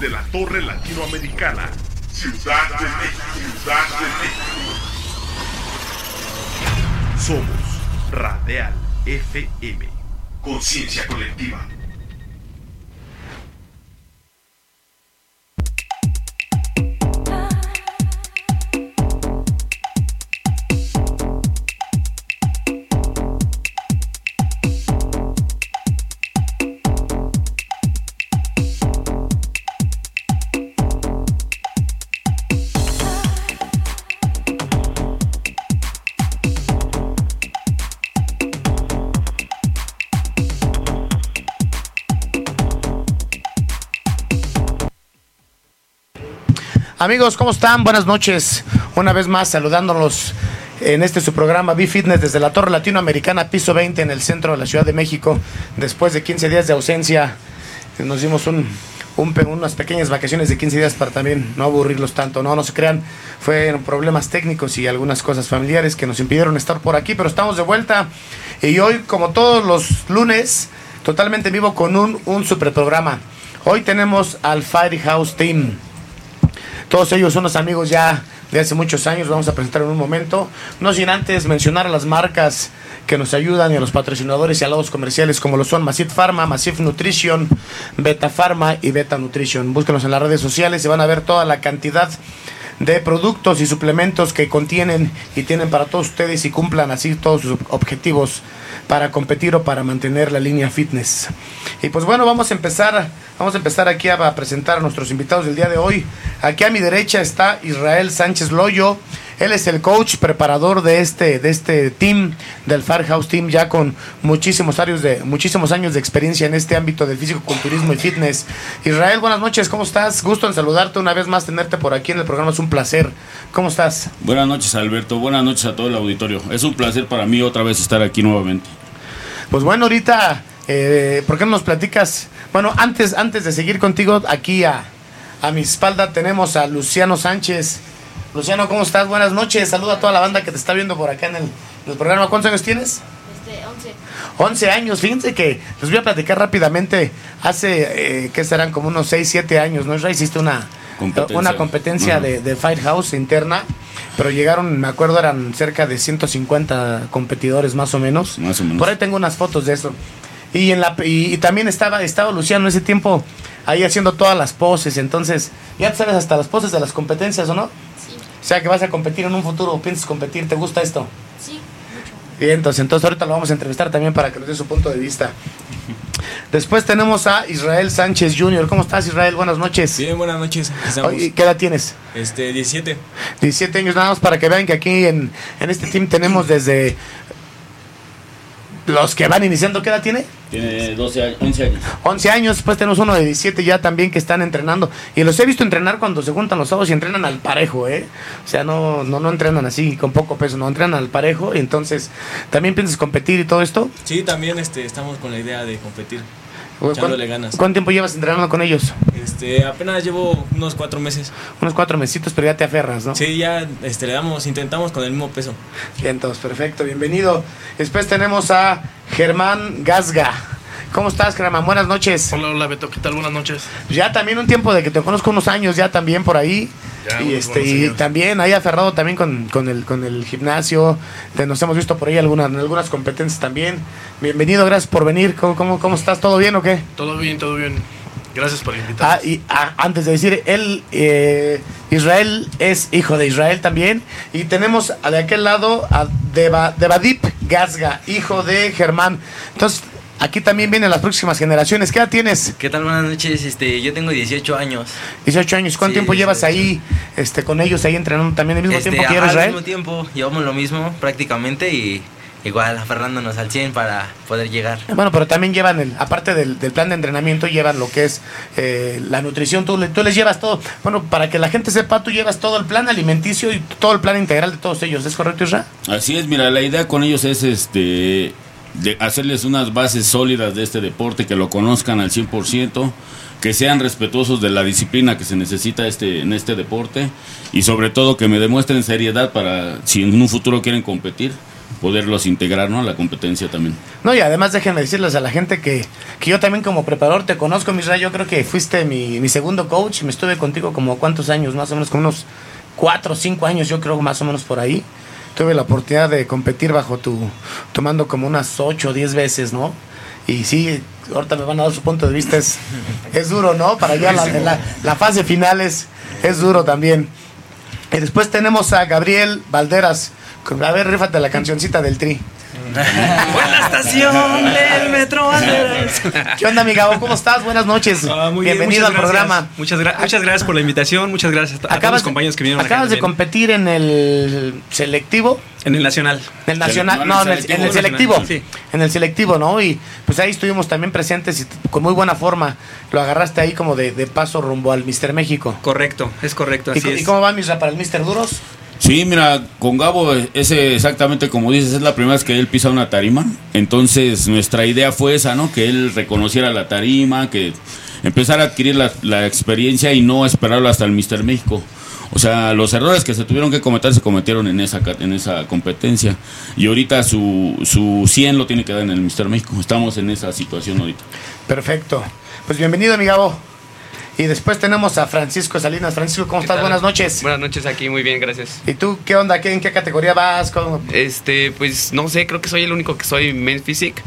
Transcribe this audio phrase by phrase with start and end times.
[0.00, 1.68] desde la Torre Latinoamericana,
[2.10, 4.62] Ciudad de México, Ciudad de México.
[7.18, 8.72] Somos Radial
[9.04, 9.88] FM.
[10.40, 11.68] Conciencia colectiva.
[47.00, 47.82] Amigos, ¿cómo están?
[47.82, 48.62] Buenas noches.
[48.94, 50.34] Una vez más saludándolos
[50.82, 54.58] en este su programa B-Fitness desde la Torre Latinoamericana, piso 20 en el centro de
[54.58, 55.38] la Ciudad de México.
[55.78, 57.36] Después de 15 días de ausencia,
[58.00, 58.68] nos dimos un,
[59.16, 62.42] unas pequeñas vacaciones de 15 días para también no aburrirlos tanto.
[62.42, 63.02] No, no se crean,
[63.40, 67.56] fueron problemas técnicos y algunas cosas familiares que nos impidieron estar por aquí, pero estamos
[67.56, 68.08] de vuelta.
[68.60, 70.68] Y hoy, como todos los lunes,
[71.02, 73.20] totalmente en vivo con un, un super programa.
[73.64, 75.78] Hoy tenemos al Firehouse Team.
[76.90, 79.96] Todos ellos son los amigos ya de hace muchos años, vamos a presentar en un
[79.96, 80.48] momento.
[80.80, 82.70] No sin antes mencionar a las marcas
[83.06, 86.12] que nos ayudan y a los patrocinadores y a los comerciales como lo son Masif
[86.12, 87.48] Pharma, Masif Nutrition,
[87.96, 89.72] Beta Pharma y Beta Nutrition.
[89.72, 92.10] Búsquenos en las redes sociales y van a ver toda la cantidad
[92.80, 97.42] de productos y suplementos que contienen y tienen para todos ustedes y cumplan así todos
[97.42, 98.42] sus objetivos
[98.88, 101.28] para competir o para mantener la línea fitness.
[101.82, 103.08] Y pues bueno, vamos a empezar,
[103.38, 106.04] vamos a empezar aquí a, a presentar a nuestros invitados del día de hoy.
[106.40, 108.98] Aquí a mi derecha está Israel Sánchez Loyo.
[109.40, 112.34] Él es el coach preparador de este, de este team,
[112.66, 117.06] del Firehouse Team, ya con muchísimos años, de, muchísimos años de experiencia en este ámbito
[117.06, 118.44] del físico-culturismo y fitness.
[118.84, 120.22] Israel, buenas noches, ¿cómo estás?
[120.22, 123.10] Gusto en saludarte una vez más, tenerte por aquí en el programa, es un placer.
[123.50, 124.10] ¿Cómo estás?
[124.20, 126.42] Buenas noches Alberto, buenas noches a todo el auditorio.
[126.50, 128.68] Es un placer para mí otra vez estar aquí nuevamente.
[129.50, 132.28] Pues bueno, ahorita, eh, ¿por qué no nos platicas?
[132.52, 134.84] Bueno, antes, antes de seguir contigo, aquí a,
[135.40, 137.80] a mi espalda tenemos a Luciano Sánchez.
[138.34, 139.08] Luciano, ¿cómo estás?
[139.08, 139.68] Buenas noches.
[139.68, 141.96] Saluda a toda la banda que te está viendo por acá en el, en el
[141.96, 142.28] programa.
[142.28, 143.00] ¿Cuántos años tienes?
[143.34, 143.94] Este, 11.
[144.38, 145.00] 11 años.
[145.00, 147.10] Fíjense que les voy a platicar rápidamente.
[147.42, 148.70] Hace, eh, ¿qué serán?
[148.70, 149.96] Como unos 6, 7 años, ¿no?
[149.96, 150.64] Ya hiciste una
[150.98, 151.38] Competencia.
[151.38, 153.64] una competencia de, de Firehouse interna.
[154.16, 158.38] Pero llegaron, me acuerdo, eran cerca de 150 competidores más o menos.
[158.38, 158.78] Más o menos.
[158.78, 159.92] Por ahí tengo unas fotos de eso.
[160.52, 163.24] Y, en la, y, y también estaba, estaba Luciano ese tiempo
[163.66, 164.98] ahí haciendo todas las poses.
[164.98, 167.70] Entonces, ya te sabes hasta las poses de las competencias, ¿o no?
[168.40, 171.06] O sea, que vas a competir en un futuro, o piensas competir, ¿te gusta esto?
[171.40, 172.12] sí, mucho.
[172.38, 174.88] Bien, entonces, entonces ahorita lo vamos a entrevistar también para que nos dé su punto
[174.90, 175.30] de vista.
[176.52, 178.66] Después tenemos a Israel Sánchez Jr.
[178.66, 179.36] ¿Cómo estás, Israel?
[179.36, 179.96] Buenas noches.
[179.98, 180.72] Bien, buenas noches.
[181.04, 181.94] Oye, ¿Qué edad tienes?
[182.14, 182.96] Este, 17.
[183.40, 185.30] 17 años nada más para que vean que aquí en,
[185.60, 186.96] en este team tenemos desde
[188.90, 189.82] los que van iniciando.
[189.82, 190.24] ¿Qué edad tiene?
[190.50, 191.80] Tiene 12 años, 11 años.
[192.02, 194.90] 11 años, después tenemos uno de 17 ya también que están entrenando.
[195.14, 198.06] Y los he visto entrenar cuando se juntan los sábados y entrenan al parejo, ¿eh?
[198.44, 201.54] O sea, no, no, no entrenan así con poco peso, no entrenan al parejo.
[201.54, 202.10] Y entonces,
[202.50, 203.88] ¿también piensas competir y todo esto?
[204.04, 206.20] Sí, también este, estamos con la idea de competir.
[206.80, 207.56] ¿Cuán- Echándole ganas.
[207.56, 208.92] ¿Cuánto tiempo llevas entrenando con ellos?
[209.22, 211.30] Este, apenas llevo unos cuatro meses.
[211.60, 213.14] Unos cuatro mesitos, pero ya te aferras, ¿no?
[213.14, 215.52] Sí, ya este, le damos, intentamos con el mismo peso.
[215.98, 217.44] Bien, entonces, perfecto, bienvenido.
[217.78, 220.32] Después tenemos a Germán Gasga.
[220.92, 221.64] ¿Cómo estás, Germán?
[221.66, 222.32] Buenas noches.
[222.32, 223.12] Hola, hola Beto, ¿qué tal?
[223.12, 223.62] Buenas noches.
[223.90, 226.68] Ya también un tiempo de que te conozco unos años ya también por ahí.
[227.08, 230.98] Ya, y este y también ahí aferrado también con, con el con el gimnasio.
[231.36, 233.78] Te- nos hemos visto por ahí algunas, en algunas competencias también.
[234.20, 235.34] Bienvenido, gracias por venir.
[235.34, 236.20] ¿Cómo, cómo, cómo estás?
[236.20, 236.80] ¿Todo bien o qué?
[236.96, 237.76] Todo bien, todo bien.
[238.34, 239.14] Gracias por invitarme.
[239.14, 241.60] Ah, y ah, antes de decir, él, eh,
[241.90, 244.02] Israel es hijo de Israel también.
[244.32, 249.18] Y tenemos de aquel lado a Deva, Devadip Gasga, hijo de Germán.
[249.54, 249.82] Entonces,
[250.20, 251.90] aquí también vienen las próximas generaciones.
[251.90, 252.54] ¿Qué edad tienes?
[252.58, 252.84] ¿Qué tal?
[252.84, 253.44] Buenas noches.
[253.44, 254.88] Este, yo tengo 18 años.
[255.24, 255.76] 18 años.
[255.76, 256.46] ¿Cuánto Sí, tiempo llevas 18.
[256.60, 256.80] ahí
[257.16, 260.44] este, con ellos, ahí entrenando también al mismo Este, tiempo que al mismo tiempo llevamos
[260.44, 262.02] lo mismo prácticamente y
[262.42, 264.78] igual aferrándonos al 100 para poder llegar.
[264.94, 268.22] Bueno, pero también llevan, el, aparte del, del plan de entrenamiento, llevan lo que es
[268.56, 269.66] eh, la nutrición.
[269.66, 270.58] Tú, le- tú les llevas todo.
[270.82, 274.00] Bueno, para que la gente sepa, tú llevas todo el plan alimenticio y todo el
[274.00, 275.04] plan integral de todos ellos.
[275.04, 275.64] ¿Es correcto, Israel?
[275.88, 278.32] Así es, mira, la idea con ellos es este
[278.82, 282.92] de hacerles unas bases sólidas de este deporte, que lo conozcan al 100%,
[283.40, 287.10] que sean respetuosos de la disciplina que se necesita este, en este deporte
[287.52, 291.32] y sobre todo que me demuestren seriedad para si en un futuro quieren competir,
[291.80, 292.80] poderlos integrar ¿no?
[292.80, 293.74] a la competencia también.
[294.04, 295.86] No, y además déjenme decirles a la gente que,
[296.18, 299.68] que yo también como preparador te conozco, Misra, yo creo que fuiste mi, mi segundo
[299.68, 302.26] coach, me estuve contigo como cuántos años, más o menos como unos
[302.76, 304.82] cuatro o cinco años, yo creo más o menos por ahí.
[305.40, 307.18] Tuve la oportunidad de competir bajo tu,
[307.72, 309.72] tomando como unas ocho o diez veces, ¿no?
[310.26, 310.82] Y sí,
[311.14, 312.58] ahorita me van a dar su punto de vista, es,
[313.14, 313.78] es duro, ¿no?
[313.78, 315.86] Para allá la, la, la fase final es,
[316.22, 317.08] es duro también.
[317.90, 320.12] Y después tenemos a Gabriel Valderas.
[320.62, 322.20] A ver, rífate la cancioncita del Tri.
[323.32, 324.14] Buena estación
[324.44, 325.30] del Metro.
[326.38, 327.00] ¿Qué onda, mi Gabo?
[327.00, 327.42] ¿Cómo estás?
[327.44, 328.06] Buenas noches.
[328.08, 329.10] Ah, muy bien, Bienvenido al gracias.
[329.10, 329.48] programa.
[329.56, 331.10] Muchas, gra- muchas gracias por la invitación.
[331.10, 333.12] Muchas gracias a todos los compañeros que vinieron acá Acabas de también.
[333.16, 336.20] competir en el selectivo, En el Nacional.
[336.46, 338.22] en el nacional, no, en el el, en el selectivo.
[338.26, 338.42] Sí.
[338.72, 339.60] en el selectivo, ¿no?
[339.60, 342.56] Y pues ahí estuvimos también presentes y con muy buena forma.
[342.92, 345.56] Lo agarraste ahí como de, de paso rumbo al Mister México.
[345.62, 347.04] Correcto, es correcto, ¿Y, así y es.
[347.04, 348.40] cómo va Misra para el Mister Duros?
[348.80, 352.70] Sí, mira, con Gabo, ese exactamente como dices, es la primera vez que él pisa
[352.70, 353.26] una tarima.
[353.52, 355.52] Entonces, nuestra idea fue esa, ¿no?
[355.52, 357.52] Que él reconociera la tarima, que
[358.02, 361.62] empezara a adquirir la, experiencia y no esperarlo hasta el Mister México.
[362.12, 365.46] O sea, los errores que se tuvieron que cometer se cometieron en esa, en esa
[365.46, 366.16] competencia.
[366.56, 369.54] Y ahorita su, su 100 lo tiene que dar en el Mister México.
[369.60, 371.04] Estamos en esa situación ahorita.
[371.46, 372.02] Perfecto.
[372.46, 373.49] Pues bienvenido, mi Gabo.
[374.18, 375.94] Y después tenemos a Francisco Salinas.
[375.94, 376.56] Francisco, ¿cómo ¿Qué estás?
[376.56, 376.62] tal?
[376.64, 377.22] Buenas noches.
[377.22, 378.60] Buenas noches aquí, muy bien, gracias.
[378.66, 379.40] ¿Y tú qué onda?
[379.40, 380.50] ¿Qué, ¿En qué categoría vas?
[380.50, 380.82] ¿Cómo?
[380.92, 384.02] Este, pues no sé, creo que soy el único que soy men's physique,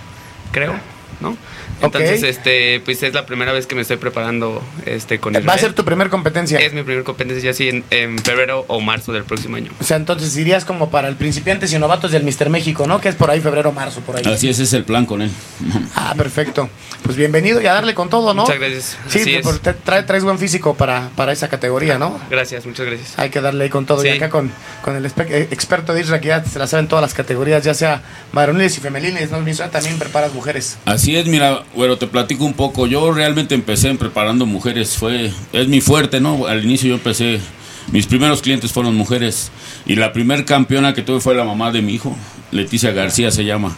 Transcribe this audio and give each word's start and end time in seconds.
creo, 0.52 0.76
¿no? 1.20 1.36
Entonces, 1.84 2.24
este, 2.24 2.80
pues 2.86 3.04
es 3.04 3.14
la 3.14 3.26
primera 3.26 3.52
vez 3.52 3.68
que 3.68 3.76
me 3.76 3.82
estoy 3.82 3.98
preparando 3.98 4.64
este 4.86 5.20
con 5.20 5.34
Va 5.34 5.38
a 5.38 5.42
Israel. 5.42 5.60
ser 5.60 5.74
tu 5.74 5.84
primer 5.86 6.10
competencia. 6.10 6.60
Es 6.60 6.74
mi 6.74 6.84
primer 6.84 7.04
competencia 7.04 7.52
así 7.52 7.70
en, 7.70 7.84
en 7.92 8.18
febrero 8.20 8.66
o 8.68 8.80
marzo 8.80 9.12
del 9.14 9.24
próximo 9.24 9.58
año. 9.58 9.72
O 9.80 9.84
sea, 9.84 9.98
entonces 9.98 10.36
irías 10.38 10.66
como 10.66 10.90
para 10.90 11.08
el 11.10 11.16
principiantes 11.16 11.74
y 11.74 11.80
novatos 11.80 12.12
del 12.12 12.24
Mister 12.24 12.50
México, 12.50 12.88
¿no? 12.88 13.00
Que 13.02 13.10
es 13.10 13.16
por 13.16 13.30
ahí 13.30 13.42
febrero, 13.42 13.72
marzo, 13.72 14.02
por 14.02 14.16
ahí. 14.18 14.24
Así 14.26 14.48
es, 14.50 14.56
ese 14.58 14.64
es 14.64 14.74
el 14.74 14.84
plan 14.86 15.06
con 15.06 15.22
él. 15.22 15.32
Ah, 15.96 16.14
perfecto. 16.18 16.70
Pues 17.04 17.16
bienvenido 17.18 17.62
y 17.62 17.68
a 17.68 17.74
darle 17.74 17.94
con 17.94 18.10
todo, 18.10 18.34
¿no? 18.34 18.44
Muchas 18.44 18.60
gracias. 18.60 18.98
Sí, 19.08 19.40
porque 19.44 19.60
te- 19.60 19.74
trae, 19.74 20.04
traes 20.04 20.24
buen 20.24 20.38
físico 20.40 20.74
para, 20.76 21.10
para 21.16 21.32
esa 21.32 21.48
categoría, 21.50 21.98
¿no? 21.98 22.20
Gracias, 22.30 22.66
muchas 22.66 22.86
gracias. 22.86 23.14
Hay 23.18 23.30
que 23.30 23.42
darle 23.42 23.66
ahí 23.66 23.70
con 23.70 23.86
todo. 23.86 24.04
Y 24.04 24.10
Sí. 24.10 24.18
acá 24.18 24.30
con, 24.30 24.52
con 24.82 24.96
el 24.96 25.06
eh, 25.06 25.48
experto 25.52 25.94
de 25.94 26.02
Isra, 26.02 26.20
que 26.20 26.30
ya 26.30 26.44
se 26.44 26.58
la 26.60 26.68
saben 26.68 26.88
todas 26.88 27.02
las 27.02 27.14
categorías, 27.14 27.64
ya 27.64 27.74
sea 27.74 28.02
varoniles 28.32 28.78
y 28.78 28.82
femeniles, 28.82 29.32
¿no? 29.32 29.40
También 29.70 30.00
preparas 30.00 30.34
mujeres. 30.34 30.78
Así 30.86 31.16
es, 31.16 31.26
mira, 31.28 31.64
bueno, 31.76 31.98
te 31.98 32.08
platico 32.08 32.46
un 32.46 32.54
poco. 32.54 32.88
Yo 32.88 33.12
realmente 33.12 33.56
empecé 33.56 33.90
en 33.90 33.98
preparando 33.98 34.46
mujeres, 34.46 34.98
fue 34.98 35.32
es 35.52 35.68
mi 35.68 35.82
fuerte, 35.82 36.20
¿no? 36.20 36.46
Al 36.46 36.64
inicio 36.64 36.90
yo 36.90 36.96
empecé, 36.96 37.40
mis 37.92 38.08
primeros 38.08 38.42
clientes 38.42 38.72
fueron 38.72 38.96
mujeres 38.96 39.52
y 39.86 39.96
la 39.96 40.14
primer 40.14 40.46
campeona 40.46 40.94
que 40.94 41.02
tuve 41.02 41.20
fue 41.20 41.36
la 41.36 41.44
mamá 41.44 41.72
de 41.72 41.82
mi 41.82 41.94
hijo, 41.94 42.16
Leticia 42.52 42.92
García 42.92 43.32
se 43.32 43.46
llama. 43.46 43.76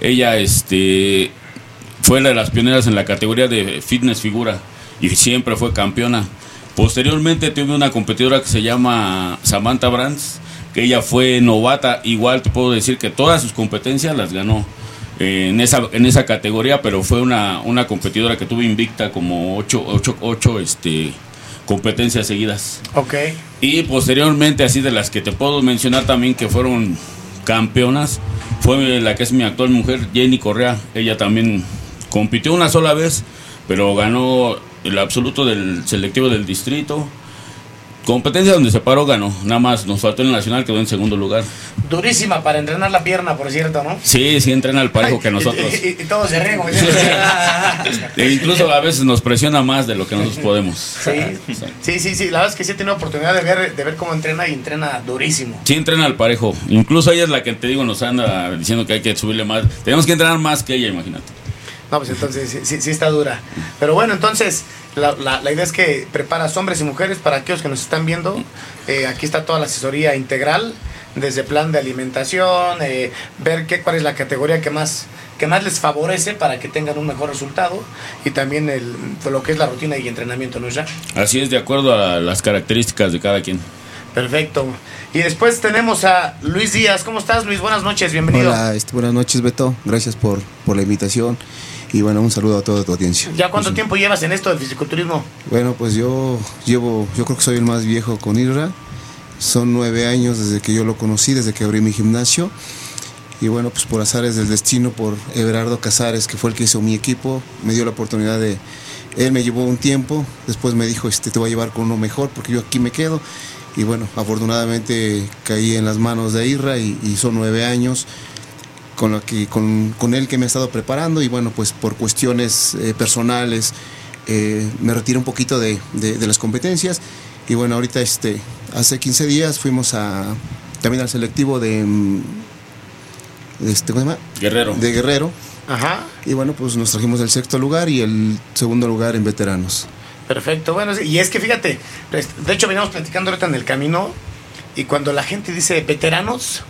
Ella, 0.00 0.36
este, 0.36 1.30
fue 2.02 2.20
la 2.20 2.30
de 2.30 2.34
las 2.34 2.50
pioneras 2.50 2.86
en 2.86 2.94
la 2.94 3.04
categoría 3.04 3.48
de 3.48 3.82
fitness 3.82 4.20
figura 4.20 4.60
y 5.00 5.08
siempre 5.10 5.56
fue 5.56 5.72
campeona. 5.72 6.24
Posteriormente 6.76 7.50
tuve 7.50 7.74
una 7.74 7.90
competidora 7.90 8.40
que 8.40 8.48
se 8.48 8.62
llama 8.62 9.38
Samantha 9.42 9.88
Brands, 9.88 10.40
que 10.72 10.84
ella 10.84 11.02
fue 11.02 11.40
novata. 11.40 12.00
Igual 12.04 12.42
te 12.42 12.50
puedo 12.50 12.70
decir 12.70 12.98
que 12.98 13.10
todas 13.10 13.42
sus 13.42 13.52
competencias 13.52 14.16
las 14.16 14.32
ganó 14.32 14.64
en, 15.18 15.60
esa, 15.60 15.88
en 15.92 16.06
esa 16.06 16.24
categoría, 16.24 16.82
pero 16.82 17.02
fue 17.02 17.20
una, 17.20 17.60
una 17.60 17.86
competidora 17.86 18.36
que 18.36 18.46
tuvo 18.46 18.62
invicta 18.62 19.10
como 19.10 19.56
ocho, 19.56 19.84
ocho, 19.86 20.16
ocho 20.20 20.60
este, 20.60 21.12
competencias 21.66 22.26
seguidas. 22.26 22.80
Ok. 22.94 23.14
Y 23.60 23.82
posteriormente, 23.82 24.64
así 24.64 24.80
de 24.80 24.90
las 24.90 25.10
que 25.10 25.20
te 25.20 25.32
puedo 25.32 25.62
mencionar 25.62 26.04
también 26.04 26.34
que 26.34 26.48
fueron 26.48 26.96
campeonas, 27.44 28.20
fue 28.60 29.00
la 29.00 29.14
que 29.14 29.22
es 29.22 29.32
mi 29.32 29.42
actual 29.42 29.70
mujer, 29.70 30.08
Jenny 30.14 30.38
Correa. 30.38 30.78
Ella 30.94 31.16
también 31.16 31.64
compitió 32.10 32.52
una 32.54 32.68
sola 32.68 32.94
vez, 32.94 33.24
pero 33.66 33.94
ganó 33.94 34.56
el 34.84 34.98
absoluto 34.98 35.44
del 35.44 35.82
selectivo 35.86 36.28
del 36.28 36.46
distrito. 36.46 37.08
Competencia 38.08 38.54
donde 38.54 38.70
se 38.70 38.80
paró, 38.80 39.04
ganó. 39.04 39.30
Nada 39.44 39.58
más 39.60 39.84
nos 39.84 40.00
faltó 40.00 40.22
el 40.22 40.32
nacional, 40.32 40.64
quedó 40.64 40.78
en 40.78 40.86
segundo 40.86 41.14
lugar. 41.14 41.44
Durísima 41.90 42.42
para 42.42 42.58
entrenar 42.58 42.90
la 42.90 43.04
pierna, 43.04 43.36
por 43.36 43.50
cierto, 43.50 43.84
¿no? 43.84 43.98
Sí, 44.02 44.40
sí 44.40 44.50
entrena 44.50 44.80
al 44.80 44.90
parejo 44.90 45.20
que 45.20 45.30
nosotros. 45.30 45.66
Y, 45.74 45.88
y- 45.88 45.96
y 46.00 46.04
todos 46.06 46.30
se 46.30 46.42
ríen 46.42 46.56
como 46.56 46.70
diciendo, 46.70 46.96
E 48.16 48.30
incluso 48.30 48.72
a 48.72 48.80
veces 48.80 49.04
nos 49.04 49.20
presiona 49.20 49.60
más 49.62 49.86
de 49.86 49.94
lo 49.94 50.08
que 50.08 50.16
nosotros 50.16 50.42
podemos. 50.42 50.78
Sí, 50.78 51.10
sí, 51.82 51.98
sí, 52.00 52.14
sí. 52.14 52.24
La 52.30 52.38
verdad 52.38 52.48
es 52.48 52.56
que 52.56 52.64
sí 52.64 52.72
he 52.72 52.76
tenido 52.76 52.96
oportunidad 52.96 53.34
de 53.34 53.42
ver, 53.42 53.76
de 53.76 53.84
ver 53.84 53.96
cómo 53.96 54.14
entrena 54.14 54.48
y 54.48 54.54
entrena 54.54 55.02
durísimo. 55.06 55.60
Sí, 55.64 55.74
entrena 55.74 56.06
al 56.06 56.14
parejo. 56.16 56.56
Incluso 56.70 57.12
ella 57.12 57.24
es 57.24 57.28
la 57.28 57.42
que 57.42 57.52
te 57.52 57.66
digo, 57.66 57.84
nos 57.84 58.02
anda 58.02 58.52
diciendo 58.52 58.86
que 58.86 58.94
hay 58.94 59.00
que 59.02 59.14
subirle 59.16 59.44
más. 59.44 59.64
Tenemos 59.84 60.06
que 60.06 60.12
entrenar 60.12 60.38
más 60.38 60.62
que 60.62 60.76
ella, 60.76 60.88
imagínate. 60.88 61.24
No, 61.90 61.98
pues 61.98 62.08
entonces 62.10 62.48
sí, 62.48 62.58
sí, 62.64 62.80
sí 62.80 62.90
está 62.90 63.10
dura. 63.10 63.40
Pero 63.80 63.92
bueno, 63.92 64.14
entonces 64.14 64.64
la, 64.96 65.12
la- 65.12 65.40
la 65.42 65.52
idea 65.52 65.64
es 65.64 65.72
que 65.72 66.06
preparas 66.12 66.56
hombres 66.56 66.80
y 66.80 66.84
mujeres 66.84 67.18
para 67.18 67.36
aquellos 67.36 67.62
que 67.62 67.68
nos 67.68 67.80
están 67.80 68.06
viendo. 68.06 68.42
Eh, 68.86 69.06
aquí 69.06 69.26
está 69.26 69.44
toda 69.44 69.58
la 69.58 69.66
asesoría 69.66 70.14
integral, 70.16 70.74
desde 71.14 71.42
plan 71.44 71.72
de 71.72 71.78
alimentación, 71.78 72.78
eh, 72.82 73.12
ver 73.38 73.66
qué, 73.66 73.80
cuál 73.82 73.96
es 73.96 74.02
la 74.02 74.14
categoría 74.14 74.60
que 74.60 74.70
más, 74.70 75.06
que 75.38 75.46
más 75.46 75.62
les 75.64 75.80
favorece 75.80 76.34
para 76.34 76.58
que 76.60 76.68
tengan 76.68 76.96
un 76.98 77.06
mejor 77.06 77.28
resultado 77.30 77.82
y 78.24 78.30
también 78.30 78.68
el, 78.68 78.94
lo 79.30 79.42
que 79.42 79.52
es 79.52 79.58
la 79.58 79.66
rutina 79.66 79.96
y 79.96 80.08
entrenamiento, 80.08 80.58
¿no 80.60 80.68
es 80.68 80.74
ya? 80.74 80.86
Así 81.16 81.40
es, 81.40 81.50
de 81.50 81.58
acuerdo 81.58 81.92
a 81.94 82.18
las 82.20 82.42
características 82.42 83.12
de 83.12 83.20
cada 83.20 83.42
quien. 83.42 83.60
Perfecto. 84.14 84.66
Y 85.14 85.18
después 85.18 85.60
tenemos 85.60 86.04
a 86.04 86.36
Luis 86.42 86.72
Díaz. 86.72 87.04
¿Cómo 87.04 87.18
estás, 87.18 87.44
Luis? 87.44 87.60
Buenas 87.60 87.82
noches, 87.82 88.12
bienvenido. 88.12 88.50
Hola, 88.50 88.74
este, 88.74 88.92
buenas 88.92 89.12
noches 89.12 89.40
Beto, 89.42 89.74
gracias 89.84 90.16
por, 90.16 90.40
por 90.66 90.76
la 90.76 90.82
invitación 90.82 91.36
y 91.92 92.02
bueno, 92.02 92.20
un 92.20 92.30
saludo 92.30 92.58
a 92.58 92.62
toda 92.62 92.84
tu 92.84 92.92
audiencia. 92.92 93.30
¿Ya 93.36 93.50
cuánto 93.50 93.70
Pues, 93.70 93.74
tiempo 93.74 93.96
llevas 93.96 94.22
en 94.22 94.32
esto 94.32 94.50
del 94.50 94.58
fisiculturismo? 94.58 95.24
Bueno, 95.50 95.74
pues 95.78 95.94
yo 95.94 96.38
llevo, 96.66 97.06
yo 97.16 97.24
creo 97.24 97.36
que 97.36 97.42
soy 97.42 97.56
el 97.56 97.62
más 97.62 97.84
viejo 97.84 98.18
con 98.18 98.38
Irra, 98.38 98.70
son 99.38 99.72
nueve 99.72 100.06
años 100.06 100.38
desde 100.38 100.60
que 100.60 100.74
yo 100.74 100.84
lo 100.84 100.96
conocí, 100.96 101.32
desde 101.34 101.52
que 101.52 101.64
abrí 101.64 101.80
mi 101.80 101.92
gimnasio 101.92 102.50
y 103.40 103.48
bueno, 103.48 103.70
pues 103.70 103.84
por 103.84 104.00
azares 104.00 104.34
del 104.34 104.48
destino, 104.48 104.90
por 104.90 105.14
Everardo 105.34 105.78
Casares, 105.80 106.26
que 106.26 106.36
fue 106.36 106.50
el 106.50 106.56
que 106.56 106.64
hizo 106.64 106.80
mi 106.80 106.94
equipo, 106.94 107.40
me 107.62 107.72
dio 107.72 107.84
la 107.84 107.92
oportunidad 107.92 108.40
de, 108.40 108.58
él 109.16 109.30
me 109.32 109.42
llevó 109.44 109.64
un 109.64 109.76
tiempo, 109.76 110.24
después 110.48 110.74
me 110.74 110.86
dijo, 110.86 111.08
este, 111.08 111.30
te 111.30 111.38
voy 111.38 111.48
a 111.48 111.50
llevar 111.50 111.70
con 111.70 111.84
uno 111.84 111.96
mejor 111.96 112.30
porque 112.30 112.52
yo 112.52 112.60
aquí 112.60 112.80
me 112.80 112.90
quedo 112.90 113.20
y 113.76 113.84
bueno, 113.84 114.08
afortunadamente 114.16 115.24
caí 115.44 115.76
en 115.76 115.84
las 115.84 115.98
manos 115.98 116.32
de 116.32 116.48
Irra 116.48 116.78
y, 116.78 116.98
y 117.02 117.16
son 117.16 117.34
nueve 117.34 117.64
años 117.64 118.06
con, 118.98 119.12
lo 119.12 119.22
que, 119.24 119.46
con, 119.46 119.94
con 119.96 120.12
él 120.12 120.26
que 120.28 120.36
me 120.38 120.44
ha 120.44 120.48
estado 120.48 120.68
preparando 120.70 121.22
y 121.22 121.28
bueno, 121.28 121.52
pues 121.54 121.72
por 121.72 121.94
cuestiones 121.94 122.74
eh, 122.74 122.92
personales 122.98 123.72
eh, 124.26 124.68
me 124.80 124.92
retiro 124.92 125.18
un 125.20 125.24
poquito 125.24 125.58
de, 125.60 125.78
de- 125.92 126.18
de 126.18 126.26
las 126.26 126.36
competencias 126.38 127.00
y 127.48 127.54
bueno, 127.54 127.76
ahorita 127.76 128.00
este, 128.00 128.40
hace 128.74 128.98
15 128.98 129.26
días 129.26 129.58
fuimos 129.60 129.94
a, 129.94 130.26
también 130.82 131.00
al 131.02 131.08
selectivo 131.08 131.60
de, 131.60 131.84
mm, 131.84 132.22
de 133.60 133.72
este, 133.72 133.92
¿cómo 133.92 134.04
se 134.04 134.10
llama? 134.10 134.20
Guerrero. 134.40 134.74
De 134.74 134.92
Guerrero 134.92 135.30
Ajá. 135.68 136.00
y 136.26 136.32
bueno, 136.34 136.52
pues 136.52 136.76
nos 136.76 136.90
trajimos 136.90 137.20
el 137.20 137.30
sexto 137.30 137.58
lugar 137.58 137.88
y 137.88 138.00
el 138.02 138.38
segundo 138.54 138.86
lugar 138.88 139.16
en 139.16 139.24
veteranos. 139.24 139.86
Perfecto, 140.26 140.74
bueno, 140.74 140.92
y 141.00 141.18
es 141.20 141.30
que 141.30 141.40
fíjate, 141.40 141.78
pues, 142.10 142.28
de 142.44 142.52
hecho 142.52 142.66
veníamos 142.68 142.90
platicando 142.90 143.30
ahorita 143.30 143.46
en 143.46 143.54
el 143.54 143.64
camino 143.64 144.10
y 144.76 144.84
cuando 144.84 145.12
la 145.14 145.22
gente 145.22 145.52
dice 145.52 145.80
veteranos, 145.80 146.62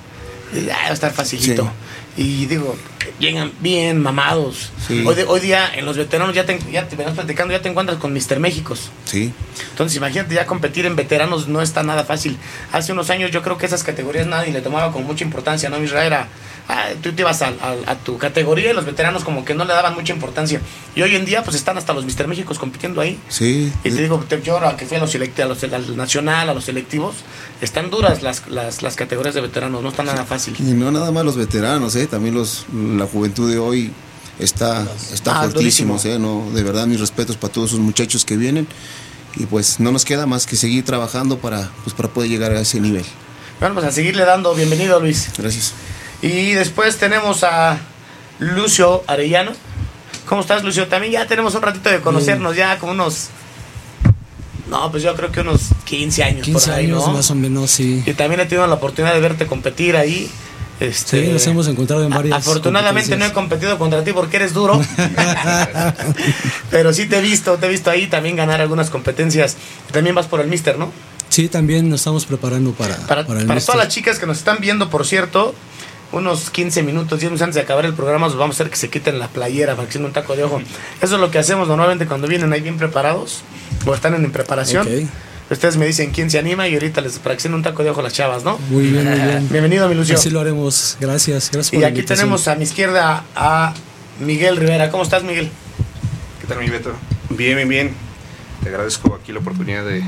eh, 0.54 0.68
ah, 0.72 0.76
va 0.84 0.90
a 0.90 0.92
estar 0.92 1.12
facilito. 1.12 1.70
Y 2.18 2.46
digo, 2.46 2.76
llegan 3.20 3.52
bien 3.60 4.02
mamados. 4.02 4.70
Sí. 4.86 5.04
Hoy, 5.06 5.14
de- 5.14 5.24
hoy 5.24 5.38
día 5.38 5.70
en 5.72 5.86
los 5.86 5.96
veteranos 5.96 6.34
ya 6.34 6.44
te, 6.44 6.58
ya 6.70 6.88
te 6.88 6.96
platicando, 6.96 7.52
ya 7.54 7.62
te 7.62 7.68
encuentras 7.68 7.98
con 7.98 8.12
Mr. 8.12 8.40
Méxicos. 8.40 8.90
Sí, 9.04 9.32
Entonces 9.70 9.96
imagínate, 9.96 10.34
ya 10.34 10.44
competir 10.44 10.84
en 10.84 10.96
veteranos 10.96 11.46
no 11.46 11.62
está 11.62 11.84
nada 11.84 12.02
fácil. 12.04 12.36
Hace 12.72 12.90
unos 12.92 13.10
años 13.10 13.30
yo 13.30 13.40
creo 13.42 13.56
que 13.56 13.66
esas 13.66 13.84
categorías 13.84 14.26
nadie 14.26 14.52
le 14.52 14.60
tomaba 14.62 14.92
con 14.92 15.04
mucha 15.04 15.22
importancia, 15.24 15.70
¿no? 15.70 15.78
Misra 15.78 16.04
era 16.04 16.26
ah, 16.68 16.88
tú 17.02 17.12
te 17.12 17.22
ibas 17.22 17.42
a, 17.42 17.48
a- 17.48 17.76
a 17.92 17.94
tu 17.96 18.18
categoría 18.18 18.70
y 18.70 18.74
los 18.74 18.84
veteranos 18.84 19.24
como 19.24 19.44
que 19.44 19.54
no 19.54 19.64
le 19.64 19.72
daban 19.72 19.94
mucha 19.94 20.12
importancia. 20.12 20.60
Y 20.94 21.02
hoy 21.02 21.16
en 21.16 21.24
día 21.24 21.42
pues 21.42 21.56
están 21.56 21.76
hasta 21.78 21.92
los 21.92 22.04
Mister 22.04 22.28
Méxicos 22.28 22.58
compitiendo 22.58 23.00
ahí. 23.00 23.18
Sí, 23.28 23.72
Y 23.84 23.90
te 23.90 24.02
digo, 24.02 24.24
te- 24.28 24.42
yo 24.42 24.54
ahora 24.54 24.76
que 24.76 24.86
fui 24.86 24.96
a 24.96 25.00
los, 25.00 25.14
a 25.14 25.44
los 25.46 25.62
al 25.64 25.96
nacional, 25.96 26.48
a 26.50 26.54
los 26.54 26.64
selectivos, 26.64 27.16
están 27.60 27.90
duras 27.90 28.22
las, 28.22 28.48
las, 28.48 28.82
las 28.82 28.94
categorías 28.96 29.34
de 29.34 29.40
veteranos, 29.40 29.82
no 29.82 29.88
está 29.88 30.02
nada 30.04 30.24
fácil. 30.24 30.54
y 30.58 30.62
no 30.62 30.90
nada 30.92 31.10
más 31.10 31.24
los 31.24 31.36
veteranos, 31.36 31.96
¿eh? 31.96 32.06
también 32.06 32.34
los, 32.34 32.66
la 32.72 33.06
juventud 33.06 33.50
de 33.50 33.58
hoy 33.58 33.92
está, 34.38 34.86
está 35.12 35.40
Ah, 35.40 35.48
durísimo. 35.48 35.98
¿eh? 36.04 36.18
no, 36.18 36.48
de 36.54 36.62
verdad 36.62 36.86
mis 36.86 37.00
respetos 37.00 37.36
para 37.36 37.52
todos 37.52 37.70
esos 37.70 37.80
muchachos 37.80 38.24
que 38.24 38.36
vienen 38.36 38.66
y 39.36 39.46
pues 39.46 39.78
no 39.80 39.90
nos 39.92 40.04
queda 40.04 40.26
más 40.26 40.46
que 40.46 40.56
seguir 40.56 40.84
trabajando 40.84 41.38
para, 41.38 41.70
pues, 41.84 41.94
para 41.94 42.08
poder 42.08 42.30
llegar 42.30 42.52
a 42.52 42.60
ese 42.60 42.80
nivel. 42.80 43.04
Bueno, 43.60 43.74
pues 43.74 43.86
a 43.86 43.92
seguirle 43.92 44.24
dando, 44.24 44.54
bienvenido 44.54 45.00
Luis. 45.00 45.30
Gracias. 45.36 45.72
Y 46.22 46.52
después 46.52 46.96
tenemos 46.96 47.44
a 47.44 47.78
Lucio 48.38 49.02
Arellano. 49.06 49.52
¿Cómo 50.26 50.40
estás, 50.42 50.64
Lucio? 50.64 50.88
También 50.88 51.12
ya 51.12 51.26
tenemos 51.26 51.54
un 51.54 51.62
ratito 51.62 51.88
de 51.90 52.00
conocernos, 52.00 52.56
ya 52.56 52.78
como 52.78 52.92
unos. 52.92 53.28
No, 54.68 54.90
pues 54.90 55.02
yo 55.02 55.14
creo 55.14 55.32
que 55.32 55.40
unos 55.40 55.60
15 55.84 56.24
años 56.24 56.44
15 56.44 56.66
por 56.66 56.76
ahí, 56.78 56.84
años 56.86 57.06
¿no? 57.06 57.12
más 57.14 57.30
o 57.30 57.34
menos, 57.34 57.70
sí. 57.70 58.02
Y 58.04 58.12
también 58.12 58.40
he 58.40 58.44
tenido 58.44 58.66
la 58.66 58.74
oportunidad 58.74 59.14
de 59.14 59.20
verte 59.20 59.46
competir 59.46 59.96
ahí. 59.96 60.30
Este, 60.80 61.24
Sí, 61.26 61.32
nos 61.32 61.44
hemos 61.46 61.66
encontrado 61.66 62.04
en 62.04 62.10
varias 62.10 62.36
Afortunadamente 62.38 63.16
no 63.16 63.24
he 63.24 63.32
competido 63.32 63.78
contra 63.78 64.04
ti 64.04 64.12
porque 64.12 64.36
eres 64.36 64.52
duro. 64.52 64.80
Pero 66.70 66.92
sí 66.92 67.06
te 67.06 67.18
he 67.18 67.22
visto, 67.22 67.56
te 67.56 67.66
he 67.66 67.68
visto 67.70 67.90
ahí 67.90 68.06
también 68.06 68.36
ganar 68.36 68.60
algunas 68.60 68.90
competencias. 68.90 69.56
También 69.90 70.14
vas 70.14 70.26
por 70.26 70.40
el 70.40 70.48
Mister, 70.48 70.78
¿no? 70.78 70.92
Sí, 71.30 71.48
también 71.48 71.88
nos 71.88 72.00
estamos 72.00 72.26
preparando 72.26 72.72
para, 72.72 72.96
Para, 73.06 73.26
para 73.26 73.40
el 73.40 73.46
para 73.46 73.56
Mister. 73.56 73.72
todas 73.74 73.86
las 73.86 73.94
chicas 73.94 74.18
que 74.18 74.26
nos 74.26 74.38
están 74.38 74.58
viendo, 74.60 74.88
por 74.90 75.06
cierto, 75.06 75.54
unos 76.12 76.50
15 76.50 76.82
minutos, 76.82 77.20
10 77.20 77.30
minutos 77.30 77.42
antes 77.42 77.54
de 77.56 77.60
acabar 77.62 77.84
el 77.84 77.94
programa, 77.94 78.26
os 78.26 78.36
vamos 78.36 78.56
a 78.56 78.62
hacer 78.62 78.70
que 78.70 78.76
se 78.76 78.88
quiten 78.88 79.18
la 79.18 79.28
playera 79.28 79.76
para 79.76 79.88
que 79.88 79.98
un 79.98 80.12
taco 80.12 80.36
de 80.36 80.44
ojo. 80.44 80.60
Eso 81.02 81.14
es 81.16 81.20
lo 81.20 81.30
que 81.30 81.38
hacemos 81.38 81.68
normalmente 81.68 82.06
cuando 82.06 82.26
vienen 82.28 82.52
ahí 82.52 82.60
bien 82.60 82.78
preparados 82.78 83.42
o 83.86 83.94
están 83.94 84.14
en 84.14 84.30
preparación. 84.32 84.88
Ustedes 85.50 85.78
me 85.78 85.86
dicen 85.86 86.10
quién 86.10 86.30
se 86.30 86.38
anima 86.38 86.68
y 86.68 86.74
ahorita 86.74 87.00
les 87.00 87.18
para 87.18 87.34
que 87.34 87.40
se 87.40 87.48
den 87.48 87.54
un 87.54 87.62
taco 87.62 87.82
de 87.82 87.90
ojo 87.90 88.00
a 88.00 88.02
las 88.02 88.12
chavas, 88.12 88.44
¿no? 88.44 88.58
Muy 88.68 88.88
bien, 88.88 89.04
muy 89.08 89.18
bien. 89.18 89.48
Bienvenido, 89.50 89.88
mi 89.88 89.94
Lucio. 89.94 90.14
Así 90.16 90.28
lo 90.28 90.40
haremos. 90.40 90.98
Gracias, 91.00 91.50
gracias 91.50 91.70
por 91.70 91.78
Y 91.78 91.80
la 91.80 91.88
aquí 91.88 91.96
invitación. 92.00 92.26
tenemos 92.26 92.48
a 92.48 92.54
mi 92.54 92.64
izquierda 92.64 93.24
a 93.34 93.72
Miguel 94.20 94.58
Rivera. 94.58 94.90
¿Cómo 94.90 95.04
estás, 95.04 95.22
Miguel? 95.24 95.50
¿Qué 96.40 96.46
tal, 96.46 96.58
mi 96.58 96.68
Beto? 96.68 96.92
Bien, 97.30 97.56
bien, 97.56 97.68
bien. 97.68 97.94
Te 98.62 98.68
agradezco 98.68 99.14
aquí 99.14 99.32
la 99.32 99.38
oportunidad 99.38 99.84
de, 99.84 100.00
de 100.00 100.04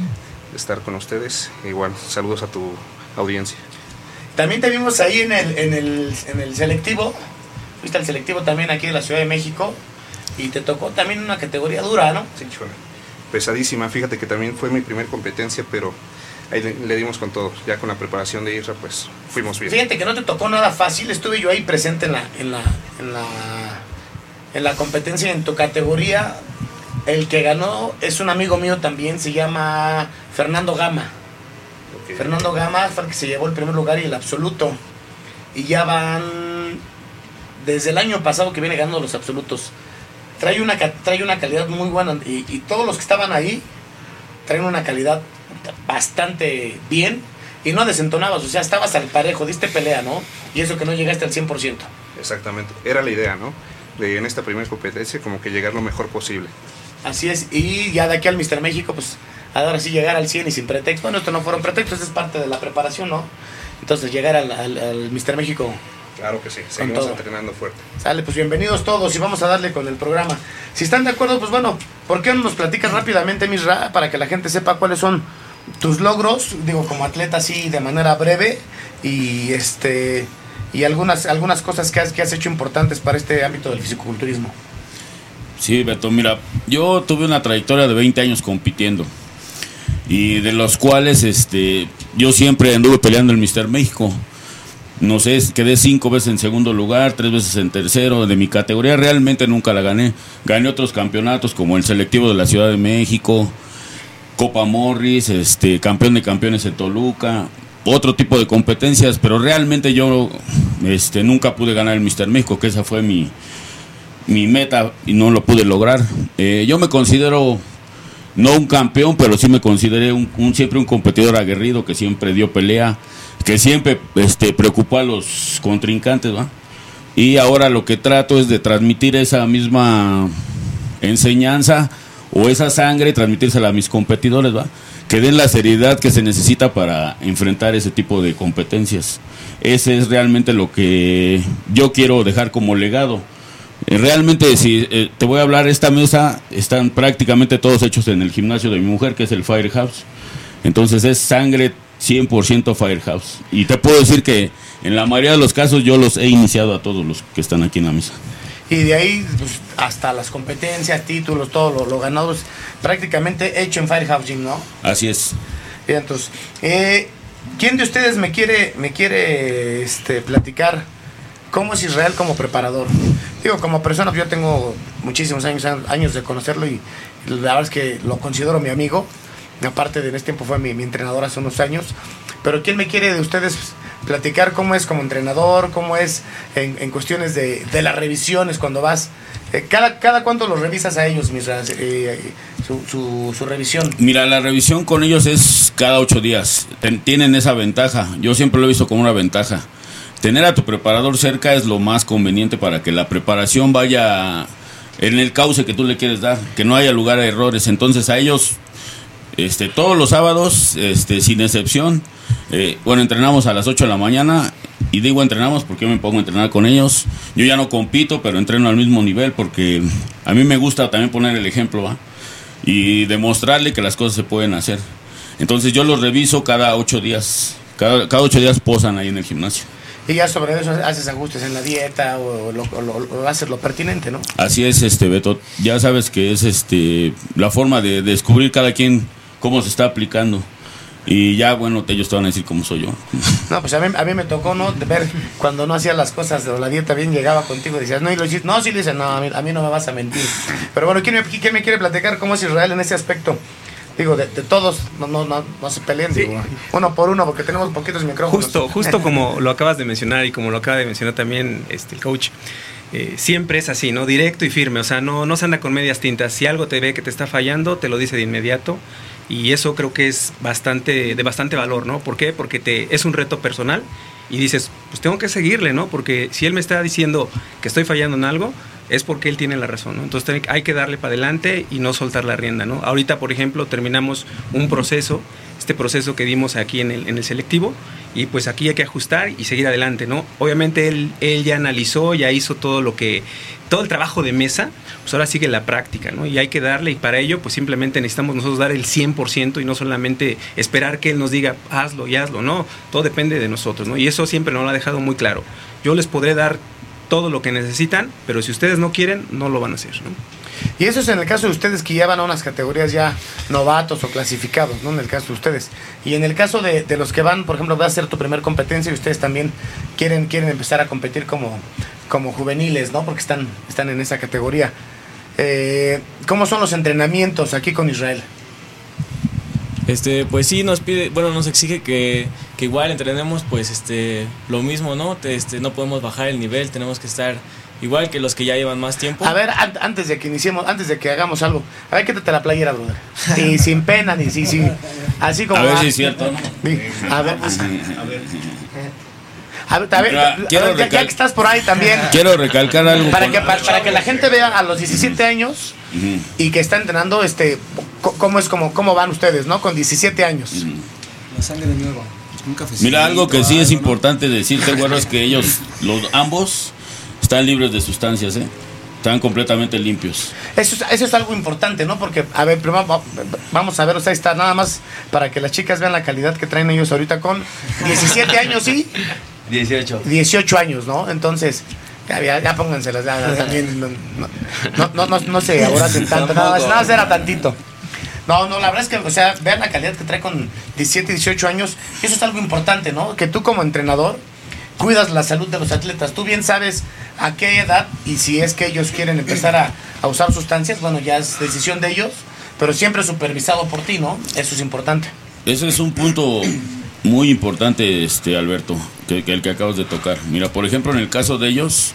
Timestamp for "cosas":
81.62-81.90, 223.96-224.16, 246.12-246.46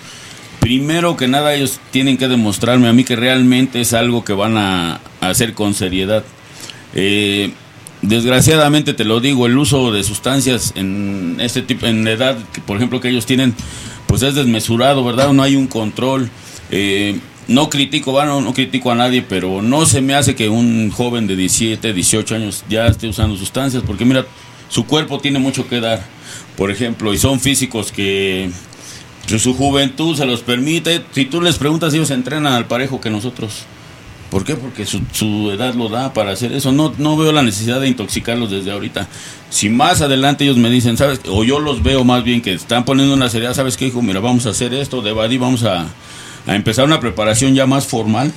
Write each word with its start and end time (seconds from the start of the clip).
primero 0.66 1.16
que 1.16 1.28
nada 1.28 1.54
ellos 1.54 1.80
tienen 1.92 2.18
que 2.18 2.28
demostrarme 2.28 2.88
a 2.88 2.94
mí 2.94 3.04
que 3.04 3.16
realmente 3.16 3.82
es 3.82 3.94
algo 3.94 4.26
que 4.26 4.34
van 4.34 4.58
a, 4.58 5.00
hacer 5.22 5.54
con 5.54 5.76
seriedad. 5.76 6.24
Eh, 6.96 7.52
desgraciadamente 8.02 8.96
te 8.96 9.04
lo 9.04 9.20
digo, 9.20 9.46
el 9.46 9.56
uso 9.60 9.92
de 9.92 10.04
sustancias 10.04 10.74
en 10.76 11.38
este 11.40 11.62
tipo, 11.62 11.86
en 11.86 12.04
la 12.04 12.14
edad, 12.14 12.38
por 12.66 12.78
ejemplo, 12.78 13.00
que 13.00 13.10
ellos 13.10 13.28
tienen, 13.28 13.54
pues 14.08 14.24
es 14.24 14.34
desmesurado, 14.34 15.06
¿verdad? 15.06 15.34
No 15.34 15.44
hay 15.44 15.56
un 15.56 15.68
control. 15.68 16.32
Eh, 16.72 17.20
no 17.48 17.70
critico, 17.70 18.14
bueno, 18.14 18.42
no 18.42 18.52
critico 18.56 18.90
a 18.90 18.96
nadie, 18.96 19.22
pero 19.22 19.62
no 19.62 19.86
se 19.86 20.02
me 20.02 20.16
hace 20.16 20.34
que 20.34 20.50
un 20.50 20.90
joven 20.90 21.28
de 21.28 21.36
17, 21.36 21.94
18 21.94 22.36
años 22.38 22.66
ya 22.68 22.88
esté 22.88 23.08
usando 23.08 23.38
sustancias, 23.38 23.84
porque 23.86 24.04
mira, 24.04 24.26
su 24.70 24.88
cuerpo 24.88 25.20
tiene 25.20 25.38
mucho 25.38 25.68
que 25.68 25.80
dar, 25.80 26.04
por 26.58 26.72
ejemplo, 26.72 27.14
y 27.14 27.20
son 27.20 27.40
físicos 27.40 27.92
que 27.92 28.50
su, 29.28 29.54
juventud 29.54 30.16
se 30.16 30.26
los 30.26 30.42
permite. 30.42 31.04
Si 31.12 31.26
tú 31.26 31.42
les 31.42 31.58
preguntas, 31.58 31.94
ellos 31.94 32.12
entrenan 32.12 32.54
al 32.54 32.66
parejo 32.66 33.02
que 33.02 33.10
nosotros. 33.10 33.66
¿Por 34.30 34.44
qué? 34.44 34.56
Porque 34.56 34.86
su, 34.86 35.02
su 35.12 35.52
edad 35.52 35.76
lo 35.76 35.88
da 35.90 36.14
para 36.14 36.32
hacer 36.32 36.52
eso. 36.52 36.72
No, 36.72 36.94
no 36.98 37.16
veo 37.16 37.32
la 37.32 37.44
necesidad 37.44 37.80
de 37.80 37.88
intoxicarlos 37.88 38.52
desde 38.52 38.72
ahorita. 38.72 39.08
Si 39.50 39.70
más 39.70 40.02
adelante 40.02 40.44
ellos 40.44 40.58
me 40.58 40.70
dicen, 40.70 40.98
¿sabes? 40.98 41.22
O 41.28 41.44
yo 41.44 41.60
los 41.60 41.84
veo 41.84 42.04
más 42.04 42.24
bien 42.24 42.42
que 42.42 42.54
están 42.54 42.86
poniendo 42.86 43.14
una 43.14 43.30
seriedad, 43.30 43.54
¿sabes 43.54 43.78
qué, 43.78 43.88
hijo? 43.88 44.02
Mira, 44.02 44.20
vamos 44.20 44.46
a 44.46 44.50
hacer 44.50 44.74
esto, 44.74 45.02
de 45.02 45.14
Badi, 45.14 45.38
vamos 45.38 45.64
a, 45.64 45.88
a 46.48 46.56
empezar 46.56 46.86
una 46.86 47.00
preparación 47.00 47.54
ya 47.56 47.66
más 47.66 47.88
formal, 47.88 48.34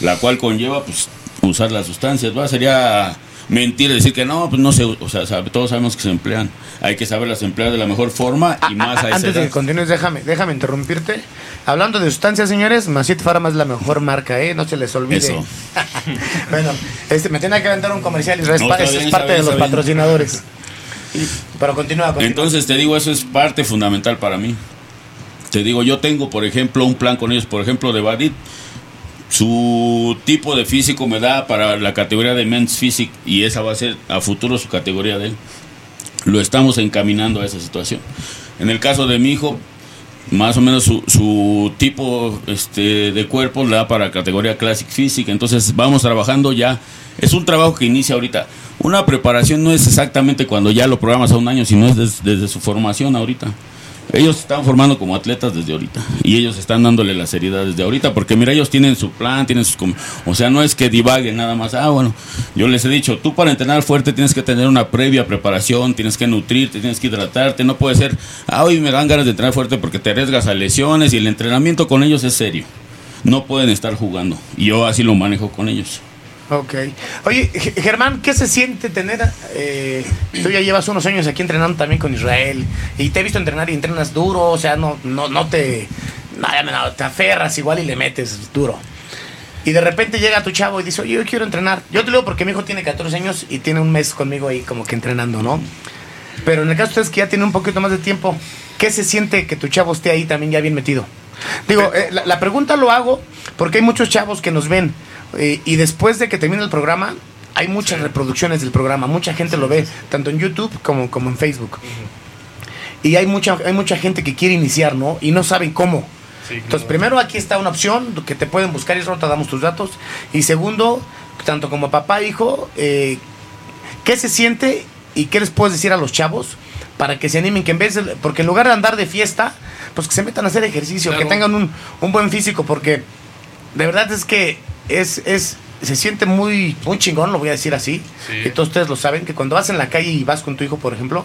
la 0.00 0.16
cual 0.16 0.38
conlleva, 0.38 0.84
pues, 0.84 1.08
usar 1.42 1.72
las 1.72 1.86
sustancias, 1.86 2.36
¿va? 2.36 2.46
Sería 2.46 3.16
mentir 3.50 3.92
decir 3.92 4.12
que 4.12 4.24
no, 4.24 4.48
pues 4.48 4.62
no 4.62 4.72
se, 4.72 4.84
o 4.84 5.08
sea, 5.08 5.44
todos 5.44 5.70
sabemos 5.70 5.96
que 5.96 6.02
se 6.02 6.10
emplean. 6.10 6.48
Hay 6.80 6.96
que 6.96 7.04
saberlas 7.04 7.42
emplear 7.42 7.72
de 7.72 7.78
la 7.78 7.86
mejor 7.86 8.10
forma 8.10 8.58
y 8.70 8.74
más 8.76 9.02
a, 9.04 9.08
esa 9.08 9.16
Antes 9.16 9.34
de 9.34 9.42
que 9.42 9.50
continúes, 9.50 9.88
déjame, 9.88 10.22
déjame 10.22 10.52
interrumpirte. 10.52 11.20
Hablando 11.66 11.98
de 12.00 12.10
sustancias, 12.10 12.48
señores, 12.48 12.88
Macit 12.88 13.20
Pharma 13.20 13.48
es 13.48 13.56
la 13.56 13.64
mejor 13.64 14.00
marca, 14.00 14.40
¿eh? 14.40 14.54
No 14.54 14.66
se 14.66 14.76
les 14.76 14.94
olvide. 14.94 15.18
Eso. 15.18 15.44
bueno, 16.50 16.70
este, 17.10 17.28
me 17.28 17.40
tiene 17.40 17.60
que 17.60 17.68
aventar 17.68 17.92
un 17.92 18.00
comercial, 18.00 18.38
No, 18.38 18.54
es 18.54 18.60
bien, 18.92 19.10
parte 19.10 19.32
de 19.32 19.38
los 19.38 19.48
bien. 19.48 19.58
patrocinadores. 19.58 20.42
Y- 21.12 21.26
pero 21.58 21.74
continúa, 21.74 22.06
continúa. 22.06 22.28
Entonces 22.28 22.66
te 22.66 22.74
digo, 22.74 22.96
eso 22.96 23.10
es 23.10 23.24
parte 23.24 23.64
fundamental 23.64 24.16
para 24.18 24.38
mí. 24.38 24.54
Te 25.50 25.64
digo, 25.64 25.82
yo 25.82 25.98
tengo, 25.98 26.30
por 26.30 26.44
ejemplo, 26.44 26.84
un 26.84 26.94
plan 26.94 27.16
con 27.16 27.32
ellos, 27.32 27.46
por 27.46 27.60
ejemplo, 27.60 27.92
de 27.92 28.00
Badit. 28.00 28.32
Su 29.30 30.16
tipo 30.24 30.56
de 30.56 30.64
físico 30.66 31.06
me 31.06 31.20
da 31.20 31.46
para 31.46 31.76
la 31.76 31.94
categoría 31.94 32.34
de 32.34 32.44
Men's 32.44 32.76
Physique 32.76 33.12
y 33.24 33.44
esa 33.44 33.62
va 33.62 33.72
a 33.72 33.76
ser 33.76 33.96
a 34.08 34.20
futuro 34.20 34.58
su 34.58 34.68
categoría 34.68 35.18
de 35.18 35.28
él. 35.28 35.36
Lo 36.24 36.40
estamos 36.40 36.78
encaminando 36.78 37.40
a 37.40 37.46
esa 37.46 37.60
situación. 37.60 38.00
En 38.58 38.68
el 38.70 38.80
caso 38.80 39.06
de 39.06 39.18
mi 39.20 39.30
hijo, 39.30 39.58
más 40.32 40.56
o 40.56 40.60
menos 40.60 40.84
su, 40.84 41.02
su 41.06 41.72
tipo 41.78 42.38
este, 42.48 43.12
de 43.12 43.26
cuerpo 43.26 43.64
le 43.64 43.76
da 43.76 43.86
para 43.88 44.10
categoría 44.10 44.58
Classic 44.58 44.88
Physique. 44.88 45.30
Entonces 45.30 45.74
vamos 45.76 46.02
trabajando 46.02 46.52
ya. 46.52 46.80
Es 47.18 47.32
un 47.32 47.44
trabajo 47.44 47.74
que 47.74 47.84
inicia 47.86 48.16
ahorita. 48.16 48.46
Una 48.80 49.06
preparación 49.06 49.62
no 49.62 49.70
es 49.72 49.86
exactamente 49.86 50.46
cuando 50.46 50.70
ya 50.72 50.86
lo 50.88 50.98
programas 50.98 51.30
a 51.32 51.36
un 51.36 51.46
año, 51.48 51.64
sino 51.64 51.86
es 51.86 51.96
des- 51.96 52.24
desde 52.24 52.48
su 52.48 52.60
formación 52.60 53.14
ahorita. 53.14 53.46
Ellos 54.12 54.38
están 54.40 54.64
formando 54.64 54.98
como 54.98 55.14
atletas 55.14 55.54
desde 55.54 55.72
ahorita. 55.72 56.04
Y 56.22 56.36
ellos 56.36 56.58
están 56.58 56.82
dándole 56.82 57.14
la 57.14 57.26
seriedad 57.26 57.64
desde 57.64 57.82
ahorita 57.82 58.12
porque 58.14 58.36
mira 58.36 58.52
ellos 58.52 58.70
tienen 58.70 58.96
su 58.96 59.10
plan 59.10 59.46
tienen 59.46 59.64
sus 59.64 59.76
o 60.26 60.34
sea 60.34 60.50
no 60.50 60.62
es 60.62 60.74
que 60.74 60.88
divaguen 60.90 61.36
nada 61.36 61.54
más 61.54 61.74
ah 61.74 61.88
bueno 61.90 62.14
yo 62.54 62.68
les 62.68 62.84
he 62.84 62.88
dicho 62.88 63.18
tú 63.18 63.34
para 63.34 63.50
entrenar 63.50 63.82
fuerte 63.82 64.12
tienes 64.12 64.34
que 64.34 64.42
tener 64.42 64.66
una 64.66 64.88
previa 64.88 65.26
preparación 65.26 65.94
tienes 65.94 66.16
que 66.18 66.26
nutrirte 66.26 66.80
tienes 66.80 67.00
que 67.00 67.06
hidratarte 67.06 67.64
no 67.64 67.76
puede 67.76 67.96
ser 67.96 68.16
ah 68.46 68.64
hoy 68.64 68.80
me 68.80 68.90
dan 68.90 69.08
ganas 69.08 69.24
de 69.24 69.32
entrenar 69.32 69.54
fuerte 69.54 69.78
porque 69.78 69.98
te 69.98 70.10
arriesgas 70.10 70.46
a 70.46 70.54
lesiones 70.54 71.12
y 71.12 71.18
el 71.18 71.26
entrenamiento 71.26 71.88
con 71.88 72.02
ellos 72.02 72.24
es 72.24 72.34
serio 72.34 72.64
no 73.24 73.44
pueden 73.44 73.70
estar 73.70 73.94
jugando 73.94 74.36
y 74.56 74.66
yo 74.66 74.86
así 74.86 75.02
lo 75.02 75.14
manejo 75.14 75.50
con 75.50 75.68
ellos 75.68 76.00
Ok. 76.50 76.74
Oye, 77.26 77.46
Germán, 77.80 78.20
¿qué 78.22 78.34
se 78.34 78.48
siente 78.48 78.90
tener... 78.90 79.20
eh, 79.54 80.04
tú 80.42 80.50
ya 80.50 80.60
llevas 80.60 80.88
unos 80.88 81.06
años 81.06 81.26
aquí 81.28 81.42
entrenando 81.42 81.76
también 81.78 82.00
con 82.00 82.12
Israel 82.12 82.64
y 82.98 83.10
te 83.10 83.20
he 83.20 83.22
visto 83.22 83.38
entrenar 83.38 83.70
y 83.70 83.74
entrenas 83.74 84.12
duro, 84.12 84.50
o 84.50 84.58
sea, 84.58 84.76
no, 84.76 84.98
no, 85.04 85.28
no 85.28 85.46
te... 85.46 85.86
Me- 86.36 86.70
no, 86.72 86.90
te 86.92 87.04
aferras 87.04 87.56
igual 87.58 87.78
y 87.78 87.84
le 87.84 87.94
metes 87.96 88.52
duro. 88.52 88.78
Y 89.64 89.72
de 89.72 89.80
repente 89.80 90.18
llega 90.18 90.42
tu 90.42 90.50
chavo 90.52 90.80
y 90.80 90.84
dice, 90.84 91.02
oye, 91.02 91.14
yo 91.14 91.24
quiero 91.24 91.44
entrenar. 91.44 91.82
Yo 91.92 92.00
te 92.04 92.06
lo 92.10 92.18
digo 92.18 92.24
porque 92.24 92.44
mi 92.44 92.50
hijo 92.52 92.64
tiene 92.64 92.82
14 92.82 93.14
años 93.14 93.46
y 93.48 93.58
tiene 93.58 93.78
un 93.80 93.92
mes 93.92 94.14
conmigo 94.14 94.48
ahí 94.48 94.60
como 94.60 94.84
que 94.84 94.94
entrenando, 94.94 95.42
¿no? 95.42 95.60
Pero 96.46 96.62
en 96.62 96.70
el 96.70 96.76
caso 96.76 96.86
de 96.86 96.90
ustedes 97.02 97.10
que 97.10 97.18
ya 97.18 97.28
tienen 97.28 97.44
un 97.46 97.52
poquito 97.52 97.80
más 97.80 97.90
de 97.90 97.98
tiempo, 97.98 98.34
¿qué 98.78 98.90
se 98.90 99.04
siente 99.04 99.46
que 99.46 99.56
tu 99.56 99.68
chavo 99.68 99.92
esté 99.92 100.10
ahí 100.10 100.24
también 100.24 100.50
ya 100.50 100.60
bien 100.62 100.72
metido? 100.74 101.04
Digo, 101.68 101.92
eh, 101.94 102.08
la, 102.10 102.24
la 102.24 102.40
pregunta 102.40 102.76
lo 102.76 102.90
hago 102.90 103.22
porque 103.58 103.78
hay 103.78 103.84
muchos 103.84 104.08
chavos 104.08 104.40
que 104.40 104.50
nos 104.50 104.68
ven 104.68 104.94
eh, 105.38 105.60
y 105.64 105.76
después 105.76 106.18
de 106.18 106.28
que 106.28 106.38
termine 106.38 106.62
el 106.62 106.70
programa, 106.70 107.14
hay 107.54 107.68
muchas 107.68 108.00
reproducciones 108.00 108.60
del 108.60 108.70
programa, 108.70 109.06
mucha 109.06 109.34
gente 109.34 109.56
lo 109.56 109.68
ve, 109.68 109.86
tanto 110.08 110.30
en 110.30 110.38
YouTube 110.38 110.70
como, 110.82 111.10
como 111.10 111.30
en 111.30 111.36
Facebook. 111.36 111.78
Y 113.02 113.16
hay 113.16 113.26
mucha, 113.26 113.58
hay 113.64 113.72
mucha 113.72 113.96
gente 113.96 114.22
que 114.22 114.34
quiere 114.34 114.54
iniciar, 114.54 114.94
¿no? 114.94 115.18
Y 115.20 115.32
no 115.32 115.42
saben 115.42 115.72
cómo. 115.72 116.06
Entonces, 116.50 116.86
primero 116.86 117.18
aquí 117.18 117.38
está 117.38 117.58
una 117.58 117.70
opción 117.70 118.14
que 118.26 118.34
te 118.34 118.46
pueden 118.46 118.72
buscar 118.72 118.96
y 118.96 119.00
te 119.02 119.26
damos 119.26 119.48
tus 119.48 119.60
datos. 119.60 119.90
Y 120.32 120.42
segundo, 120.42 121.00
tanto 121.44 121.70
como 121.70 121.90
papá 121.90 122.20
e 122.20 122.28
hijo, 122.28 122.68
eh, 122.76 123.18
¿qué 124.04 124.16
se 124.16 124.28
siente 124.28 124.84
y 125.14 125.26
qué 125.26 125.40
les 125.40 125.50
puedes 125.50 125.72
decir 125.74 125.92
a 125.92 125.96
los 125.96 126.12
chavos 126.12 126.56
para 126.98 127.18
que 127.18 127.28
se 127.28 127.38
animen? 127.38 127.62
Que 127.62 127.70
en 127.70 127.78
vez 127.78 127.94
de, 127.94 128.02
porque 128.16 128.42
en 128.42 128.48
lugar 128.48 128.66
de 128.66 128.72
andar 128.72 128.96
de 128.96 129.06
fiesta, 129.06 129.54
pues 129.94 130.08
que 130.08 130.14
se 130.14 130.22
metan 130.22 130.44
a 130.44 130.48
hacer 130.48 130.64
ejercicio, 130.64 131.12
Claro. 131.12 131.24
que 131.24 131.28
tengan 131.30 131.54
un, 131.54 131.70
un 132.00 132.12
buen 132.12 132.30
físico, 132.30 132.64
porque 132.64 133.02
de 133.74 133.86
verdad 133.86 134.10
es 134.12 134.24
que 134.24 134.58
es, 134.88 135.18
es, 135.26 135.56
se 135.82 135.96
siente 135.96 136.26
muy, 136.26 136.76
muy 136.84 136.98
chingón, 136.98 137.32
lo 137.32 137.38
voy 137.38 137.48
a 137.48 137.52
decir 137.52 137.74
así. 137.74 138.02
Sí. 138.26 138.42
Y 138.46 138.50
todos 138.50 138.68
ustedes 138.68 138.88
lo 138.88 138.96
saben, 138.96 139.24
que 139.24 139.34
cuando 139.34 139.54
vas 139.54 139.70
en 139.70 139.78
la 139.78 139.88
calle 139.88 140.10
y 140.10 140.24
vas 140.24 140.42
con 140.42 140.56
tu 140.56 140.64
hijo, 140.64 140.76
por 140.78 140.92
ejemplo, 140.94 141.24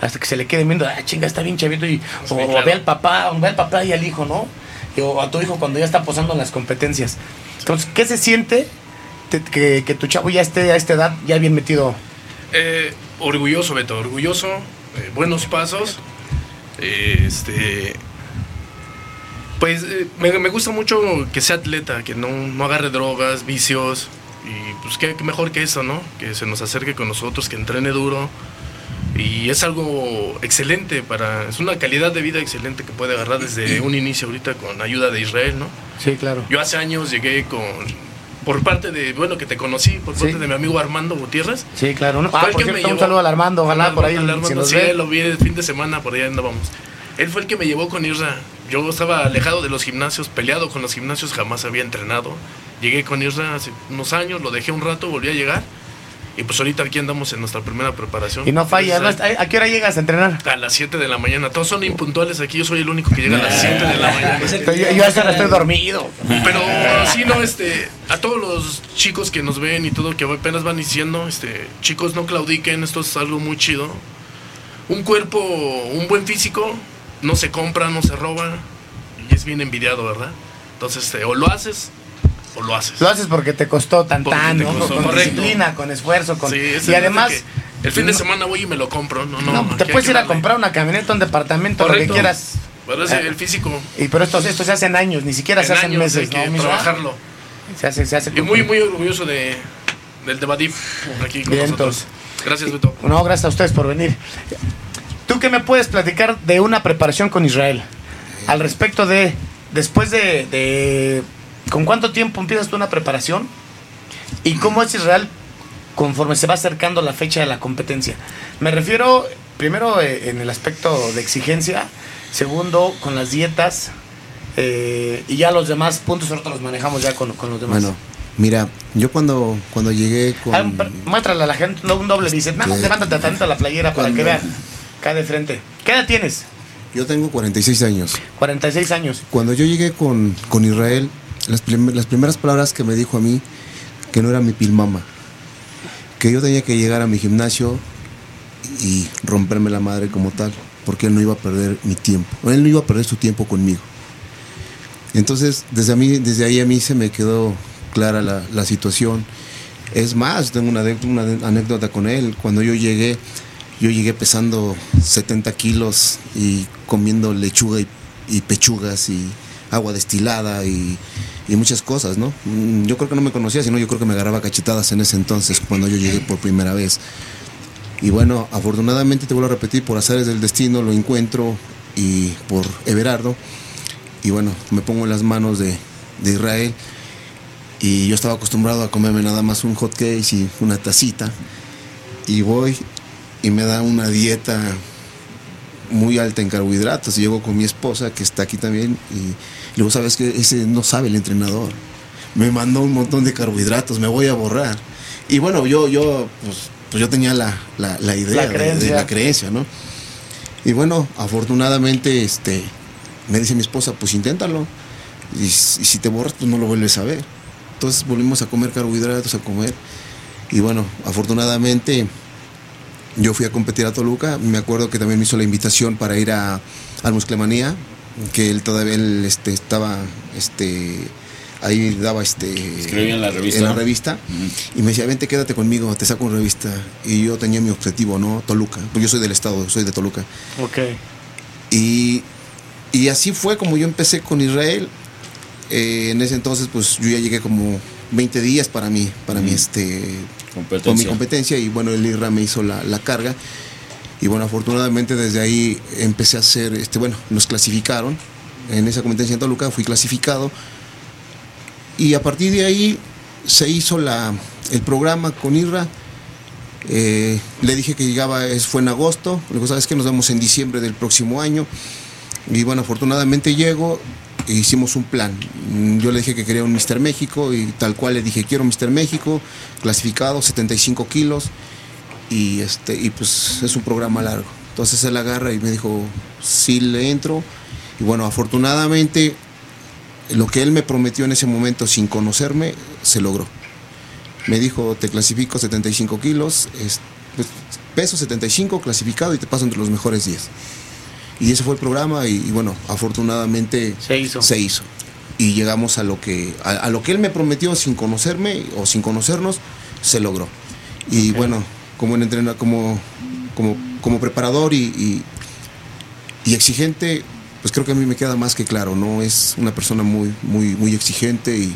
hasta 0.00 0.18
que 0.18 0.26
se 0.26 0.36
le 0.36 0.46
queden 0.46 0.68
viendo, 0.68 0.86
ah, 0.86 0.96
chinga, 1.04 1.26
está 1.26 1.42
bien 1.42 1.56
chavito, 1.56 1.86
y, 1.86 2.00
o, 2.28 2.34
o 2.34 2.64
ve 2.64 2.72
al 2.72 2.80
papá, 2.82 3.30
o 3.30 3.38
ve 3.40 3.48
al 3.48 3.54
papá 3.56 3.84
y 3.84 3.92
al 3.92 4.04
hijo, 4.04 4.24
¿no? 4.24 4.46
Y- 4.96 5.00
o 5.00 5.20
a 5.20 5.30
tu 5.30 5.40
hijo 5.42 5.56
cuando 5.58 5.78
ya 5.78 5.84
está 5.84 6.02
posando 6.04 6.32
en 6.34 6.38
las 6.38 6.50
competencias. 6.50 7.16
Entonces, 7.60 7.88
¿qué 7.94 8.04
se 8.06 8.16
siente 8.18 8.68
te- 9.30 9.42
que, 9.42 9.82
que 9.86 9.94
tu 9.94 10.06
chavo 10.06 10.28
ya 10.30 10.40
esté 10.42 10.70
a 10.72 10.76
esta 10.76 10.92
edad 10.92 11.14
ya 11.26 11.38
bien 11.38 11.54
metido? 11.54 11.94
Eh, 12.52 12.92
orgulloso, 13.20 13.74
Beto, 13.74 13.98
orgulloso. 13.98 14.48
eh, 14.96 15.10
buenos 15.14 15.46
pasos. 15.46 15.98
eh, 16.78 17.24
este. 17.26 17.94
Pues 19.60 19.82
eh, 19.84 20.06
me, 20.18 20.36
me 20.38 20.48
gusta 20.48 20.70
mucho 20.70 21.00
que 21.32 21.40
sea 21.40 21.56
atleta, 21.56 22.02
que 22.02 22.14
no, 22.14 22.28
no 22.28 22.64
agarre 22.64 22.90
drogas, 22.90 23.46
vicios. 23.46 24.08
Y 24.44 24.82
pues 24.82 24.98
qué, 24.98 25.14
qué 25.16 25.24
mejor 25.24 25.52
que 25.52 25.62
eso, 25.62 25.82
¿no? 25.82 26.02
Que 26.18 26.34
se 26.34 26.44
nos 26.46 26.60
acerque 26.60 26.94
con 26.94 27.08
nosotros, 27.08 27.48
que 27.48 27.56
entrene 27.56 27.90
duro. 27.90 28.28
Y 29.16 29.48
es 29.48 29.62
algo 29.62 30.36
excelente 30.42 31.02
para. 31.02 31.48
Es 31.48 31.60
una 31.60 31.78
calidad 31.78 32.12
de 32.12 32.20
vida 32.20 32.40
excelente 32.40 32.82
que 32.84 32.92
puede 32.92 33.14
agarrar 33.14 33.38
desde 33.38 33.80
un 33.80 33.94
inicio 33.94 34.26
ahorita 34.26 34.54
con 34.54 34.82
ayuda 34.82 35.10
de 35.10 35.20
Israel, 35.20 35.58
¿no? 35.58 35.68
Sí, 35.98 36.16
claro. 36.16 36.44
Yo 36.50 36.60
hace 36.60 36.76
años 36.76 37.10
llegué 37.10 37.44
con. 37.44 37.60
Por 38.44 38.62
parte 38.62 38.90
de. 38.90 39.12
Bueno, 39.14 39.38
que 39.38 39.46
te 39.46 39.56
conocí, 39.56 39.92
por 40.04 40.14
parte 40.14 40.32
Sí. 40.32 40.38
de 40.38 40.46
mi 40.48 40.52
amigo 40.52 40.78
Armando 40.80 41.14
Gutiérrez. 41.14 41.64
Sí, 41.76 41.94
claro. 41.94 42.28
Ah, 42.32 42.48
por 42.50 42.62
cierto, 42.62 42.74
un 42.74 42.80
llevó- 42.90 42.98
saludo 42.98 43.18
al 43.20 43.26
Armando, 43.26 43.62
ojalá 43.64 43.94
por 43.94 44.04
ahí 44.04 44.16
al 44.16 44.24
si 44.26 44.30
Armando, 44.30 44.54
nos 44.56 44.68
sí, 44.68 44.74
ve. 44.76 44.92
lo 44.94 45.06
vi 45.06 45.20
el 45.20 45.38
fin 45.38 45.54
de 45.54 45.62
semana, 45.62 46.02
por 46.02 46.14
andábamos. 46.16 46.70
Él 47.16 47.28
fue 47.30 47.42
el 47.42 47.46
que 47.46 47.56
me 47.56 47.66
llevó 47.66 47.88
con 47.88 48.04
Isra. 48.04 48.36
Yo 48.70 48.88
estaba 48.88 49.24
alejado 49.24 49.62
de 49.62 49.68
los 49.68 49.82
gimnasios, 49.84 50.28
peleado 50.28 50.70
con 50.70 50.82
los 50.82 50.94
gimnasios, 50.94 51.32
jamás 51.32 51.64
había 51.64 51.82
entrenado. 51.82 52.34
Llegué 52.80 53.04
con 53.04 53.22
Isra 53.22 53.54
hace 53.54 53.70
unos 53.90 54.12
años, 54.12 54.42
lo 54.42 54.50
dejé 54.50 54.72
un 54.72 54.80
rato, 54.80 55.08
volví 55.08 55.28
a 55.28 55.34
llegar. 55.34 55.62
Y 56.36 56.42
pues 56.42 56.58
ahorita 56.58 56.82
aquí 56.82 56.98
andamos 56.98 57.32
en 57.32 57.40
nuestra 57.40 57.60
primera 57.60 57.92
preparación. 57.92 58.48
Y 58.48 58.50
no 58.50 58.66
falla. 58.66 58.98
¿no? 58.98 59.08
¿A 59.08 59.46
qué 59.46 59.56
hora 59.56 59.68
llegas 59.68 59.96
a 59.96 60.00
entrenar? 60.00 60.38
a 60.44 60.56
las 60.56 60.72
7 60.72 60.98
de 60.98 61.06
la 61.06 61.16
mañana. 61.16 61.50
Todos 61.50 61.68
son 61.68 61.84
impuntuales 61.84 62.40
aquí, 62.40 62.58
yo 62.58 62.64
soy 62.64 62.80
el 62.80 62.88
único 62.88 63.14
que 63.14 63.22
llega 63.22 63.38
a 63.38 63.42
las 63.42 63.60
7 63.60 63.86
de 63.86 63.96
la 63.98 64.10
mañana. 64.10 64.40
Yo, 64.40 64.96
yo 64.96 65.04
a 65.04 65.06
esa 65.06 65.20
hora 65.20 65.30
estoy 65.30 65.46
dormido. 65.46 66.10
Pero 66.26 66.60
sí, 67.12 67.24
no, 67.24 67.40
este, 67.40 67.88
a 68.08 68.18
todos 68.18 68.40
los 68.40 68.82
chicos 68.96 69.30
que 69.30 69.42
nos 69.44 69.60
ven 69.60 69.84
y 69.84 69.92
todo, 69.92 70.16
que 70.16 70.24
apenas 70.24 70.64
van 70.64 70.76
diciendo, 70.76 71.28
este, 71.28 71.68
chicos, 71.82 72.16
no 72.16 72.26
claudiquen, 72.26 72.82
esto 72.82 73.00
es 73.00 73.16
algo 73.16 73.38
muy 73.38 73.56
chido. 73.56 73.88
Un 74.88 75.04
cuerpo, 75.04 75.38
un 75.38 76.08
buen 76.08 76.26
físico, 76.26 76.74
no 77.24 77.36
se 77.36 77.50
compra, 77.50 77.90
no 77.90 78.02
se 78.02 78.14
roba, 78.16 78.56
y 79.30 79.34
es 79.34 79.44
bien 79.44 79.60
envidiado, 79.60 80.04
¿verdad? 80.04 80.30
Entonces, 80.74 81.04
este, 81.04 81.24
o 81.24 81.34
lo 81.34 81.48
haces, 81.50 81.90
o 82.56 82.62
lo 82.62 82.74
haces. 82.76 83.00
Lo 83.00 83.08
haces 83.08 83.26
porque 83.26 83.52
te 83.52 83.66
costó 83.68 84.04
tan 84.04 84.22
tan, 84.24 84.58
¿no? 84.58 84.72
costó, 84.78 84.94
Con 84.96 85.04
correcto. 85.04 85.30
disciplina, 85.30 85.74
con 85.74 85.90
esfuerzo, 85.90 86.38
con... 86.38 86.50
Sí, 86.50 86.60
y 86.86 86.94
además... 86.94 87.30
de 87.30 87.42
el 87.84 87.92
fin 87.92 88.06
de 88.06 88.14
semana 88.14 88.46
voy 88.46 88.62
y 88.62 88.66
me 88.66 88.76
lo 88.76 88.88
compro, 88.88 89.26
no, 89.26 89.42
no. 89.42 89.52
no, 89.62 89.76
te 89.76 89.84
puedes 89.84 90.08
ir 90.08 90.16
a 90.16 90.24
comprar 90.24 90.56
una 90.56 90.72
camioneta, 90.72 91.12
un 91.12 91.18
departamento, 91.18 91.82
lo 91.84 91.88
que 91.88 91.92
Correcto. 91.92 92.14
quieras. 92.14 92.54
Pero 92.86 93.04
es 93.04 93.12
Eh, 93.12 93.20
el 93.26 93.34
físico. 93.34 93.70
Y 93.98 94.08
pero 94.08 94.24
esto, 94.24 94.38
esto 94.38 94.64
se 94.64 94.72
hace 94.72 94.86
en 94.86 94.96
años, 94.96 95.22
ni 95.24 95.34
siquiera 95.34 95.62
se 95.62 95.72
En 95.72 95.78
hace 95.78 95.86
en 95.86 95.92
años 95.92 96.04
meses, 96.04 96.30
que 96.30 96.46
¿no? 96.48 96.62
Trabajarlo. 96.62 97.14
Se 97.78 97.86
hace, 97.86 98.06
se 98.06 98.16
hace 98.16 98.32
Y 98.34 98.40
muy, 98.40 98.62
muy 98.62 98.78
orgulloso 98.80 99.26
de, 99.26 99.56
del 100.24 100.40
Debadif 100.40 100.74
aquí 101.22 101.42
con 101.42 101.52
Bien, 101.52 101.64
nosotros. 101.70 102.06
Gracias, 102.44 102.72
Beto. 102.72 102.94
No, 103.02 103.22
gracias 103.22 103.44
a 103.44 103.48
ustedes 103.48 103.72
por 103.72 103.86
venir. 103.86 104.16
¿Tú 105.26 105.38
qué 105.40 105.48
me 105.50 105.60
puedes 105.60 105.88
platicar 105.88 106.38
de 106.40 106.60
una 106.60 106.82
preparación 106.82 107.28
con 107.30 107.44
Israel? 107.44 107.82
Al 108.46 108.60
respecto 108.60 109.06
de, 109.06 109.34
después 109.72 110.10
de, 110.10 110.46
de- 110.50 111.22
¿con 111.70 111.84
cuánto 111.84 112.12
tiempo 112.12 112.40
empiezas 112.40 112.68
tú 112.68 112.76
una 112.76 112.90
preparación? 112.90 113.48
¿Y 114.42 114.54
cómo 114.56 114.82
es 114.82 114.94
Israel 114.94 115.28
conforme 115.94 116.36
se 116.36 116.46
va 116.46 116.54
acercando 116.54 117.00
la 117.00 117.12
fecha 117.12 117.40
de 117.40 117.46
la 117.46 117.58
competencia? 117.58 118.14
Me 118.60 118.70
refiero, 118.70 119.24
primero, 119.56 120.00
eh, 120.02 120.28
en 120.28 120.40
el 120.40 120.50
aspecto 120.50 121.12
de 121.12 121.20
exigencia, 121.20 121.84
segundo, 122.30 122.94
con 123.00 123.14
las 123.14 123.30
dietas, 123.30 123.92
eh, 124.56 125.24
y 125.26 125.36
ya 125.36 125.50
los 125.50 125.66
demás 125.68 125.98
puntos 126.04 126.30
ahorita 126.30 126.50
los 126.50 126.60
manejamos 126.60 127.02
ya 127.02 127.14
con, 127.14 127.32
con 127.32 127.48
los 127.50 127.60
demás. 127.60 127.80
Bueno, 127.82 127.96
mira, 128.36 128.68
yo 128.94 129.10
cuando, 129.10 129.56
cuando 129.72 129.90
llegué 129.90 130.34
con... 130.44 130.54
Ah, 130.54 130.64
muéstrale 131.06 131.42
a 131.42 131.46
la 131.46 131.54
gente 131.54 131.80
no, 131.84 131.96
un 131.96 132.08
doble 132.08 132.28
bíceps. 132.30 132.58
Nada 132.58 132.76
levántate 132.76 133.18
tantito 133.18 133.46
la 133.46 133.56
playera 133.56 133.94
para 133.94 134.08
que 134.12 134.22
vean. 134.24 134.40
Acá 135.04 135.12
de 135.12 135.22
frente. 135.24 135.60
¿Qué 135.84 135.92
edad 135.92 136.06
tienes? 136.06 136.44
Yo 136.94 137.04
tengo 137.04 137.28
46 137.28 137.82
años. 137.82 138.14
46 138.38 138.90
años. 138.90 139.22
Cuando 139.28 139.52
yo 139.52 139.66
llegué 139.66 139.92
con, 139.92 140.34
con 140.48 140.64
Israel, 140.64 141.10
las, 141.46 141.60
prim- 141.60 141.90
las 141.92 142.06
primeras 142.06 142.38
palabras 142.38 142.72
que 142.72 142.84
me 142.84 142.94
dijo 142.94 143.18
a 143.18 143.20
mí, 143.20 143.42
que 144.12 144.22
no 144.22 144.30
era 144.30 144.40
mi 144.40 144.54
pilmama, 144.54 145.02
que 146.18 146.32
yo 146.32 146.40
tenía 146.40 146.62
que 146.62 146.78
llegar 146.78 147.02
a 147.02 147.06
mi 147.06 147.18
gimnasio 147.18 147.78
y 148.80 149.06
romperme 149.24 149.68
la 149.68 149.78
madre 149.78 150.08
como 150.08 150.30
tal, 150.30 150.54
porque 150.86 151.08
él 151.08 151.14
no 151.14 151.20
iba 151.20 151.34
a 151.34 151.36
perder 151.36 151.76
mi 151.84 151.96
tiempo, 151.96 152.50
él 152.50 152.62
no 152.62 152.68
iba 152.70 152.80
a 152.80 152.86
perder 152.86 153.04
su 153.04 153.16
tiempo 153.16 153.44
conmigo. 153.46 153.80
Entonces, 155.12 155.64
desde, 155.70 155.92
a 155.92 155.96
mí, 155.96 156.16
desde 156.16 156.46
ahí 156.46 156.60
a 156.60 156.64
mí 156.64 156.80
se 156.80 156.94
me 156.94 157.10
quedó 157.10 157.54
clara 157.92 158.22
la, 158.22 158.42
la 158.54 158.64
situación. 158.64 159.22
Es 159.92 160.14
más, 160.14 160.50
tengo 160.50 160.70
una, 160.70 160.80
una 161.04 161.46
anécdota 161.46 161.90
con 161.90 162.08
él. 162.08 162.34
Cuando 162.40 162.62
yo 162.62 162.72
llegué, 162.72 163.18
yo 163.80 163.90
llegué 163.90 164.14
pesando 164.14 164.76
70 165.02 165.52
kilos 165.52 166.18
y 166.34 166.66
comiendo 166.86 167.34
lechuga 167.34 167.80
y, 167.80 167.86
y 168.28 168.40
pechugas 168.42 169.08
y 169.08 169.28
agua 169.70 169.92
destilada 169.92 170.64
y, 170.64 170.96
y 171.48 171.56
muchas 171.56 171.82
cosas, 171.82 172.16
¿no? 172.16 172.32
Mm, 172.44 172.84
Yo 172.84 172.96
creo 172.96 173.08
que 173.08 173.16
no 173.16 173.22
me 173.22 173.32
conocía, 173.32 173.62
sino 173.62 173.78
yo 173.78 173.86
creo 173.88 173.98
que 173.98 174.06
me 174.06 174.14
agarraba 174.14 174.40
cachetadas 174.40 174.92
en 174.92 175.00
ese 175.00 175.16
entonces 175.16 175.60
cuando 175.68 175.88
yo 175.88 175.96
llegué 175.96 176.20
por 176.20 176.38
primera 176.38 176.74
vez. 176.74 177.00
Y 178.00 178.10
bueno, 178.10 178.48
afortunadamente 178.52 179.26
te 179.26 179.34
vuelvo 179.34 179.46
a 179.46 179.50
repetir, 179.50 179.82
por 179.82 179.96
azares 179.98 180.26
del 180.26 180.40
destino 180.40 180.82
lo 180.82 180.92
encuentro 180.92 181.56
y 181.96 182.28
por 182.48 182.66
Everardo. 182.86 183.34
Y 184.22 184.30
bueno, 184.30 184.52
me 184.70 184.80
pongo 184.80 185.04
en 185.04 185.10
las 185.10 185.22
manos 185.22 185.58
de, 185.58 185.76
de 186.22 186.32
Israel. 186.32 186.74
Y 187.80 188.06
yo 188.08 188.14
estaba 188.14 188.34
acostumbrado 188.34 188.82
a 188.82 188.90
comerme 188.90 189.22
nada 189.22 189.42
más 189.42 189.64
un 189.64 189.74
hot 189.74 189.94
cake 189.94 190.32
y 190.32 190.48
una 190.60 190.78
tacita. 190.78 191.30
Y 192.26 192.40
voy 192.42 192.76
y 193.44 193.50
me 193.50 193.64
da 193.64 193.82
una 193.82 194.08
dieta 194.08 194.60
muy 195.90 196.18
alta 196.18 196.42
en 196.42 196.48
carbohidratos. 196.48 197.16
Y 197.18 197.22
llego 197.22 197.42
con 197.42 197.56
mi 197.56 197.64
esposa, 197.64 198.10
que 198.12 198.22
está 198.22 198.42
aquí 198.42 198.56
también, 198.56 198.96
y 199.12 199.78
luego 199.78 199.90
sabes 199.90 200.16
que 200.16 200.28
ese 200.28 200.66
no 200.66 200.82
sabe 200.82 201.08
el 201.08 201.16
entrenador. 201.16 201.70
Me 202.34 202.50
mandó 202.50 202.80
un 202.80 202.92
montón 202.92 203.24
de 203.24 203.32
carbohidratos, 203.32 203.98
me 204.00 204.08
voy 204.08 204.26
a 204.26 204.34
borrar. 204.34 204.76
Y 205.28 205.38
bueno, 205.38 205.66
yo, 205.66 205.86
yo, 205.88 206.28
pues, 206.44 206.56
pues 206.90 207.00
yo 207.00 207.08
tenía 207.08 207.32
la, 207.34 207.56
la- 207.78 207.98
la 208.00 208.16
idea 208.16 208.34
La 208.36 208.42
de- 208.42 208.48
de, 208.48 208.54
creencia. 208.54 208.94
la 208.96 209.06
creencia, 209.06 209.50
¿no? 209.50 209.64
Y 210.64 210.72
bueno, 210.72 211.06
afortunadamente, 211.16 212.24
este, 212.24 212.62
me 213.28 213.38
dice 213.38 213.54
mi 213.54 213.60
esposa, 213.60 213.92
pues 213.92 214.14
inténtalo. 214.14 214.66
Y, 215.38 215.44
y 215.44 215.48
si 215.50 215.98
te 215.98 216.08
borras, 216.08 216.32
pues 216.32 216.50
no 216.50 216.58
lo 216.58 216.66
vuelves 216.66 216.96
a 216.98 217.04
ver. 217.04 217.22
Entonces 217.74 218.06
volvimos 218.06 218.40
a 218.42 218.46
comer 218.46 218.70
carbohidratos, 218.70 219.34
a 219.34 219.38
comer. 219.38 219.74
Y 220.50 220.60
bueno, 220.60 220.84
afortunadamente 221.04 222.06
yo 223.16 223.34
fui 223.34 223.46
a 223.46 223.50
competir 223.50 223.86
a 223.86 223.92
Toluca. 223.92 224.38
Me 224.38 224.58
acuerdo 224.58 224.90
que 224.90 224.98
también 224.98 225.18
me 225.18 225.24
hizo 225.24 225.36
la 225.36 225.42
invitación 225.44 225.96
para 225.96 226.18
ir 226.18 226.30
a, 226.32 226.60
al 227.02 227.12
Musclemanía, 227.12 227.74
que 228.32 228.50
él 228.50 228.62
todavía 228.62 228.94
él, 228.94 229.24
este, 229.24 229.52
estaba 229.52 229.98
este, 230.36 230.96
ahí 231.62 231.94
daba 232.00 232.22
este 232.22 232.52
Escribía 232.80 233.14
en 233.14 233.20
la 233.20 233.30
revista. 233.30 233.58
en 233.58 233.64
la 233.64 233.72
revista 233.72 234.18
y 234.76 234.82
me 234.82 234.88
decía 234.88 235.06
vente 235.06 235.26
quédate 235.26 235.54
conmigo 235.54 235.94
te 235.96 236.04
saco 236.04 236.24
una 236.26 236.36
revista 236.36 236.70
y 237.04 237.24
yo 237.24 237.38
tenía 237.38 237.60
mi 237.60 237.70
objetivo 237.70 238.18
no 238.18 238.42
Toluca 238.46 238.78
pues 238.92 239.02
yo 239.02 239.08
soy 239.08 239.20
del 239.20 239.32
estado 239.32 239.68
soy 239.70 239.84
de 239.84 239.90
Toluca 239.92 240.24
Ok. 240.62 240.78
y, 241.70 242.22
y 242.92 243.08
así 243.08 243.32
fue 243.32 243.56
como 243.56 243.76
yo 243.76 243.86
empecé 243.86 244.20
con 244.20 244.40
Israel. 244.40 244.88
Eh, 245.70 246.10
en 246.10 246.20
ese 246.22 246.34
entonces, 246.34 246.68
pues 246.72 246.98
yo 246.98 247.08
ya 247.08 247.18
llegué 247.18 247.40
como 247.40 247.80
20 248.12 248.40
días 248.40 248.68
para 248.68 248.90
mí, 248.90 249.10
para 249.26 249.40
mi 249.40 249.50
este, 249.50 250.04
Con 250.54 250.98
mi 250.98 251.04
competencia. 251.10 251.58
Y 251.58 251.68
bueno, 251.68 251.90
el 251.90 252.04
IRA 252.06 252.30
me 252.30 252.42
hizo 252.42 252.62
la, 252.62 252.82
la 252.84 252.98
carga. 252.98 253.34
Y 254.20 254.26
bueno, 254.28 254.44
afortunadamente 254.46 255.16
desde 255.16 255.40
ahí 255.40 255.78
empecé 255.98 256.36
a 256.36 256.40
hacer, 256.40 256.72
este, 256.74 256.98
bueno, 256.98 257.16
nos 257.30 257.46
clasificaron. 257.46 258.16
En 258.70 258.88
esa 258.88 259.02
competencia 259.02 259.34
en 259.34 259.40
Toluca 259.40 259.70
fui 259.70 259.84
clasificado. 259.84 260.50
Y 261.98 262.14
a 262.14 262.22
partir 262.22 262.52
de 262.52 262.64
ahí 262.64 262.98
se 263.46 263.68
hizo 263.68 263.98
la, 263.98 264.32
el 264.72 264.80
programa 264.80 265.30
con 265.32 265.54
IRA. 265.54 265.86
Eh, 266.88 267.38
le 267.62 267.76
dije 267.76 267.94
que 267.94 268.06
llegaba, 268.06 268.46
es- 268.46 268.66
fue 268.66 268.80
en 268.82 268.88
agosto. 268.88 269.40
Le 269.50 269.54
digo, 269.56 269.66
¿sabes 269.66 269.86
qué? 269.86 269.94
Nos 269.96 270.04
vemos 270.06 270.30
en 270.30 270.38
diciembre 270.40 270.80
del 270.80 270.94
próximo 270.94 271.40
año. 271.40 271.66
Y 272.50 272.62
bueno, 272.64 272.82
afortunadamente 272.82 273.54
llego 273.54 274.00
e 274.48 274.52
hicimos 274.52 274.96
un 274.96 275.04
plan. 275.04 275.32
Yo 276.00 276.12
le 276.12 276.18
dije 276.18 276.34
que 276.34 276.44
quería 276.44 276.64
un 276.64 276.72
Mister 276.72 277.00
México 277.00 277.52
y 277.54 277.66
tal 277.78 277.94
cual 277.96 278.14
le 278.14 278.22
dije, 278.22 278.44
quiero 278.44 278.64
Mister 278.64 278.90
México, 278.90 279.40
clasificado, 279.82 280.42
75 280.42 281.08
kilos. 281.08 281.44
Y, 282.30 282.60
este, 282.60 282.94
y 282.94 283.10
pues 283.10 283.62
es 283.62 283.76
un 283.76 283.82
programa 283.82 284.22
largo. 284.22 284.46
Entonces 284.70 285.02
él 285.04 285.16
agarra 285.16 285.52
y 285.52 285.58
me 285.58 285.70
dijo, 285.70 286.02
sí 286.42 286.80
le 286.80 287.10
entro. 287.10 287.42
Y 288.00 288.04
bueno, 288.04 288.24
afortunadamente 288.26 289.34
lo 290.30 290.46
que 290.46 290.62
él 290.62 290.72
me 290.72 290.82
prometió 290.82 291.24
en 291.26 291.32
ese 291.32 291.46
momento 291.46 291.86
sin 291.86 292.06
conocerme, 292.06 292.74
se 293.02 293.20
logró. 293.20 293.46
Me 294.46 294.58
dijo, 294.58 294.96
te 294.98 295.08
clasifico 295.08 295.58
75 295.58 296.18
kilos, 296.20 296.68
es- 296.80 297.00
pues, 297.36 297.48
peso 297.94 298.16
75, 298.16 298.80
clasificado 298.80 299.34
y 299.34 299.38
te 299.38 299.46
paso 299.46 299.64
entre 299.64 299.78
los 299.78 299.90
mejores 299.90 300.24
10. 300.24 300.48
Y 301.40 301.50
ese 301.52 301.62
fue 301.64 301.74
el 301.74 301.80
programa 301.80 302.26
y, 302.28 302.34
y 302.36 302.50
bueno, 302.52 302.74
afortunadamente 302.88 303.94
se 303.98 304.18
hizo. 304.18 304.42
Se 304.42 304.58
hizo. 304.58 304.82
Y 305.38 305.54
llegamos 305.54 305.98
a 305.98 306.04
lo 306.04 306.20
que 306.20 306.54
a, 306.64 306.70
a 306.70 306.90
lo 306.90 307.02
que 307.02 307.12
él 307.12 307.18
me 307.18 307.30
prometió 307.30 307.74
sin 307.74 307.94
conocerme 307.94 308.62
o 308.76 308.86
sin 308.86 309.02
conocernos, 309.02 309.58
se 310.00 310.20
logró. 310.20 310.48
Y 311.10 311.32
bueno, 311.32 311.62
como 311.98 312.14
en 312.14 312.22
entrenador, 312.22 312.56
como, 312.56 312.98
como, 313.56 313.76
como 314.00 314.20
preparador 314.20 314.72
y, 314.74 314.84
y, 314.84 315.22
y 316.44 316.54
exigente, 316.54 317.22
pues 317.62 317.72
creo 317.72 317.84
que 317.84 317.92
a 317.92 317.94
mí 317.94 318.06
me 318.06 318.14
queda 318.16 318.36
más 318.36 318.54
que 318.54 318.64
claro, 318.64 318.94
¿no? 318.94 319.22
Es 319.22 319.54
una 319.58 319.74
persona 319.74 320.02
muy, 320.02 320.32
muy, 320.42 320.76
muy 320.76 320.94
exigente 320.94 321.56
y. 321.58 321.74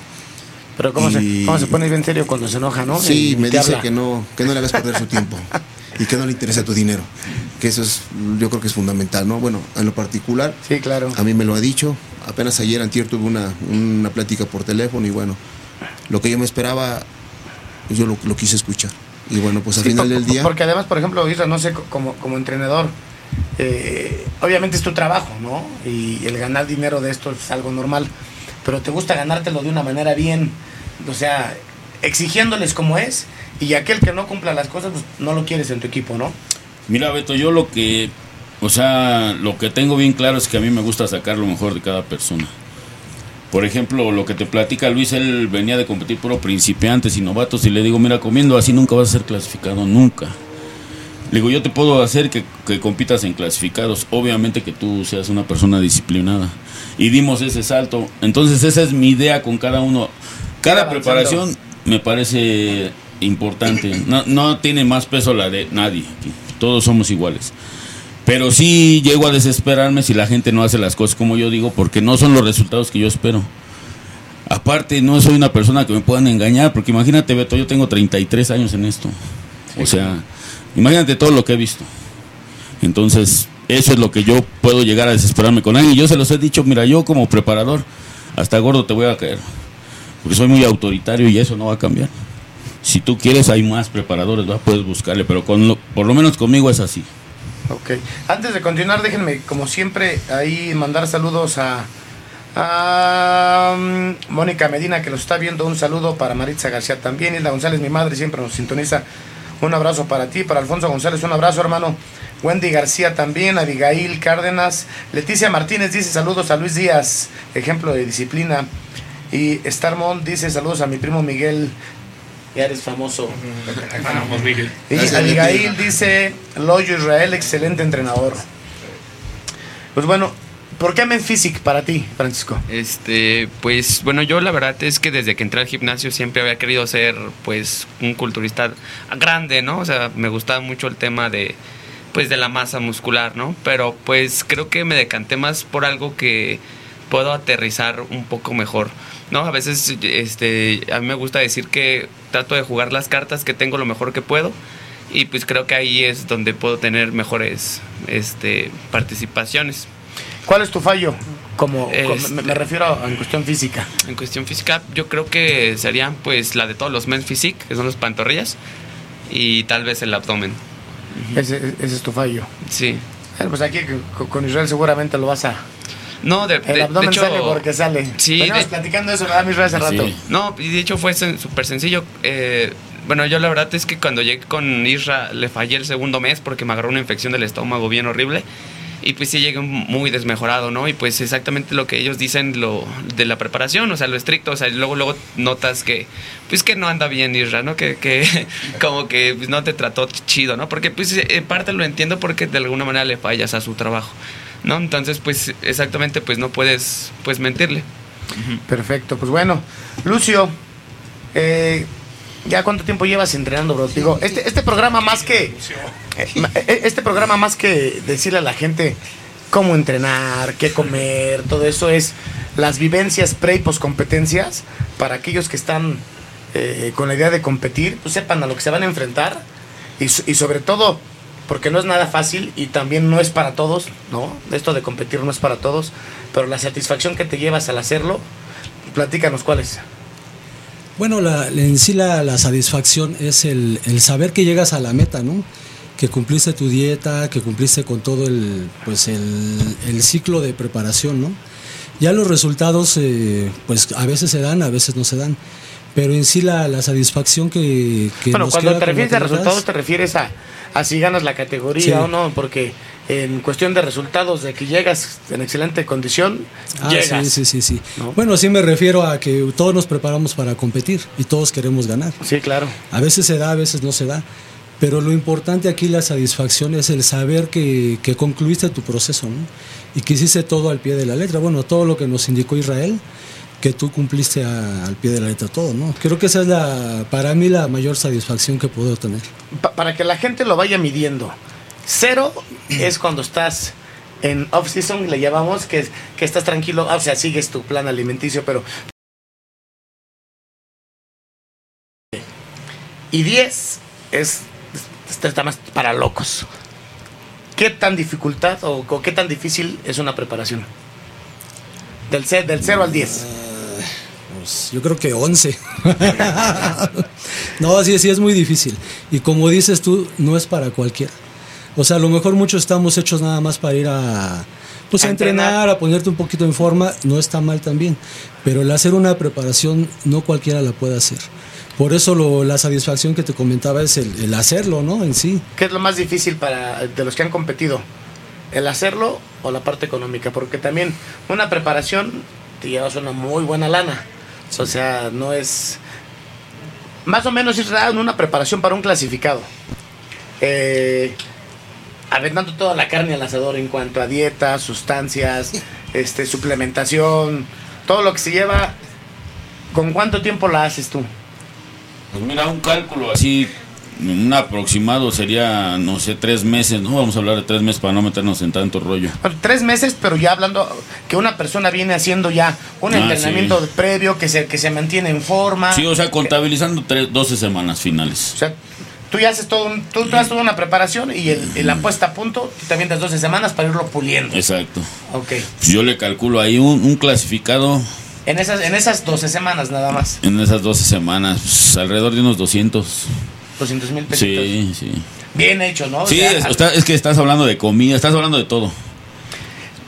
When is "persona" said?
42.02-42.46, 55.44-55.80, 75.52-75.87, 371.37-371.70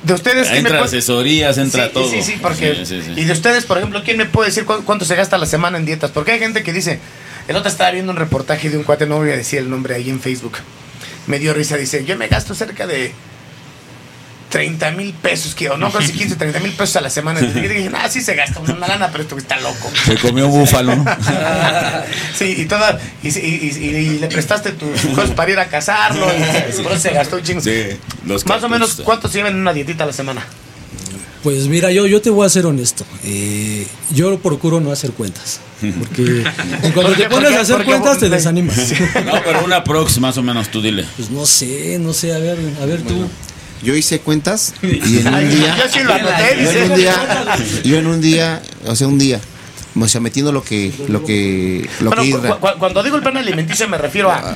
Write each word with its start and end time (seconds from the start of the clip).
de 0.02 0.14
ustedes, 0.14 0.44
¿quién 0.48 0.62
me 0.62 0.68
Entra 0.70 0.78
puede- 0.78 0.85
asesorías, 0.98 1.59
entra 1.59 1.87
Sí, 1.87 1.90
todo. 1.92 2.11
Sí, 2.11 2.22
sí, 2.22 2.35
porque. 2.40 2.85
Sí, 2.87 3.02
sí. 3.02 3.12
Y 3.16 3.24
de 3.24 3.33
ustedes, 3.33 3.64
por 3.66 3.78
ejemplo, 3.78 4.02
¿quién 4.04 4.16
me 4.16 4.26
puede 4.26 4.48
decir 4.48 4.64
cu- 4.64 4.83
cuánto 4.85 5.04
se 5.04 5.14
gasta 5.14 5.37
a 5.37 5.38
la 5.38 5.46
semana 5.46 5.76
en 5.78 5.85
dietas? 5.87 6.11
Porque 6.11 6.33
hay 6.33 6.38
gente 6.38 6.62
que 6.62 6.72
dice. 6.72 6.98
El 7.48 7.56
otro 7.56 7.68
estaba 7.68 7.90
viendo 7.90 8.12
un 8.12 8.18
reportaje 8.18 8.70
de 8.70 8.78
un 8.78 8.85
cuate, 8.85 9.06
no 9.06 9.16
voy 9.16 9.30
a 9.30 9.37
decir 9.37 9.59
el 9.59 9.68
nombre 9.70 9.94
ahí 9.94 10.09
en 10.09 10.20
Facebook. 10.20 10.52
Me 11.26 11.38
dio 11.38 11.52
risa, 11.52 11.76
dice: 11.76 12.04
Yo 12.04 12.16
me 12.16 12.28
gasto 12.28 12.54
cerca 12.54 12.87
de 12.87 13.12
30 14.51 14.91
mil 14.91 15.13
pesos, 15.15 15.55
que, 15.55 15.71
o 15.71 15.77
no, 15.77 15.91
casi 15.93 16.13
15, 16.13 16.37
30 16.37 16.61
mil 16.61 16.73
pesos 16.73 16.97
a 16.97 17.01
la 17.01 17.09
semana. 17.11 17.41
Y 17.41 17.47
dije: 17.61 17.91
Ah, 17.95 18.09
sí 18.11 18.21
se 18.21 18.35
gasta 18.35 18.61
una 18.61 18.87
lana, 18.87 19.09
pero 19.11 19.23
esto 19.23 19.39
está 19.39 19.59
loco. 19.61 19.91
Se 20.05 20.17
comió 20.17 20.49
búfalo, 20.49 20.97
¿no? 20.97 21.05
sí, 22.37 22.55
y 22.59 22.65
toda. 22.67 22.99
Y, 23.23 23.29
y- 23.29 23.71
y- 23.81 23.87
y 23.87 24.19
le 24.19 24.27
prestaste 24.29 24.73
tus 24.73 25.01
cosas 25.15 25.31
para 25.31 25.51
ir 25.53 25.59
a 25.59 25.67
cazarlo. 25.69 26.27
Y 26.27 26.83
por 26.83 26.93
eso 26.93 27.01
se 27.01 27.11
gastó 27.11 27.37
un 27.37 27.43
chingo. 27.43 27.61
Sí, 27.61 27.85
los 28.27 28.45
Más 28.47 28.63
o 28.63 28.69
menos. 28.69 29.01
¿cuánto 29.05 29.29
se 29.29 29.39
llevan 29.39 29.55
en 29.55 29.61
una 29.61 29.73
dietita 29.73 30.05
a 30.05 30.09
la 30.09 30.13
semana? 30.13 30.45
Pues 31.43 31.69
mira, 31.69 31.91
yo, 31.91 32.07
yo 32.07 32.21
te 32.21 32.29
voy 32.29 32.45
a 32.45 32.51
ser 32.51 32.67
honesto. 32.67 33.07
Eh, 33.25 33.87
yo 34.11 34.39
procuro 34.41 34.79
no 34.81 34.93
hacer 34.93 35.13
cuentas. 35.13 35.61
Porque 35.81 36.23
en 36.23 36.93
cuanto 36.93 37.03
¿Por 37.03 37.17
qué? 37.17 37.23
te 37.23 37.29
pones 37.31 37.45
Porque- 37.45 37.57
a 37.57 37.61
hacer 37.63 37.77
porque 37.77 37.91
cuentas 37.93 38.19
te 38.19 38.29
desanimas. 38.29 38.77
No, 39.25 39.33
pero 39.43 39.65
una 39.65 39.83
prox 39.83 40.19
más 40.21 40.37
o 40.37 40.43
menos, 40.43 40.69
tú 40.71 40.83
dile. 40.83 41.07
Pues 41.17 41.31
no 41.31 41.47
sé, 41.47 41.99
no 41.99 42.13
sé, 42.13 42.35
a 42.35 42.39
ver, 42.39 42.59
a 42.83 42.85
ver 42.85 43.01
tú. 43.03 43.27
Yo 43.83 43.95
hice 43.95 44.21
cuentas 44.21 44.75
y 44.83 45.19
en 45.19 45.35
un 45.35 45.49
día. 45.51 45.77
yo 45.77 45.85
sí 45.93 46.01
lo 46.05 46.14
anoté, 46.14 46.57
Yo 46.62 46.71
en 46.71 46.90
un 46.90 46.97
día, 46.97 47.14
yo 47.85 47.97
en 47.99 48.07
un 48.07 48.21
día, 48.21 48.63
o 48.87 48.94
sea, 48.96 49.07
un 49.09 49.19
día, 49.19 49.40
o 49.98 50.09
sea, 50.09 50.21
metiendo 50.21 50.52
lo 50.52 50.63
que, 50.63 50.92
lo 51.09 51.25
que, 51.25 51.88
lo 52.00 52.11
Bueno, 52.11 52.23
que 52.23 52.48
cu- 52.48 52.59
cu- 52.61 52.79
cuando 52.79 53.02
digo 53.02 53.17
el 53.17 53.23
plan 53.23 53.37
alimenticio 53.38 53.88
me 53.88 53.96
refiero 53.98 54.31
a 54.31 54.54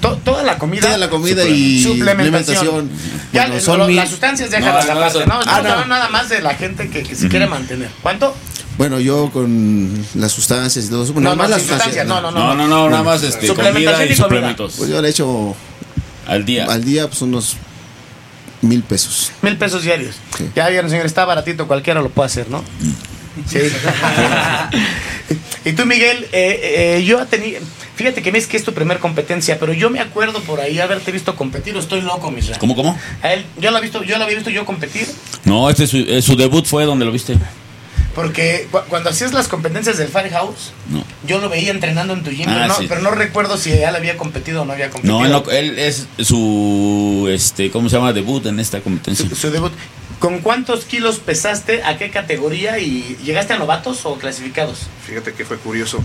to- 0.00 0.16
toda 0.24 0.42
la 0.42 0.56
comida. 0.58 0.82
Toda 0.82 0.98
la 0.98 1.10
comida 1.10 1.44
y 1.46 1.82
suplementación. 1.82 2.90
Ya, 3.32 3.46
Bueno, 3.48 3.60
son 3.60 3.78
lo- 3.78 3.86
mil- 3.86 3.96
las 3.96 4.08
sustancias 4.10 4.50
déjalas 4.50 4.86
No, 4.86 4.94
no, 4.94 5.00
aparte. 5.00 5.26
No, 5.26 5.34
Ah, 5.46 5.60
no. 5.62 5.84
nada 5.86 6.08
más 6.08 6.28
de 6.28 6.40
la 6.40 6.54
gente 6.54 6.88
que, 6.88 7.02
que 7.02 7.14
se 7.14 7.28
quiere 7.28 7.46
mantener. 7.46 7.90
¿Cuánto? 8.02 8.34
Bueno, 8.78 8.98
yo 8.98 9.30
con 9.32 10.04
las 10.14 10.32
sustancias 10.32 10.86
y 10.86 10.88
todo 10.88 11.04
eso, 11.04 11.12
No, 11.14 11.20
nada 11.20 11.36
más 11.36 11.48
no, 11.50 11.56
las 11.56 11.62
sustancias. 11.62 11.94
sustancias, 11.94 12.06
no, 12.22 12.30
No, 12.32 12.54
no, 12.54 12.66
no, 12.66 12.90
nada 12.90 13.02
más 13.04 13.22
este, 13.22 13.46
Suplementación 13.46 13.92
comida 13.98 14.12
y 14.12 14.16
suplementos. 14.16 14.74
Pues 14.78 14.90
yo 14.90 15.00
le 15.00 15.08
echo 15.10 15.54
Al 16.26 16.44
día. 16.44 16.64
al 16.66 16.82
día 16.84 17.06
pues 17.08 17.22
unos 17.22 17.56
mil 18.68 18.82
pesos. 18.82 19.32
Mil 19.42 19.56
pesos 19.56 19.82
diarios. 19.82 20.16
Sí. 20.36 20.48
Ya 20.54 20.68
vieron, 20.68 20.90
señor, 20.90 21.06
está 21.06 21.24
baratito, 21.24 21.66
cualquiera 21.66 22.00
lo 22.00 22.10
puede 22.10 22.26
hacer, 22.26 22.48
¿no? 22.48 22.62
Sí. 23.46 23.58
y 25.64 25.72
tú, 25.72 25.86
Miguel, 25.86 26.26
eh, 26.32 26.98
eh, 26.98 27.04
yo 27.04 27.24
tenía. 27.26 27.58
Fíjate 27.96 28.22
que 28.22 28.32
ves 28.32 28.46
que 28.46 28.56
es 28.56 28.64
tu 28.64 28.74
primer 28.74 28.98
competencia, 28.98 29.58
pero 29.58 29.72
yo 29.72 29.88
me 29.88 30.00
acuerdo 30.00 30.40
por 30.40 30.60
ahí 30.60 30.80
haberte 30.80 31.12
visto 31.12 31.36
competir, 31.36 31.76
o 31.76 31.80
estoy 31.80 32.00
loco, 32.00 32.30
Misra. 32.30 32.58
¿Cómo, 32.58 32.74
cómo? 32.74 32.98
A 33.22 33.32
él, 33.32 33.44
yo 33.58 33.70
lo, 33.70 33.78
he 33.78 33.80
visto, 33.80 34.02
yo 34.02 34.18
lo 34.18 34.24
había 34.24 34.36
visto 34.36 34.50
yo 34.50 34.64
competir, 34.64 35.06
No, 35.44 35.70
este 35.70 35.84
es 35.84 35.90
su, 35.90 35.98
eh, 35.98 36.22
su 36.22 36.36
debut 36.36 36.66
fue 36.66 36.84
donde 36.84 37.04
lo 37.04 37.12
viste. 37.12 37.36
Porque 38.14 38.68
cu- 38.70 38.80
cuando 38.88 39.10
hacías 39.10 39.32
las 39.32 39.48
competencias 39.48 39.98
del 39.98 40.08
Firehouse, 40.08 40.72
No. 40.88 41.04
yo 41.26 41.38
lo 41.40 41.48
veía 41.48 41.70
entrenando 41.70 42.12
en 42.14 42.22
tu 42.22 42.30
gym, 42.30 42.48
Ah, 42.48 42.54
pero, 42.54 42.66
no, 42.68 42.74
sí. 42.76 42.86
pero 42.88 43.00
no 43.02 43.10
recuerdo 43.10 43.56
si 43.58 43.72
él 43.72 43.94
había 43.94 44.16
competido 44.16 44.62
o 44.62 44.64
no 44.64 44.72
había 44.72 44.90
competido. 44.90 45.18
No, 45.18 45.24
él, 45.26 45.32
no- 45.32 45.50
él 45.50 45.78
es 45.78 46.06
su, 46.20 47.26
este, 47.30 47.70
¿cómo 47.70 47.88
se 47.88 47.96
llama? 47.96 48.12
Debut 48.12 48.44
en 48.46 48.60
esta 48.60 48.80
competencia. 48.80 49.28
su, 49.28 49.34
su 49.36 49.50
debut. 49.50 49.72
¿Con 50.18 50.38
cuántos 50.40 50.84
kilos 50.84 51.18
pesaste? 51.18 51.82
¿A 51.82 51.98
qué 51.98 52.10
categoría? 52.10 52.78
¿Y 52.78 53.16
llegaste 53.24 53.52
a 53.52 53.58
novatos 53.58 54.06
o 54.06 54.14
clasificados? 54.18 54.86
Fíjate 55.06 55.32
que 55.34 55.44
fue 55.44 55.58
curioso. 55.58 56.02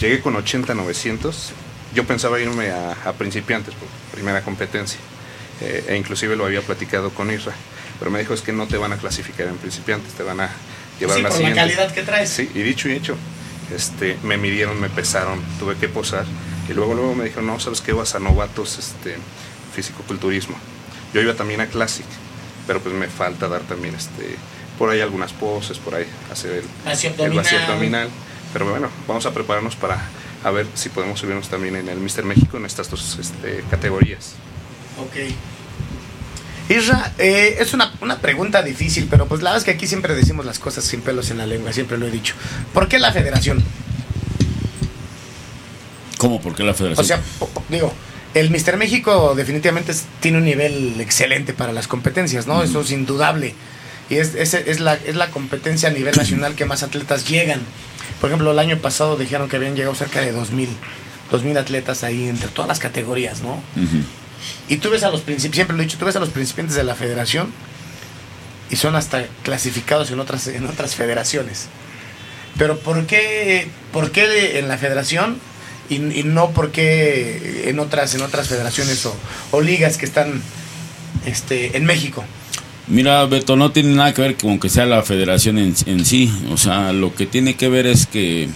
Llegué 0.00 0.20
con 0.20 0.34
80, 0.34 0.74
900. 0.74 1.52
Yo 1.94 2.04
pensaba 2.04 2.40
irme 2.40 2.70
a, 2.70 2.92
a 3.04 3.12
principiantes 3.12 3.74
por 3.74 3.86
primera 4.12 4.42
competencia. 4.42 4.98
Eh, 5.60 5.84
e 5.88 5.96
inclusive 5.96 6.34
lo 6.34 6.46
había 6.46 6.62
platicado 6.62 7.10
con 7.10 7.30
Isra. 7.32 7.52
Pero 8.00 8.10
me 8.10 8.18
dijo 8.18 8.34
es 8.34 8.40
que 8.40 8.52
no 8.52 8.66
te 8.66 8.76
van 8.76 8.92
a 8.92 8.96
clasificar 8.96 9.46
en 9.46 9.56
principiantes, 9.56 10.14
te 10.14 10.24
van 10.24 10.40
a 10.40 10.50
llevar 11.00 11.16
sí, 11.16 11.22
por 11.22 11.32
siguiente. 11.32 11.56
la 11.56 11.62
calidad 11.62 11.94
que 11.94 12.02
traes. 12.02 12.30
Sí, 12.30 12.50
y 12.54 12.62
dicho 12.62 12.88
y 12.88 12.92
hecho. 12.92 13.16
Este, 13.74 14.16
me 14.22 14.36
midieron, 14.36 14.80
me 14.80 14.90
pesaron, 14.90 15.40
tuve 15.58 15.76
que 15.76 15.88
posar. 15.88 16.24
Y 16.68 16.72
luego 16.72 16.94
luego 16.94 17.14
me 17.14 17.24
dijeron, 17.24 17.46
no, 17.46 17.60
¿sabes 17.60 17.80
qué? 17.80 17.92
Vas 17.92 18.14
a 18.14 18.18
novatos 18.18 18.78
este, 18.78 19.16
fisicoculturismo. 19.74 20.56
Yo 21.12 21.20
iba 21.20 21.34
también 21.34 21.60
a 21.60 21.66
Classic, 21.66 22.06
pero 22.66 22.80
pues 22.80 22.94
me 22.94 23.08
falta 23.08 23.48
dar 23.48 23.62
también 23.62 23.94
este, 23.94 24.36
por 24.78 24.90
ahí 24.90 25.00
algunas 25.00 25.32
poses, 25.32 25.78
por 25.78 25.94
ahí 25.94 26.06
hacer 26.32 26.52
el, 26.52 26.64
Vacío 26.84 27.10
el 27.18 27.32
vacío 27.32 27.58
abdominal. 27.58 27.64
abdominal. 27.66 28.08
Pero 28.52 28.70
bueno, 28.70 28.88
vamos 29.06 29.26
a 29.26 29.32
prepararnos 29.32 29.76
para 29.76 30.08
a 30.44 30.50
ver 30.50 30.66
si 30.74 30.90
podemos 30.90 31.18
subirnos 31.18 31.48
también 31.48 31.76
en 31.76 31.88
el 31.88 31.98
Mister 31.98 32.24
México 32.24 32.56
en 32.58 32.66
estas 32.66 32.90
dos 32.90 33.18
este, 33.18 33.64
categorías. 33.70 34.34
Ok. 35.00 35.32
Isra, 36.68 37.12
eh, 37.18 37.56
es 37.60 37.74
una, 37.74 37.92
una 38.00 38.18
pregunta 38.18 38.62
difícil, 38.62 39.06
pero 39.10 39.26
pues 39.26 39.42
la 39.42 39.50
verdad 39.50 39.58
es 39.58 39.64
que 39.64 39.72
aquí 39.72 39.86
siempre 39.86 40.14
decimos 40.14 40.46
las 40.46 40.58
cosas 40.58 40.84
sin 40.84 41.02
pelos 41.02 41.30
en 41.30 41.38
la 41.38 41.46
lengua, 41.46 41.72
siempre 41.72 41.98
lo 41.98 42.06
he 42.06 42.10
dicho. 42.10 42.34
¿Por 42.72 42.88
qué 42.88 42.98
la 42.98 43.12
federación? 43.12 43.62
¿Cómo? 46.18 46.40
¿Por 46.40 46.54
qué 46.54 46.62
la 46.62 46.72
O 46.72 46.74
federación? 46.74 47.06
sea, 47.06 47.20
po- 47.38 47.48
po- 47.48 47.62
digo, 47.68 47.92
el 48.34 48.50
Mister 48.50 48.76
México 48.76 49.34
definitivamente 49.36 49.92
es- 49.92 50.04
tiene 50.20 50.38
un 50.38 50.44
nivel 50.44 51.00
excelente 51.00 51.52
para 51.52 51.72
las 51.72 51.86
competencias, 51.86 52.46
¿no? 52.46 52.62
Eso 52.62 52.80
es 52.80 52.90
indudable. 52.90 53.54
Y 54.10 54.16
es, 54.16 54.34
es, 54.34 54.54
es 54.54 54.80
la, 54.80 54.94
es 54.94 55.16
la 55.16 55.30
competencia 55.30 55.88
a 55.88 55.92
nivel 55.92 56.16
nacional 56.16 56.54
que 56.54 56.64
más 56.64 56.82
atletas 56.82 57.28
llegan. 57.28 57.60
Por 58.20 58.30
ejemplo, 58.30 58.52
el 58.52 58.58
año 58.58 58.78
pasado 58.78 59.16
dijeron 59.16 59.48
que 59.48 59.56
habían 59.56 59.74
llegado 59.76 59.94
cerca 59.94 60.20
de 60.20 60.32
2.000, 60.34 60.68
2.000 61.30 61.58
atletas 61.58 62.04
ahí 62.04 62.28
entre 62.28 62.48
todas 62.48 62.68
las 62.68 62.78
categorías, 62.78 63.42
¿no? 63.42 63.54
Ujú. 63.76 64.02
Y 64.68 64.78
tú 64.78 64.90
ves 64.90 65.02
a 65.02 65.10
los 65.10 65.20
principiantes, 65.20 65.56
siempre 65.56 65.76
lo 65.76 65.82
he 65.82 65.86
dicho, 65.86 65.98
tú 65.98 66.04
ves 66.04 66.16
a 66.16 66.20
los 66.20 66.30
principiantes 66.30 66.76
de 66.76 66.84
la 66.84 66.94
federación 66.94 67.48
y 68.70 68.76
son 68.76 68.96
hasta 68.96 69.26
clasificados 69.42 70.10
en 70.10 70.20
otras, 70.20 70.46
en 70.48 70.66
otras 70.66 70.94
federaciones. 70.94 71.66
Pero 72.56 72.78
¿por 72.78 73.06
qué, 73.06 73.68
por 73.92 74.10
qué 74.10 74.58
en 74.58 74.68
la 74.68 74.78
federación 74.78 75.38
y, 75.88 75.96
y 75.96 76.22
no 76.24 76.50
por 76.50 76.70
qué 76.70 77.64
en 77.68 77.78
otras, 77.78 78.14
en 78.14 78.22
otras 78.22 78.48
federaciones 78.48 79.04
o, 79.06 79.14
o 79.50 79.60
ligas 79.60 79.96
que 79.96 80.06
están 80.06 80.42
este, 81.26 81.76
en 81.76 81.84
México? 81.84 82.24
Mira, 82.86 83.24
Beto, 83.24 83.56
no 83.56 83.72
tiene 83.72 83.94
nada 83.94 84.12
que 84.12 84.20
ver 84.20 84.36
con 84.36 84.60
que 84.60 84.68
sea 84.68 84.84
la 84.84 85.02
federación 85.02 85.58
en, 85.58 85.74
en 85.86 86.04
sí. 86.04 86.32
O 86.50 86.58
sea, 86.58 86.92
lo 86.92 87.14
que 87.14 87.26
tiene 87.26 87.54
que 87.54 87.68
ver 87.68 87.86
es 87.86 88.06
que, 88.06 88.48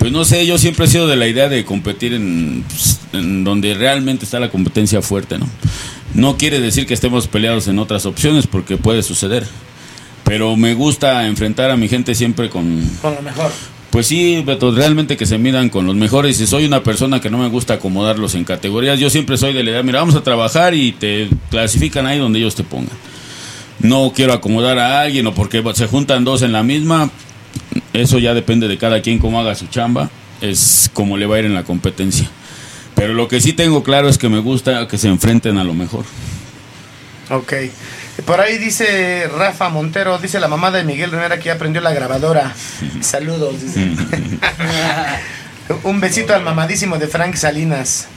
pues 0.00 0.12
no 0.12 0.24
sé, 0.24 0.46
yo 0.46 0.56
siempre 0.56 0.86
he 0.86 0.88
sido 0.88 1.06
de 1.06 1.16
la 1.16 1.28
idea 1.28 1.50
de 1.50 1.62
competir 1.66 2.14
en, 2.14 2.64
pues, 2.66 3.00
en 3.12 3.44
donde 3.44 3.74
realmente 3.74 4.24
está 4.24 4.40
la 4.40 4.48
competencia 4.48 5.02
fuerte, 5.02 5.38
¿no? 5.38 5.46
No 6.14 6.38
quiere 6.38 6.58
decir 6.58 6.86
que 6.86 6.94
estemos 6.94 7.28
peleados 7.28 7.68
en 7.68 7.78
otras 7.78 8.06
opciones, 8.06 8.46
porque 8.46 8.78
puede 8.78 9.02
suceder. 9.02 9.46
Pero 10.24 10.56
me 10.56 10.72
gusta 10.72 11.26
enfrentar 11.26 11.70
a 11.70 11.76
mi 11.76 11.86
gente 11.86 12.14
siempre 12.14 12.48
con, 12.48 12.82
Con 13.02 13.14
lo 13.14 13.20
mejor. 13.20 13.52
pues 13.90 14.06
sí, 14.06 14.42
Beto, 14.42 14.74
realmente 14.74 15.18
que 15.18 15.26
se 15.26 15.36
midan 15.36 15.68
con 15.68 15.84
los 15.84 15.94
mejores. 15.96 16.38
Si 16.38 16.46
soy 16.46 16.64
una 16.64 16.82
persona 16.82 17.20
que 17.20 17.28
no 17.28 17.36
me 17.36 17.48
gusta 17.48 17.74
acomodarlos 17.74 18.34
en 18.34 18.44
categorías, 18.44 18.98
yo 18.98 19.10
siempre 19.10 19.36
soy 19.36 19.52
de 19.52 19.62
la 19.62 19.70
idea, 19.70 19.82
mira, 19.82 20.00
vamos 20.00 20.14
a 20.14 20.22
trabajar 20.22 20.74
y 20.74 20.92
te 20.92 21.28
clasifican 21.50 22.06
ahí 22.06 22.18
donde 22.18 22.38
ellos 22.38 22.54
te 22.54 22.64
pongan. 22.64 22.96
No 23.80 24.14
quiero 24.16 24.32
acomodar 24.32 24.78
a 24.78 25.02
alguien 25.02 25.26
o 25.26 25.34
porque 25.34 25.62
se 25.74 25.86
juntan 25.86 26.24
dos 26.24 26.40
en 26.40 26.52
la 26.52 26.62
misma. 26.62 27.10
Eso 27.92 28.18
ya 28.18 28.34
depende 28.34 28.68
de 28.68 28.78
cada 28.78 29.02
quien 29.02 29.18
cómo 29.18 29.40
haga 29.40 29.54
su 29.54 29.66
chamba. 29.66 30.10
Es 30.40 30.90
como 30.92 31.16
le 31.16 31.26
va 31.26 31.36
a 31.36 31.38
ir 31.40 31.44
en 31.44 31.54
la 31.54 31.64
competencia. 31.64 32.28
Pero 32.94 33.14
lo 33.14 33.28
que 33.28 33.40
sí 33.40 33.52
tengo 33.52 33.82
claro 33.82 34.08
es 34.08 34.18
que 34.18 34.28
me 34.28 34.40
gusta 34.40 34.86
que 34.88 34.98
se 34.98 35.08
enfrenten 35.08 35.58
a 35.58 35.64
lo 35.64 35.74
mejor. 35.74 36.04
Ok. 37.30 37.52
Por 38.24 38.40
ahí 38.40 38.58
dice 38.58 39.28
Rafa 39.28 39.68
Montero, 39.68 40.18
dice 40.18 40.40
la 40.40 40.48
mamá 40.48 40.70
de 40.70 40.84
Miguel 40.84 41.10
Rivera 41.10 41.38
que 41.38 41.46
ya 41.46 41.54
aprendió 41.54 41.80
la 41.80 41.92
grabadora. 41.92 42.54
Saludos. 43.00 43.62
dice. 43.62 43.92
Un 45.84 46.00
besito 46.00 46.34
al 46.34 46.42
mamadísimo 46.42 46.98
de 46.98 47.06
Frank 47.06 47.36
Salinas. 47.36 48.08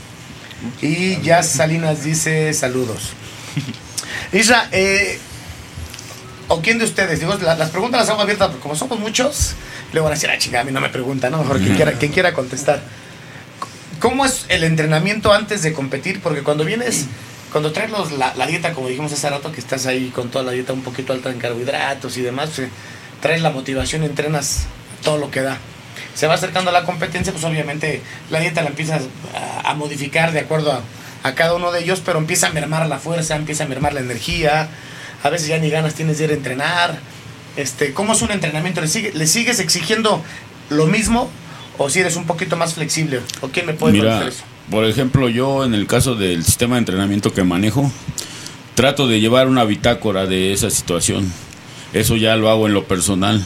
Y 0.82 1.22
Jazz 1.22 1.50
Salinas 1.50 2.04
dice 2.04 2.54
saludos. 2.54 3.12
Isra, 4.34 4.70
eh, 4.72 5.20
¿o 6.54 6.62
quién 6.62 6.78
de 6.80 6.86
ustedes? 6.86 7.20
Digo, 7.20 7.34
la- 7.36 7.56
las 7.56 7.70
preguntas 7.70 8.02
las 8.02 8.10
hago 8.10 8.22
abiertas 8.22 8.48
porque 8.50 8.62
como 8.62 8.76
somos 8.76 9.00
muchos, 9.00 9.54
luego 9.92 10.06
van 10.06 10.14
a 10.14 10.16
decir, 10.16 10.30
ah, 10.30 10.38
chingada, 10.38 10.62
a 10.62 10.66
mí 10.66 10.72
no 10.72 10.82
me 10.82 10.90
preguntan, 10.90 11.32
¿no? 11.32 11.40
Mejor 11.40 11.60
quien 11.60 11.76
quiera, 11.76 11.92
quien 11.94 12.12
quiera 12.12 12.34
contestar. 12.34 12.82
¿Cómo 14.00 14.26
es 14.26 14.46
el 14.50 14.64
entrenamiento 14.64 15.34
antes 15.34 15.62
de 15.62 15.74
competir? 15.74 16.20
Porque 16.22 16.42
cuando 16.44 16.66
vienes, 16.66 17.06
cuando 17.52 17.72
traes 17.72 17.90
los- 17.92 18.12
la, 18.14 18.34
la 18.36 18.48
dieta, 18.48 18.74
como 18.74 18.88
dijimos 18.90 19.14
hace 19.14 19.30
rato, 19.30 19.52
que 19.52 19.60
estás 19.62 19.86
ahí 19.86 20.12
con 20.14 20.30
toda 20.30 20.44
la 20.44 20.52
dieta 20.52 20.74
un 20.74 20.82
poquito 20.82 21.14
alta 21.14 21.30
en 21.30 21.40
carbohidratos 21.40 22.18
y 22.18 22.22
demás, 22.22 22.50
pues, 22.56 22.70
traes 23.22 23.42
la 23.42 23.50
motivación, 23.52 24.04
entrenas 24.04 24.64
todo 25.04 25.18
lo 25.18 25.32
que 25.32 25.42
da. 25.42 25.58
Se 26.16 26.28
va 26.28 26.34
acercando 26.36 26.70
a 26.70 26.74
la 26.74 26.84
competencia, 26.86 27.32
pues 27.32 27.44
obviamente 27.46 28.02
la 28.30 28.40
dieta 28.40 28.62
la 28.62 28.70
empiezas 28.70 29.04
a, 29.64 29.70
a 29.70 29.74
modificar 29.74 30.32
de 30.32 30.42
acuerdo 30.42 30.72
a, 30.74 30.82
a 31.28 31.34
cada 31.36 31.54
uno 31.56 31.72
de 31.72 31.80
ellos, 31.82 32.02
pero 32.06 32.20
empieza 32.20 32.48
a 32.48 32.50
mermar 32.52 32.86
la 32.88 33.00
fuerza, 33.00 33.36
empieza 33.36 33.64
a 33.64 33.68
mermar 33.68 33.94
la 33.94 34.02
energía, 34.02 34.68
a 35.24 35.30
veces 35.30 35.48
ya 35.48 35.58
ni 35.58 35.70
ganas 35.70 35.96
tienes 35.96 36.18
de 36.18 36.26
ir 36.26 36.32
a 36.32 36.34
entrenar. 36.34 37.00
Este, 37.56 37.94
¿Cómo 37.94 38.14
es 38.14 38.22
un 38.22 38.32
entrenamiento? 38.32 38.82
¿Le, 38.82 38.88
sigue- 38.88 39.14
le 39.14 39.28
sigues 39.28 39.60
exigiendo 39.60 40.22
lo 40.70 40.86
mismo 40.88 41.30
o 41.78 41.90
si 41.90 42.00
eres 42.00 42.16
un 42.16 42.26
poquito 42.26 42.58
más 42.58 42.74
flexible? 42.74 43.22
¿O 43.42 43.48
quién 43.50 43.66
me 43.66 43.74
puede 43.74 43.94
Mira, 43.94 44.28
eso? 44.28 44.44
por 44.70 44.86
ejemplo, 44.86 45.30
yo 45.30 45.64
en 45.66 45.74
el 45.74 45.88
caso 45.88 46.16
del 46.16 46.44
sistema 46.44 46.76
de 46.76 46.80
entrenamiento 46.80 47.32
que 47.34 47.44
manejo, 47.44 47.92
trato 48.76 49.08
de 49.08 49.20
llevar 49.20 49.48
una 49.48 49.64
bitácora 49.66 50.26
de 50.26 50.52
esa 50.54 50.70
situación. 50.70 51.32
Eso 51.94 52.16
ya 52.16 52.36
lo 52.36 52.50
hago 52.50 52.66
en 52.68 52.74
lo 52.74 52.86
personal. 52.86 53.46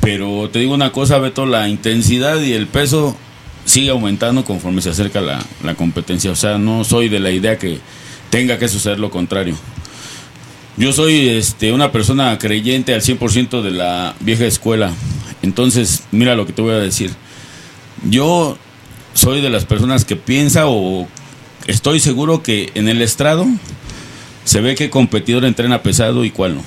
Pero 0.00 0.48
te 0.50 0.60
digo 0.60 0.74
una 0.74 0.92
cosa, 0.92 1.18
Beto, 1.18 1.44
la 1.44 1.68
intensidad 1.68 2.40
y 2.40 2.52
el 2.52 2.68
peso 2.68 3.16
sigue 3.64 3.90
aumentando 3.90 4.44
conforme 4.44 4.80
se 4.80 4.90
acerca 4.90 5.20
la, 5.20 5.44
la 5.64 5.74
competencia. 5.74 6.30
O 6.30 6.36
sea, 6.36 6.56
no 6.56 6.84
soy 6.84 7.08
de 7.08 7.18
la 7.18 7.30
idea 7.32 7.58
que 7.58 7.78
tenga 8.30 8.58
que 8.58 8.68
suceder 8.68 9.00
lo 9.00 9.10
contrario. 9.10 9.56
Yo 10.78 10.92
soy 10.92 11.28
este, 11.28 11.72
una 11.72 11.90
persona 11.90 12.38
creyente 12.38 12.94
al 12.94 13.02
100% 13.02 13.62
de 13.62 13.72
la 13.72 14.14
vieja 14.20 14.46
escuela. 14.46 14.92
Entonces, 15.42 16.04
mira 16.12 16.36
lo 16.36 16.46
que 16.46 16.52
te 16.52 16.62
voy 16.62 16.72
a 16.72 16.78
decir. 16.78 17.10
Yo 18.08 18.56
soy 19.12 19.40
de 19.40 19.50
las 19.50 19.64
personas 19.64 20.04
que 20.04 20.14
piensa 20.14 20.68
o 20.68 21.08
estoy 21.66 21.98
seguro 21.98 22.44
que 22.44 22.70
en 22.74 22.88
el 22.88 23.02
estrado 23.02 23.44
se 24.44 24.60
ve 24.60 24.76
qué 24.76 24.88
competidor 24.88 25.44
entrena 25.44 25.82
pesado 25.82 26.24
y 26.24 26.30
cuál 26.30 26.54
no. 26.54 26.62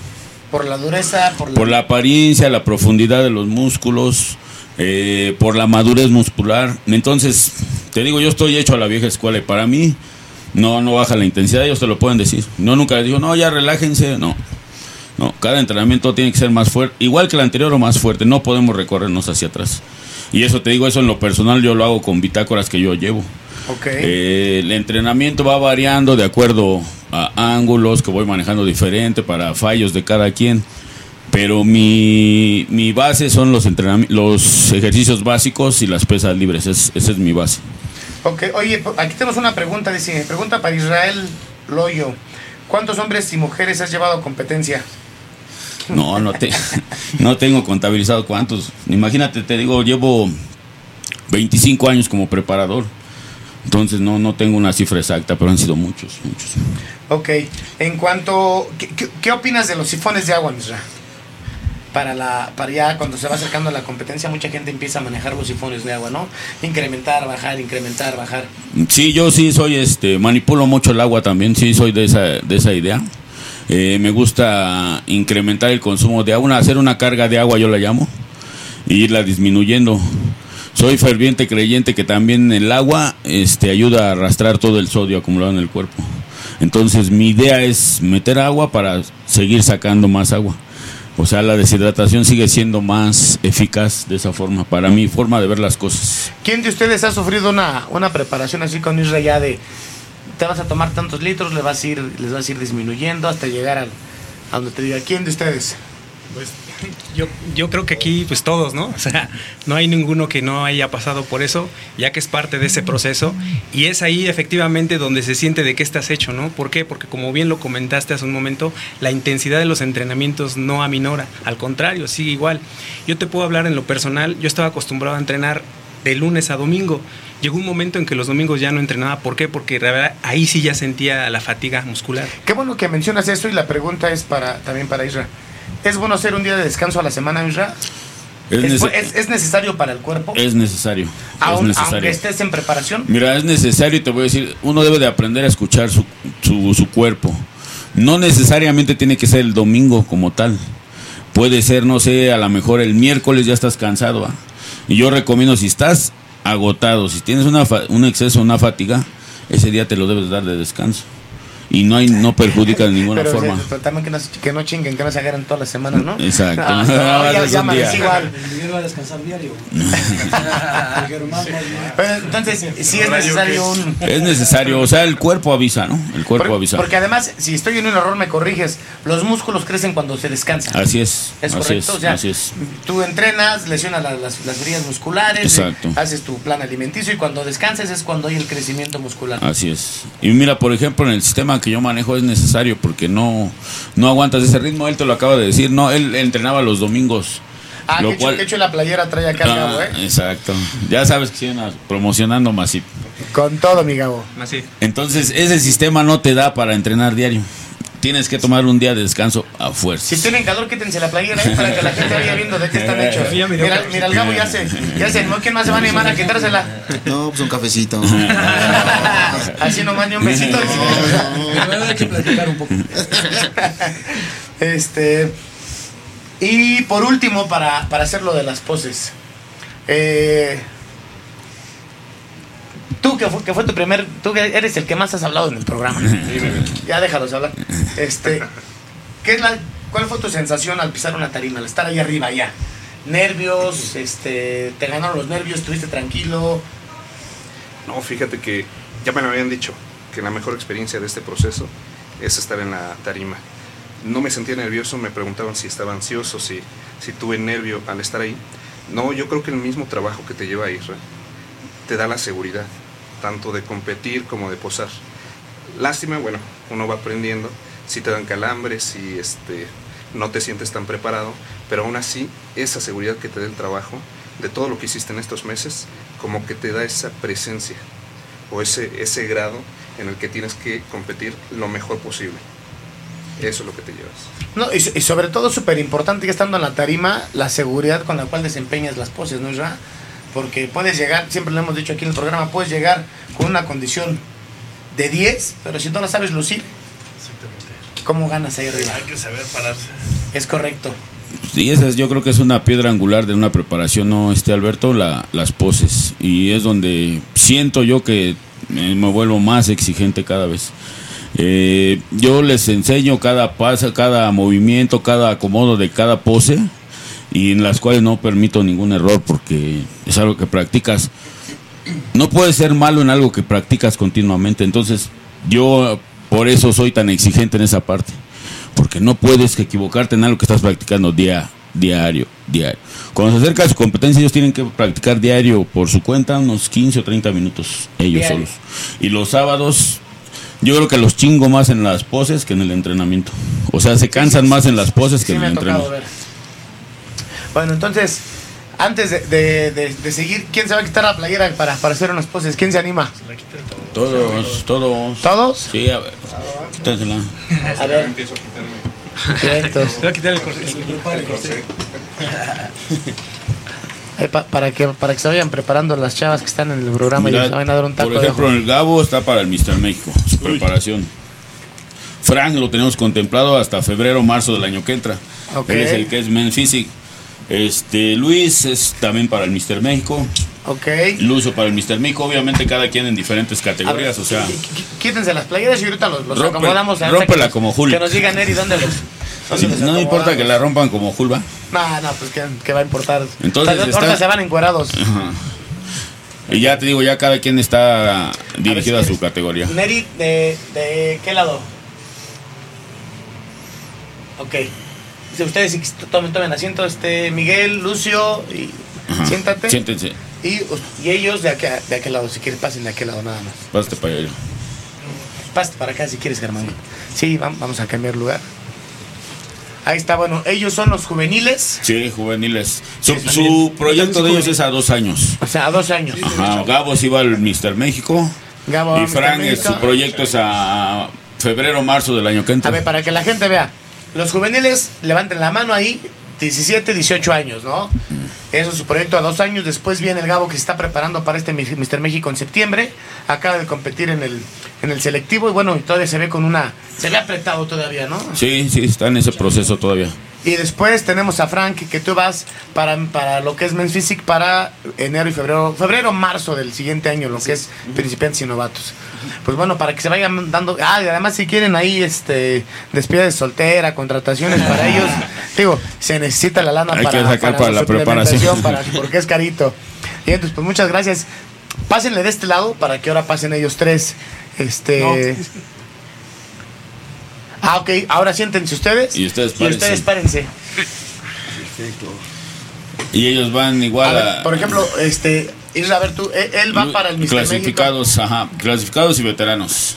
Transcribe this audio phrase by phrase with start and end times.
[0.52, 1.56] Por la dureza, por la...
[1.56, 4.36] Por la apariencia, la profundidad de los músculos,
[4.78, 6.78] eh, por la madurez muscular.
[6.86, 7.54] Entonces,
[7.94, 9.96] te digo, yo estoy hecho a la vieja escuela y para mí
[10.54, 12.44] no, no baja la intensidad, ellos te lo pueden decir.
[12.58, 14.36] No, nunca les digo, no, ya relájense, no.
[15.18, 18.26] No, cada entrenamiento tiene que ser más fuerte, igual que el anterior o más fuerte,
[18.26, 19.82] no podemos recorrernos hacia atrás.
[20.34, 22.94] Y eso te digo, eso en lo personal yo lo hago con bitácoras que yo
[22.96, 23.20] llevo.
[23.68, 23.86] Ok.
[23.88, 26.82] Eh, el entrenamiento va variando de acuerdo
[27.12, 30.64] a ángulos que voy manejando diferente para fallos de cada quien.
[31.32, 33.68] Pero mi, mi base son los,
[34.10, 36.66] los ejercicios básicos y las pesas libres.
[36.66, 37.60] Es- esa es mi base.
[38.24, 41.28] Ok, oye, aquí tenemos una pregunta, dice, pregunta para Israel
[41.68, 42.14] Loyo.
[42.68, 44.84] ¿Cuántos hombres y mujeres has llevado a competencia?
[45.90, 46.52] No, no, te,
[47.20, 48.72] no tengo contabilizado cuántos.
[48.88, 50.30] Imagínate, te digo, llevo
[51.30, 52.86] 25 años como preparador.
[53.64, 56.52] Entonces no, no tengo una cifra exacta, pero han sido muchos, muchos.
[57.10, 57.30] Ok,
[57.80, 58.72] en cuanto...
[58.78, 60.80] ¿Qué, qué, qué opinas de los sifones de agua, Misra?
[61.94, 65.34] Para, la, para ya cuando se va acercando la competencia, mucha gente empieza a manejar
[65.34, 66.28] los sifones de agua, ¿no?
[66.62, 68.46] Incrementar, bajar, incrementar, bajar.
[68.88, 72.56] Sí, yo sí soy, este, manipulo mucho el agua también, sí soy de esa, de
[72.56, 73.02] esa idea.
[73.68, 77.78] Eh, me gusta incrementar el consumo de agua, hacer una carga de agua yo la
[77.78, 78.08] llamo,
[78.88, 80.00] y irla disminuyendo.
[80.74, 85.52] Soy ferviente creyente que también el agua este, ayuda a arrastrar todo el sodio acumulado
[85.52, 86.02] en el cuerpo.
[86.60, 90.56] Entonces mi idea es meter agua para seguir sacando más agua.
[91.18, 95.48] O sea, la deshidratación sigue siendo más eficaz de esa forma, para mi forma de
[95.48, 96.32] ver las cosas.
[96.44, 99.60] ¿Quién de ustedes ha sufrido una, una preparación así con Isra ya de
[100.38, 103.28] te vas a tomar tantos litros, le vas a ir, les vas a ir disminuyendo
[103.28, 103.90] hasta llegar al,
[104.52, 105.76] a donde te diga quién de ustedes?
[106.34, 106.50] Pues
[107.16, 108.86] yo, yo creo que aquí, pues todos, ¿no?
[108.96, 109.30] O sea,
[109.66, 112.84] no hay ninguno que no haya pasado por eso, ya que es parte de ese
[112.84, 113.34] proceso.
[113.74, 116.50] Y es ahí efectivamente donde se siente de qué estás hecho, ¿no?
[116.50, 116.86] ¿Por qué?
[116.86, 121.28] Porque como bien lo comentaste hace un momento, la intensidad de los entrenamientos no aminora,
[121.46, 122.60] al contrario, sigue igual.
[123.08, 125.64] Yo te puedo hablar en lo personal, yo estaba acostumbrado a entrenar
[126.04, 127.02] de lunes a domingo.
[127.42, 129.20] Llegó un momento en que los domingos ya no entrenaba.
[129.20, 129.48] ¿Por qué?
[129.48, 129.80] Porque
[130.22, 132.28] ahí sí ya sentía la fatiga muscular.
[132.46, 135.28] Qué bueno que mencionas eso y la pregunta es para también para Isra.
[135.84, 137.74] ¿Es bueno hacer un día de descanso a la semana, Isra?
[138.50, 140.34] Es, ¿Es, nece- es- es necesario para el cuerpo?
[140.36, 141.08] es necesario.
[141.40, 142.10] Aun- es aunque necesario.
[142.10, 143.06] estés en preparación.
[143.08, 146.06] Mira, es necesario y te voy a decir, uno debe de aprender a escuchar su,
[146.42, 147.34] su, su cuerpo.
[147.96, 150.58] No necesariamente tiene que ser el domingo como tal.
[151.34, 154.28] Puede ser, no sé, a lo mejor el miércoles ya estás cansado.
[154.88, 156.12] Y yo recomiendo, si estás
[156.44, 159.04] agotado, si tienes una fa- un exceso, una fatiga,
[159.50, 161.04] ese día te lo debes dar de descanso.
[161.74, 163.58] Y no hay no perjudica de ninguna Pero, forma.
[163.70, 166.18] pero también que no, que no chinguen, que no se agarren todas las semanas, ¿no?
[166.20, 166.62] Exacto.
[166.66, 166.94] Ah, no,
[167.34, 167.96] ya, es ya día.
[167.96, 168.32] igual.
[168.44, 169.52] El Miguel va a descansar diario.
[171.98, 173.96] Pero entonces, sí es necesario un...
[174.02, 176.00] Es necesario, o sea, el cuerpo avisa, ¿no?
[176.16, 176.78] El cuerpo Por- avisa.
[176.78, 178.78] Porque además, si estoy en un error, me corriges.
[179.06, 180.72] Los músculos crecen cuando se descansa.
[180.80, 181.92] Así es, Es así correcto.
[181.94, 182.54] es, o sea, así es.
[182.86, 185.90] tú entrenas, lesionas la- las, las fibras musculares, Exacto.
[185.90, 189.40] eh, haces tu plan alimenticio y cuando descansas es cuando hay el crecimiento muscular.
[189.42, 190.02] Así es.
[190.22, 193.52] Y mira, por ejemplo, en el sistema que yo manejo es necesario porque no,
[193.96, 194.88] no aguantas ese ritmo.
[194.88, 195.72] Él te lo acaba de decir.
[195.72, 197.42] No, él entrenaba los domingos.
[197.88, 199.90] Ah, lo que, hecho, cual- que hecho la playera trae acá el Ah, Gabo, ¿eh?
[200.04, 200.54] Exacto.
[200.90, 202.84] Ya sabes que siguen promocionando Masip.
[203.34, 204.24] Con todo, mi Gabo.
[204.40, 204.64] Así.
[204.80, 207.42] Entonces, ese sistema no te da para entrenar diario.
[208.02, 210.08] Tienes que tomar un día de descanso a fuerza.
[210.16, 212.80] Si tienen calor, quítense la playera ahí para que la gente vaya viendo de qué
[212.80, 213.24] están hechos.
[213.26, 215.38] Me dio Mira, mira, el Gabo ya se, ya se animó.
[215.42, 216.66] ¿Quién más se va a animar a quitársela?
[217.06, 218.02] No, pues un cafecito.
[219.60, 220.58] Así nomás ni un besito.
[221.70, 222.74] Pero hay que platicar un poco.
[224.60, 225.32] Este.
[226.40, 229.12] Y por último, para, para hacer lo de las poses.
[229.88, 230.60] eh,
[233.02, 234.08] tú que fue, que fue tu primer.
[234.24, 236.02] Tú que eres el que más has hablado en el programa.
[236.88, 237.52] ya déjalos hablar.
[237.98, 238.42] Este.
[239.24, 239.58] ¿qué es la,
[239.92, 242.52] ¿Cuál fue tu sensación al pisar una tarima, al estar ahí arriba ya?
[243.06, 246.62] Nervios, este, te ganaron los nervios, estuviste tranquilo.
[247.88, 248.66] No, fíjate que
[249.04, 249.74] ya me lo habían dicho
[250.14, 251.68] que la mejor experiencia de este proceso
[252.22, 253.38] es estar en la tarima.
[254.06, 256.62] No me sentía nervioso, me preguntaban si estaba ansioso, si,
[257.02, 258.36] si tuve nervio al estar ahí.
[258.94, 261.00] No, yo creo que el mismo trabajo que te lleva a Israel
[261.88, 262.66] te da la seguridad,
[263.22, 264.90] tanto de competir como de posar.
[265.80, 266.38] Lástima, bueno,
[266.70, 267.50] uno va aprendiendo,
[267.88, 269.68] si te dan calambres, si este,
[270.14, 271.34] no te sientes tan preparado,
[271.70, 273.98] pero aún así esa seguridad que te da el trabajo,
[274.40, 275.86] de todo lo que hiciste en estos meses,
[276.20, 277.76] como que te da esa presencia
[278.52, 279.60] o ese, ese grado
[280.00, 282.38] en el que tienes que competir lo mejor posible.
[283.42, 284.12] Eso es lo que te llevas.
[284.56, 288.04] No, y, so- y sobre todo súper importante que estando en la tarima, la seguridad
[288.04, 289.78] con la cual desempeñas las poses, ¿no verdad?
[290.34, 293.06] Porque puedes llegar, siempre lo hemos dicho aquí en el programa, puedes llegar
[293.38, 294.18] con una condición
[294.98, 296.62] de 10, pero si no la sabes lucir,
[298.04, 298.94] ¿cómo ganas ahí arriba?
[298.96, 299.88] Hay que saber pararse.
[300.34, 300.94] Es correcto.
[301.56, 304.54] Y esa es- yo creo que es una piedra angular de una preparación, ¿no, este
[304.54, 304.94] Alberto?
[304.94, 306.14] La, las poses.
[306.20, 308.36] Y es donde siento yo que
[308.70, 310.72] me, me vuelvo más exigente cada vez.
[311.38, 316.60] Eh, yo les enseño cada paso, cada movimiento, cada acomodo de cada pose
[317.32, 321.10] y en las cuales no permito ningún error porque es algo que practicas.
[322.14, 324.64] No puedes ser malo en algo que practicas continuamente.
[324.64, 325.10] Entonces,
[325.50, 328.14] yo por eso soy tan exigente en esa parte.
[328.76, 332.80] Porque no puedes equivocarte en algo que estás practicando día, diario, diario.
[333.14, 336.70] Cuando se acerca a su competencia, ellos tienen que practicar diario por su cuenta unos
[336.70, 338.38] 15 o 30 minutos, ellos Diario.
[338.38, 338.50] solos.
[339.02, 340.00] Y los sábados,
[340.62, 343.32] yo creo que los chingo más en las poses que en el entrenamiento.
[343.74, 345.92] O sea, se cansan más en las poses que Sí en el entrenamiento.
[345.92, 346.04] ver.
[347.54, 348.20] Bueno, entonces,
[348.78, 351.94] Antes de, de- de- de seguir, ¿quién se va a quitar la playera para, para
[351.94, 352.56] hacer unas poses?
[352.56, 353.12] ¿Quién se anima?
[353.94, 355.22] Todos, todos.
[355.22, 355.68] ¿Todos?
[355.72, 356.14] Sí, a ver.
[356.72, 357.18] Quítasela.
[357.80, 358.10] A ver.
[359.44, 359.94] Vientos.
[359.96, 360.66] Te voy a quitar el corte.
[364.20, 366.92] Eh, pa- para, que, para que se vayan preparando las chavas que están en el
[366.92, 369.42] programa y Mira, les van a dar un taco por ejemplo, el Gabo está para
[369.42, 371.06] el Mister México, su preparación.
[372.24, 375.18] Frank lo tenemos contemplado hasta febrero, marzo del año que entra.
[375.56, 375.70] Ok.
[375.72, 376.88] Él es el que es Men Physic.
[377.52, 380.26] Este, Luis es también para el Mister México.
[380.66, 380.88] Ok.
[381.20, 382.24] Lucio para el Mister México.
[382.24, 384.18] Obviamente cada quien en diferentes categorías.
[384.20, 384.48] O sea,
[385.00, 387.00] Quítense las playeras y ahorita los, los Rompe- acomodamos.
[387.02, 387.92] rómpela que como Hulk.
[387.94, 389.60] Que nos digan, Eri, ¿dónde los...?
[389.60, 391.42] sí, no importa que la rompan como Julva.
[391.74, 393.24] No, no, pues ¿qué, qué va a importar?
[393.44, 394.90] Entonces Ahorita está- se van encuerados.
[394.94, 395.34] Ajá.
[396.50, 399.66] Y ya te digo, ya cada quien está dirigido a su categoría.
[399.68, 401.60] Neri, ¿de, ¿de qué lado?
[404.40, 404.56] Ok.
[405.36, 408.70] Si ustedes tomen, tomen asiento, este Miguel, Lucio, y
[409.12, 409.26] Ajá.
[409.26, 409.70] siéntate.
[409.70, 410.12] Siéntense.
[410.44, 410.60] Y,
[411.04, 413.54] y ellos de, acá, de aquel lado, si quieres, pasen de aquel lado nada más.
[413.72, 414.30] Pásate para allá.
[415.54, 416.66] Pásate para acá si quieres, Germán.
[417.16, 418.40] Sí, vam- vamos a cambiar lugar.
[419.84, 421.80] Ahí está, bueno, ellos son los juveniles.
[421.82, 422.84] Sí, juveniles.
[423.02, 425.38] Su, su proyecto de ellos es a dos años.
[425.42, 426.18] O sea, a dos años.
[426.24, 428.30] Ajá, Gabo sí va al Mister México.
[428.68, 429.08] Gabo y.
[429.08, 429.74] Frank, México.
[429.74, 431.10] su proyecto es a
[431.40, 432.70] febrero, marzo del año que entra.
[432.70, 433.72] A ver, para que la gente vea.
[434.14, 436.02] Los juveniles levanten la mano ahí,
[436.40, 437.90] 17, 18 años, ¿no?
[438.52, 439.64] Eso es su proyecto a dos años.
[439.64, 442.00] Después viene el Gabo que se está preparando para este Mr.
[442.00, 442.92] México en septiembre.
[443.28, 444.42] Acaba de competir en el,
[444.82, 446.74] en el selectivo y bueno, todavía se ve con una...
[446.98, 448.20] Se ve apretado todavía, ¿no?
[448.34, 450.10] Sí, sí, está en ese proceso todavía.
[450.44, 454.24] Y después tenemos a Frank, que tú vas para, para lo que es Men's Physique
[454.26, 458.94] para enero y febrero, febrero, marzo del siguiente año, lo que es principiantes y novatos.
[459.46, 460.78] Pues bueno, para que se vayan dando.
[460.82, 465.10] Ah, y además, si quieren ahí este despedida de soltera, contrataciones para ellos,
[465.58, 468.62] digo, se necesita la lana Hay para, que sacar para la preparación.
[468.64, 469.76] para- porque es carito.
[470.26, 471.28] Y entonces, pues muchas gracias.
[471.88, 474.16] Pásenle de este lado para que ahora pasen ellos tres.
[474.58, 475.36] Este.
[477.62, 479.16] Ah, ok, ahora siéntense ustedes.
[479.16, 479.78] Y ustedes Y párense.
[479.78, 480.46] ustedes párense.
[483.14, 486.78] Y ellos van A igual ver, a, por ejemplo, este, Isra, a ver tú, él,
[486.78, 487.18] va para el.
[487.18, 487.36] México.
[487.36, 489.96] clasificados, ajá, clasificados y veteranos.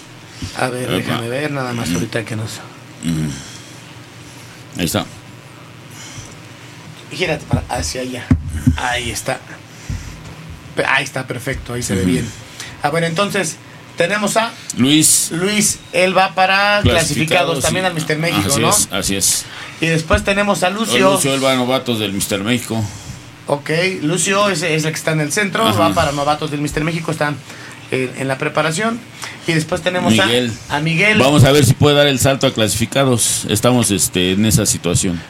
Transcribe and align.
A 0.59 0.69
ver, 0.69 0.91
déjame 0.91 1.29
ver 1.29 1.51
nada 1.51 1.73
más 1.73 1.91
ahorita 1.93 2.25
que 2.25 2.37
nos. 2.37 2.53
Ujú. 3.05 3.31
Ahí 4.79 4.85
está. 4.87 5.05
Gírate 7.13 7.45
para 7.47 7.63
hacia 7.69 8.01
allá. 8.03 8.27
Ahí 8.77 9.11
está. 9.11 9.41
Ahí 10.89 11.05
está, 11.05 11.27
perfecto, 11.27 11.75
ahí 11.75 11.83
se 11.83 11.95
ve 11.95 12.05
bien. 12.05 12.29
A 12.83 12.91
ver, 12.91 13.05
entonces, 13.05 13.57
tenemos 13.97 14.37
a 14.37 14.53
Luis. 14.77 15.29
Luis, 15.33 15.79
él 15.93 16.17
va 16.17 16.35
para 16.35 16.81
clasificados, 16.83 17.61
también 17.61 17.85
al 17.85 17.95
Mr. 17.95 18.17
México, 18.19 18.49
así 18.51 18.61
¿no? 18.61 18.71
Es, 18.71 18.89
así 18.91 19.17
es. 19.17 19.45
Y 19.81 19.87
después 19.87 20.25
tenemos 20.25 20.63
a 20.63 20.71
Lucio. 20.71 21.13
Lucio, 21.13 21.35
él 21.35 21.45
va 21.45 21.53
a 21.53 21.57
novatos 21.57 21.99
del 21.99 22.13
Mister 22.13 22.43
México. 22.43 22.83
Ok, 23.47 23.71
Lucio 24.03 24.49
es, 24.49 24.63
es 24.63 24.85
el 24.85 24.91
que 24.93 24.97
está 24.97 25.13
en 25.13 25.21
el 25.21 25.33
centro, 25.33 25.67
Ajá. 25.67 25.79
va 25.79 25.95
para 25.95 26.13
novatos 26.13 26.51
del 26.51 26.61
Mr. 26.61 26.83
México, 26.85 27.11
están 27.11 27.37
eh, 27.91 28.11
en 28.17 28.29
la 28.29 28.39
preparación. 28.39 28.99
Y 29.47 29.53
después 29.53 29.83
tenemos 29.83 30.19
a- 30.19 30.25
Miguel. 30.27 30.53
A, 30.71 30.81
Miguel. 30.81 31.19
Vamos 31.19 31.45
a 31.45 31.53
ver 31.53 31.67
si 31.67 31.75
puede 31.75 31.97
dar 31.97 32.07
el 32.07 32.19
salto 32.19 32.47
a 32.47 32.55
clasificados. 32.55 33.45
Estamos 33.51 33.91
este, 33.91 34.33
en 34.33 34.47
esa 34.47 34.65
situación. 34.65 35.21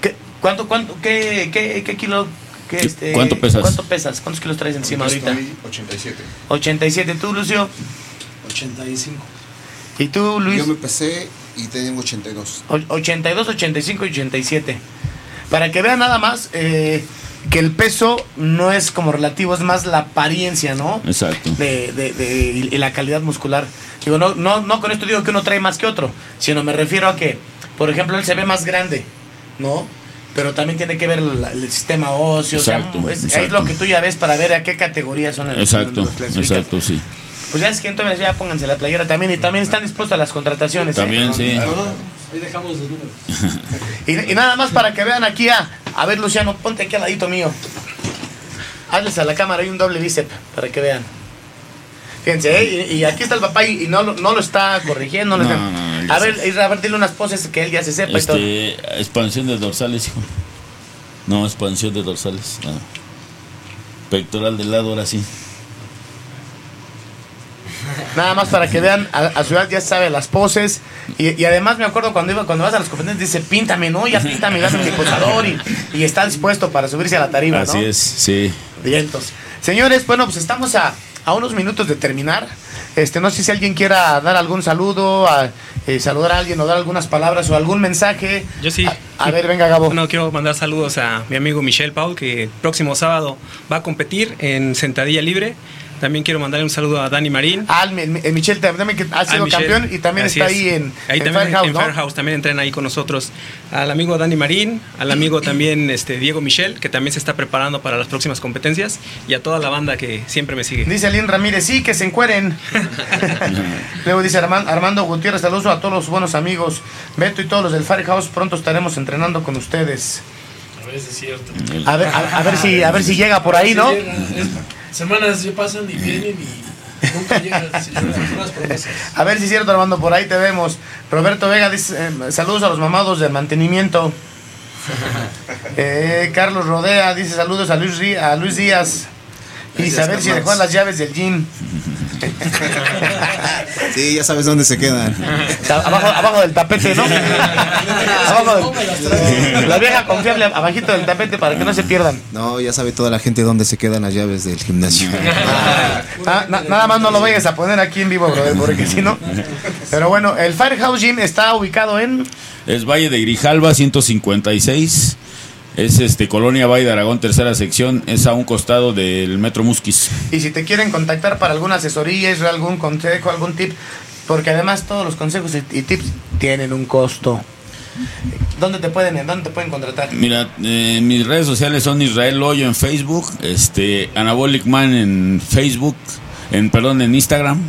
¿Qué- 0.00 0.16
¿Cuánto, 0.40 0.66
cuánto, 0.66 0.96
qué, 1.00 1.50
qué, 1.52 1.84
qué 1.86 1.96
kilo? 1.96 2.26
Qué, 2.68 2.76
¿Qué- 2.78 2.86
este, 2.86 3.12
cuánto 3.12 3.38
pesas? 3.38 3.62
¿Cuánto 3.62 3.84
pesas? 3.84 4.20
¿Cuántos 4.20 4.40
kilos 4.40 4.56
traes 4.56 4.76
encima 4.76 5.06
ahorita? 5.06 5.36
87. 5.66 6.16
87. 6.48 7.14
¿Tú, 7.20 7.32
Lucio? 7.32 7.68
85. 8.48 9.22
¿Y 9.98 10.08
tú, 10.08 10.40
Luis? 10.40 10.58
Yo 10.58 10.66
me 10.66 10.74
pesé 10.74 11.28
y 11.56 11.66
tengo 11.66 12.00
82. 12.00 12.62
O- 12.68 12.94
82, 12.94 13.48
85 13.48 14.06
y 14.06 14.10
87. 14.10 14.78
Para 15.50 15.72
que 15.72 15.82
vean 15.82 15.98
nada 15.98 16.18
más 16.18 16.50
eh, 16.52 17.04
que 17.50 17.58
el 17.58 17.70
peso 17.72 18.24
no 18.36 18.70
es 18.72 18.90
como 18.90 19.10
relativo, 19.12 19.54
es 19.54 19.60
más 19.60 19.86
la 19.86 19.98
apariencia, 19.98 20.74
¿no? 20.74 21.00
Exacto. 21.06 21.50
De, 21.58 21.92
de- 21.92 22.12
de- 22.12 22.68
y 22.70 22.78
la 22.78 22.92
calidad 22.92 23.22
muscular. 23.22 23.66
Digo, 24.04 24.18
no, 24.18 24.34
no, 24.34 24.60
no 24.60 24.80
con 24.80 24.90
esto 24.92 25.04
digo 25.06 25.22
que 25.22 25.30
uno 25.30 25.42
trae 25.42 25.60
más 25.60 25.76
que 25.78 25.86
otro, 25.86 26.10
sino 26.38 26.62
me 26.64 26.72
refiero 26.72 27.08
a 27.08 27.16
que, 27.16 27.38
por 27.76 27.90
ejemplo, 27.90 28.16
él 28.18 28.24
se 28.24 28.34
ve 28.34 28.44
más 28.46 28.64
grande, 28.64 29.04
¿no? 29.58 29.86
Pero 30.34 30.54
también 30.54 30.76
tiene 30.76 30.96
que 30.98 31.06
ver 31.06 31.18
el, 31.18 31.44
el 31.44 31.70
sistema 31.70 32.10
óseo. 32.10 32.60
o 32.60 32.62
sea, 32.62 32.78
Exacto, 32.78 33.08
es, 33.10 33.50
lo 33.50 33.64
que 33.64 33.74
tú 33.74 33.84
ya 33.86 34.00
ves 34.00 34.16
para 34.16 34.36
ver 34.36 34.52
a 34.54 34.62
qué 34.62 34.76
categoría 34.76 35.32
son 35.32 35.48
las 35.48 35.58
Exacto, 35.58 36.02
los 36.18 36.36
exacto, 36.36 36.80
sí. 36.80 37.00
Pues 37.50 37.62
ya 37.62 37.68
es 37.70 37.80
que 37.80 37.88
entonces 37.88 38.18
ya 38.18 38.34
pónganse 38.34 38.66
la 38.66 38.76
playera 38.76 39.06
también 39.06 39.32
y 39.32 39.38
también 39.38 39.62
están 39.62 39.82
dispuestos 39.82 40.12
a 40.12 40.16
las 40.18 40.32
contrataciones. 40.32 40.96
¿eh? 40.96 41.00
También, 41.00 41.32
sí. 41.34 41.58
Ahí 42.32 42.38
dejamos 42.40 42.76
los 42.78 42.88
números. 42.90 43.08
Y, 44.06 44.32
y 44.32 44.34
nada 44.34 44.56
más 44.56 44.70
para 44.70 44.94
que 44.94 45.04
vean 45.04 45.22
aquí 45.24 45.48
a. 45.50 45.68
A 45.94 46.06
ver, 46.06 46.18
Luciano, 46.18 46.56
ponte 46.56 46.84
aquí 46.84 46.94
al 46.94 47.02
ladito 47.02 47.28
mío. 47.28 47.50
Hazles 48.90 49.18
a 49.18 49.24
la 49.24 49.34
cámara 49.34 49.62
hay 49.62 49.68
un 49.68 49.76
doble 49.78 50.00
bíceps 50.00 50.30
para 50.54 50.68
que 50.70 50.80
vean. 50.80 51.02
Fíjense, 52.24 52.58
¿eh? 52.58 52.86
y, 52.90 52.94
y 52.96 53.04
aquí 53.04 53.22
está 53.22 53.34
el 53.34 53.40
papá 53.40 53.64
y, 53.64 53.84
y 53.84 53.86
no, 53.88 54.02
lo- 54.02 54.14
no 54.14 54.32
lo 54.32 54.40
está 54.40 54.80
corrigiendo. 54.86 55.36
no 55.36 55.44
lo 55.44 55.48
No, 55.48 55.54
está- 55.54 55.70
no, 55.70 55.70
no, 55.70 55.87
a 56.10 56.18
ver, 56.18 56.58
a 56.60 56.68
ver, 56.68 56.80
dile 56.80 56.96
unas 56.96 57.12
poses 57.12 57.46
que 57.48 57.64
él 57.64 57.70
ya 57.70 57.82
se 57.82 57.92
sepa 57.92 58.18
y 58.18 58.22
todo. 58.22 58.36
Este, 58.36 59.00
expansión 59.00 59.46
de 59.46 59.58
dorsales, 59.58 60.08
hijo. 60.08 60.20
No, 61.26 61.44
expansión 61.44 61.92
de 61.94 62.02
dorsales. 62.02 62.58
no. 62.64 62.72
Pectoral 64.10 64.56
del 64.56 64.70
lado, 64.70 64.88
ahora 64.90 65.04
sí. 65.04 65.22
Nada 68.16 68.34
más 68.34 68.48
para 68.48 68.68
que 68.68 68.80
vean, 68.80 69.08
a, 69.12 69.26
a 69.26 69.44
su 69.44 69.54
edad 69.54 69.68
ya 69.68 69.80
sabe 69.80 70.10
las 70.10 70.28
poses. 70.28 70.80
Y, 71.18 71.40
y 71.40 71.44
además 71.44 71.78
me 71.78 71.84
acuerdo 71.84 72.12
cuando 72.12 72.32
iba 72.32 72.44
cuando 72.46 72.64
vas 72.64 72.74
a 72.74 72.78
las 72.78 72.88
competencias, 72.88 73.32
dice, 73.32 73.44
píntame, 73.46 73.90
¿no? 73.90 74.06
Ya 74.06 74.20
píntame, 74.20 74.60
dame 74.60 74.82
mi 74.82 74.90
posador 74.90 75.46
y, 75.46 75.58
y 75.94 76.04
está 76.04 76.26
dispuesto 76.26 76.70
para 76.70 76.88
subirse 76.88 77.16
a 77.16 77.20
la 77.20 77.30
tarima, 77.30 77.58
¿no? 77.58 77.62
Así 77.62 77.84
es, 77.84 77.96
sí. 77.96 78.52
Vientos. 78.82 79.30
Señores, 79.60 80.06
bueno, 80.06 80.24
pues 80.24 80.36
estamos 80.36 80.74
a, 80.74 80.94
a 81.24 81.34
unos 81.34 81.52
minutos 81.52 81.86
de 81.86 81.94
terminar. 81.94 82.48
Este, 82.98 83.20
no 83.20 83.30
sé 83.30 83.44
si 83.44 83.50
alguien 83.52 83.74
quiera 83.74 84.20
dar 84.20 84.36
algún 84.36 84.60
saludo, 84.60 85.28
a, 85.28 85.50
eh, 85.86 86.00
saludar 86.00 86.32
a 86.32 86.38
alguien 86.38 86.58
o 86.60 86.66
dar 86.66 86.76
algunas 86.76 87.06
palabras 87.06 87.48
o 87.48 87.54
algún 87.54 87.80
mensaje. 87.80 88.44
Yo 88.60 88.72
sí. 88.72 88.86
A 89.18 89.30
ver, 89.30 89.46
venga, 89.46 89.68
Gabo. 89.68 89.86
Bueno, 89.86 90.08
quiero 90.08 90.32
mandar 90.32 90.56
saludos 90.56 90.98
a 90.98 91.22
mi 91.28 91.36
amigo 91.36 91.62
Michel 91.62 91.92
Paul, 91.92 92.16
que 92.16 92.44
el 92.44 92.48
próximo 92.48 92.96
sábado 92.96 93.38
va 93.70 93.76
a 93.76 93.82
competir 93.84 94.34
en 94.40 94.74
sentadilla 94.74 95.22
libre. 95.22 95.54
También 96.00 96.24
quiero 96.24 96.40
mandarle 96.40 96.64
un 96.64 96.70
saludo 96.70 97.00
a 97.02 97.08
Dani 97.10 97.30
Marín. 97.30 97.64
Ah, 97.68 97.84
el, 97.90 97.98
el- 97.98 98.20
el 98.24 98.32
Michel 98.32 98.58
también 98.60 98.96
que 98.96 99.06
ha 99.10 99.24
sido 99.24 99.42
Ah, 99.42 99.44
Michelle. 99.44 99.66
campeón 99.68 99.88
y 99.94 99.98
también 99.98 100.26
está 100.26 100.46
es. 100.46 100.52
ahí 100.52 100.68
en, 100.68 100.92
ahí 101.08 101.18
en 101.18 101.24
también 101.24 101.44
Firehouse, 101.46 101.66
en 101.68 101.72
¿no? 101.74 101.80
Firehouse 101.80 102.14
también 102.14 102.34
entrena 102.36 102.62
ahí 102.62 102.70
con 102.70 102.84
nosotros 102.84 103.30
al 103.72 103.90
amigo 103.90 104.16
Dani 104.18 104.36
Marín 104.36 104.80
al 104.98 105.10
amigo 105.10 105.40
también 105.40 105.90
este 105.90 106.18
Diego 106.18 106.40
Michel 106.40 106.80
que 106.80 106.88
también 106.88 107.12
se 107.12 107.18
está 107.18 107.34
preparando 107.34 107.82
para 107.82 107.96
las 107.98 108.06
próximas 108.06 108.40
competencias 108.40 108.98
y 109.28 109.34
a 109.34 109.42
toda 109.42 109.58
la 109.58 109.68
banda 109.68 109.96
que 109.96 110.22
siempre 110.26 110.56
me 110.56 110.64
sigue 110.64 110.84
Dice 110.84 111.06
Alín 111.08 111.28
Ramírez, 111.28 111.64
sí, 111.64 111.82
que 111.82 111.92
se 111.94 112.04
encueren. 112.04 112.56
Luego 114.04 114.22
dice 114.22 114.40
Arman- 114.42 114.66
Armando 114.68 115.04
Gutiérrez, 115.04 115.40
saludos 115.42 115.66
a 115.66 115.80
todos 115.80 115.92
los 115.94 116.08
buenos 116.08 116.34
amigos. 116.34 116.80
Beto 117.16 117.42
y 117.42 117.46
todos 117.46 117.64
los 117.64 117.72
del 117.72 117.84
Firehouse, 117.84 118.26
pronto 118.28 118.56
estaremos 118.56 118.96
entrenando 118.96 119.42
con 119.42 119.56
ustedes. 119.56 120.22
A 120.82 120.86
ver 120.86 121.00
si 121.00 121.08
es 121.10 121.18
cierto. 121.18 121.52
A 121.86 121.96
ver, 121.96 122.08
a, 122.08 122.38
a 122.38 122.42
ver 122.42 122.56
si, 122.56 122.82
a 122.82 122.90
ver 122.90 123.02
si 123.04 123.14
llega 123.16 123.42
por 123.42 123.56
ahí, 123.56 123.74
¿no? 123.74 123.90
Sí 123.90 123.96
llega, 123.96 124.12
es- 124.14 124.48
Semanas 124.90 125.42
ya 125.42 125.52
pasan 125.52 125.88
y 125.88 125.94
vienen 125.94 126.36
y 126.40 126.64
nunca 127.14 127.38
llegan. 127.38 127.68
promesas. 128.54 128.90
A 129.14 129.24
ver 129.24 129.38
si 129.38 129.44
es 129.44 129.50
cierto, 129.50 129.70
Armando, 129.70 129.98
por 129.98 130.12
ahí 130.12 130.26
te 130.26 130.36
vemos. 130.36 130.78
Roberto 131.10 131.48
Vega 131.48 131.70
dice, 131.70 131.96
eh, 132.08 132.32
saludos 132.32 132.62
a 132.62 132.68
los 132.68 132.78
mamados 132.78 133.20
del 133.20 133.32
mantenimiento. 133.32 134.12
Eh, 135.76 136.32
Carlos 136.34 136.66
Rodea 136.66 137.14
dice 137.14 137.36
saludos 137.36 137.70
a 137.70 137.76
Luis, 137.76 138.18
a 138.18 138.34
Luis 138.34 138.56
Díaz. 138.56 139.06
Y 139.76 139.90
saber 139.90 140.20
si 140.20 140.30
dejó 140.32 140.52
las 140.56 140.72
llaves 140.72 140.98
del 140.98 141.12
gym. 141.12 141.44
Sí, 143.94 144.14
ya 144.14 144.24
sabes 144.24 144.46
dónde 144.46 144.64
se 144.64 144.78
quedan. 144.78 145.14
Abajo, 145.68 146.06
abajo 146.06 146.40
del 146.42 146.52
tapete, 146.52 146.94
¿no? 146.94 147.04
abajo 148.28 148.72
del, 148.72 149.68
la 149.68 149.78
vieja 149.78 150.06
confiable 150.06 150.44
abajito 150.44 150.92
del 150.92 151.04
tapete 151.06 151.38
para 151.38 151.56
que 151.58 151.64
no 151.64 151.72
se 151.74 151.82
pierdan. 151.82 152.20
No, 152.32 152.60
ya 152.60 152.72
sabe 152.72 152.92
toda 152.92 153.10
la 153.10 153.18
gente 153.18 153.42
dónde 153.42 153.64
se 153.64 153.76
quedan 153.76 154.02
las 154.02 154.14
llaves 154.14 154.44
del 154.44 154.58
gimnasio. 154.58 155.08
Ah, 156.26 156.44
na- 156.48 156.62
nada 156.68 156.86
más 156.86 157.00
no 157.00 157.10
lo 157.10 157.20
vayas 157.20 157.46
a 157.46 157.54
poner 157.54 157.80
aquí 157.80 158.02
en 158.02 158.10
vivo, 158.10 158.28
brother, 158.30 158.54
porque 158.54 158.86
si 158.86 159.02
no. 159.02 159.18
Pero 159.90 160.08
bueno, 160.08 160.36
el 160.36 160.54
Firehouse 160.54 161.00
Gym 161.00 161.18
está 161.18 161.54
ubicado 161.54 161.98
en. 161.98 162.26
Es 162.66 162.84
Valle 162.84 163.08
de 163.10 163.20
Grijalva, 163.20 163.74
156. 163.74 165.16
Es 165.78 166.00
este 166.00 166.26
Colonia 166.26 166.66
Valle 166.66 166.86
de 166.86 166.90
Aragón, 166.90 167.20
tercera 167.20 167.54
sección. 167.54 168.02
Es 168.08 168.26
a 168.26 168.32
un 168.32 168.42
costado 168.42 168.92
del 168.92 169.38
Metro 169.38 169.62
Musquis. 169.62 170.10
Y 170.32 170.40
si 170.40 170.50
te 170.50 170.64
quieren 170.64 170.90
contactar 170.90 171.38
para 171.38 171.54
alguna 171.54 171.76
asesoría, 171.76 172.32
es 172.32 172.42
algún 172.42 172.78
consejo, 172.78 173.30
algún 173.30 173.54
tip, 173.54 173.70
porque 174.26 174.50
además 174.50 174.88
todos 174.88 175.04
los 175.04 175.14
consejos 175.14 175.54
y, 175.54 175.78
y 175.78 175.82
tips 175.82 176.06
tienen 176.40 176.72
un 176.72 176.84
costo. 176.84 177.40
¿Dónde 178.58 178.80
te 178.80 178.88
pueden, 178.88 179.24
dónde 179.24 179.44
te 179.44 179.50
pueden 179.50 179.70
contratar? 179.70 180.12
Mira, 180.12 180.48
eh, 180.64 180.98
mis 181.00 181.24
redes 181.24 181.46
sociales 181.46 181.84
son 181.84 182.02
Israel 182.02 182.40
Loyo 182.40 182.66
en 182.66 182.74
Facebook, 182.74 183.30
este 183.42 184.10
Anabolic 184.16 184.66
Man 184.66 184.92
en 184.92 185.40
Facebook, 185.40 185.94
en 186.50 186.70
perdón, 186.70 187.02
en 187.02 187.14
Instagram. 187.14 187.62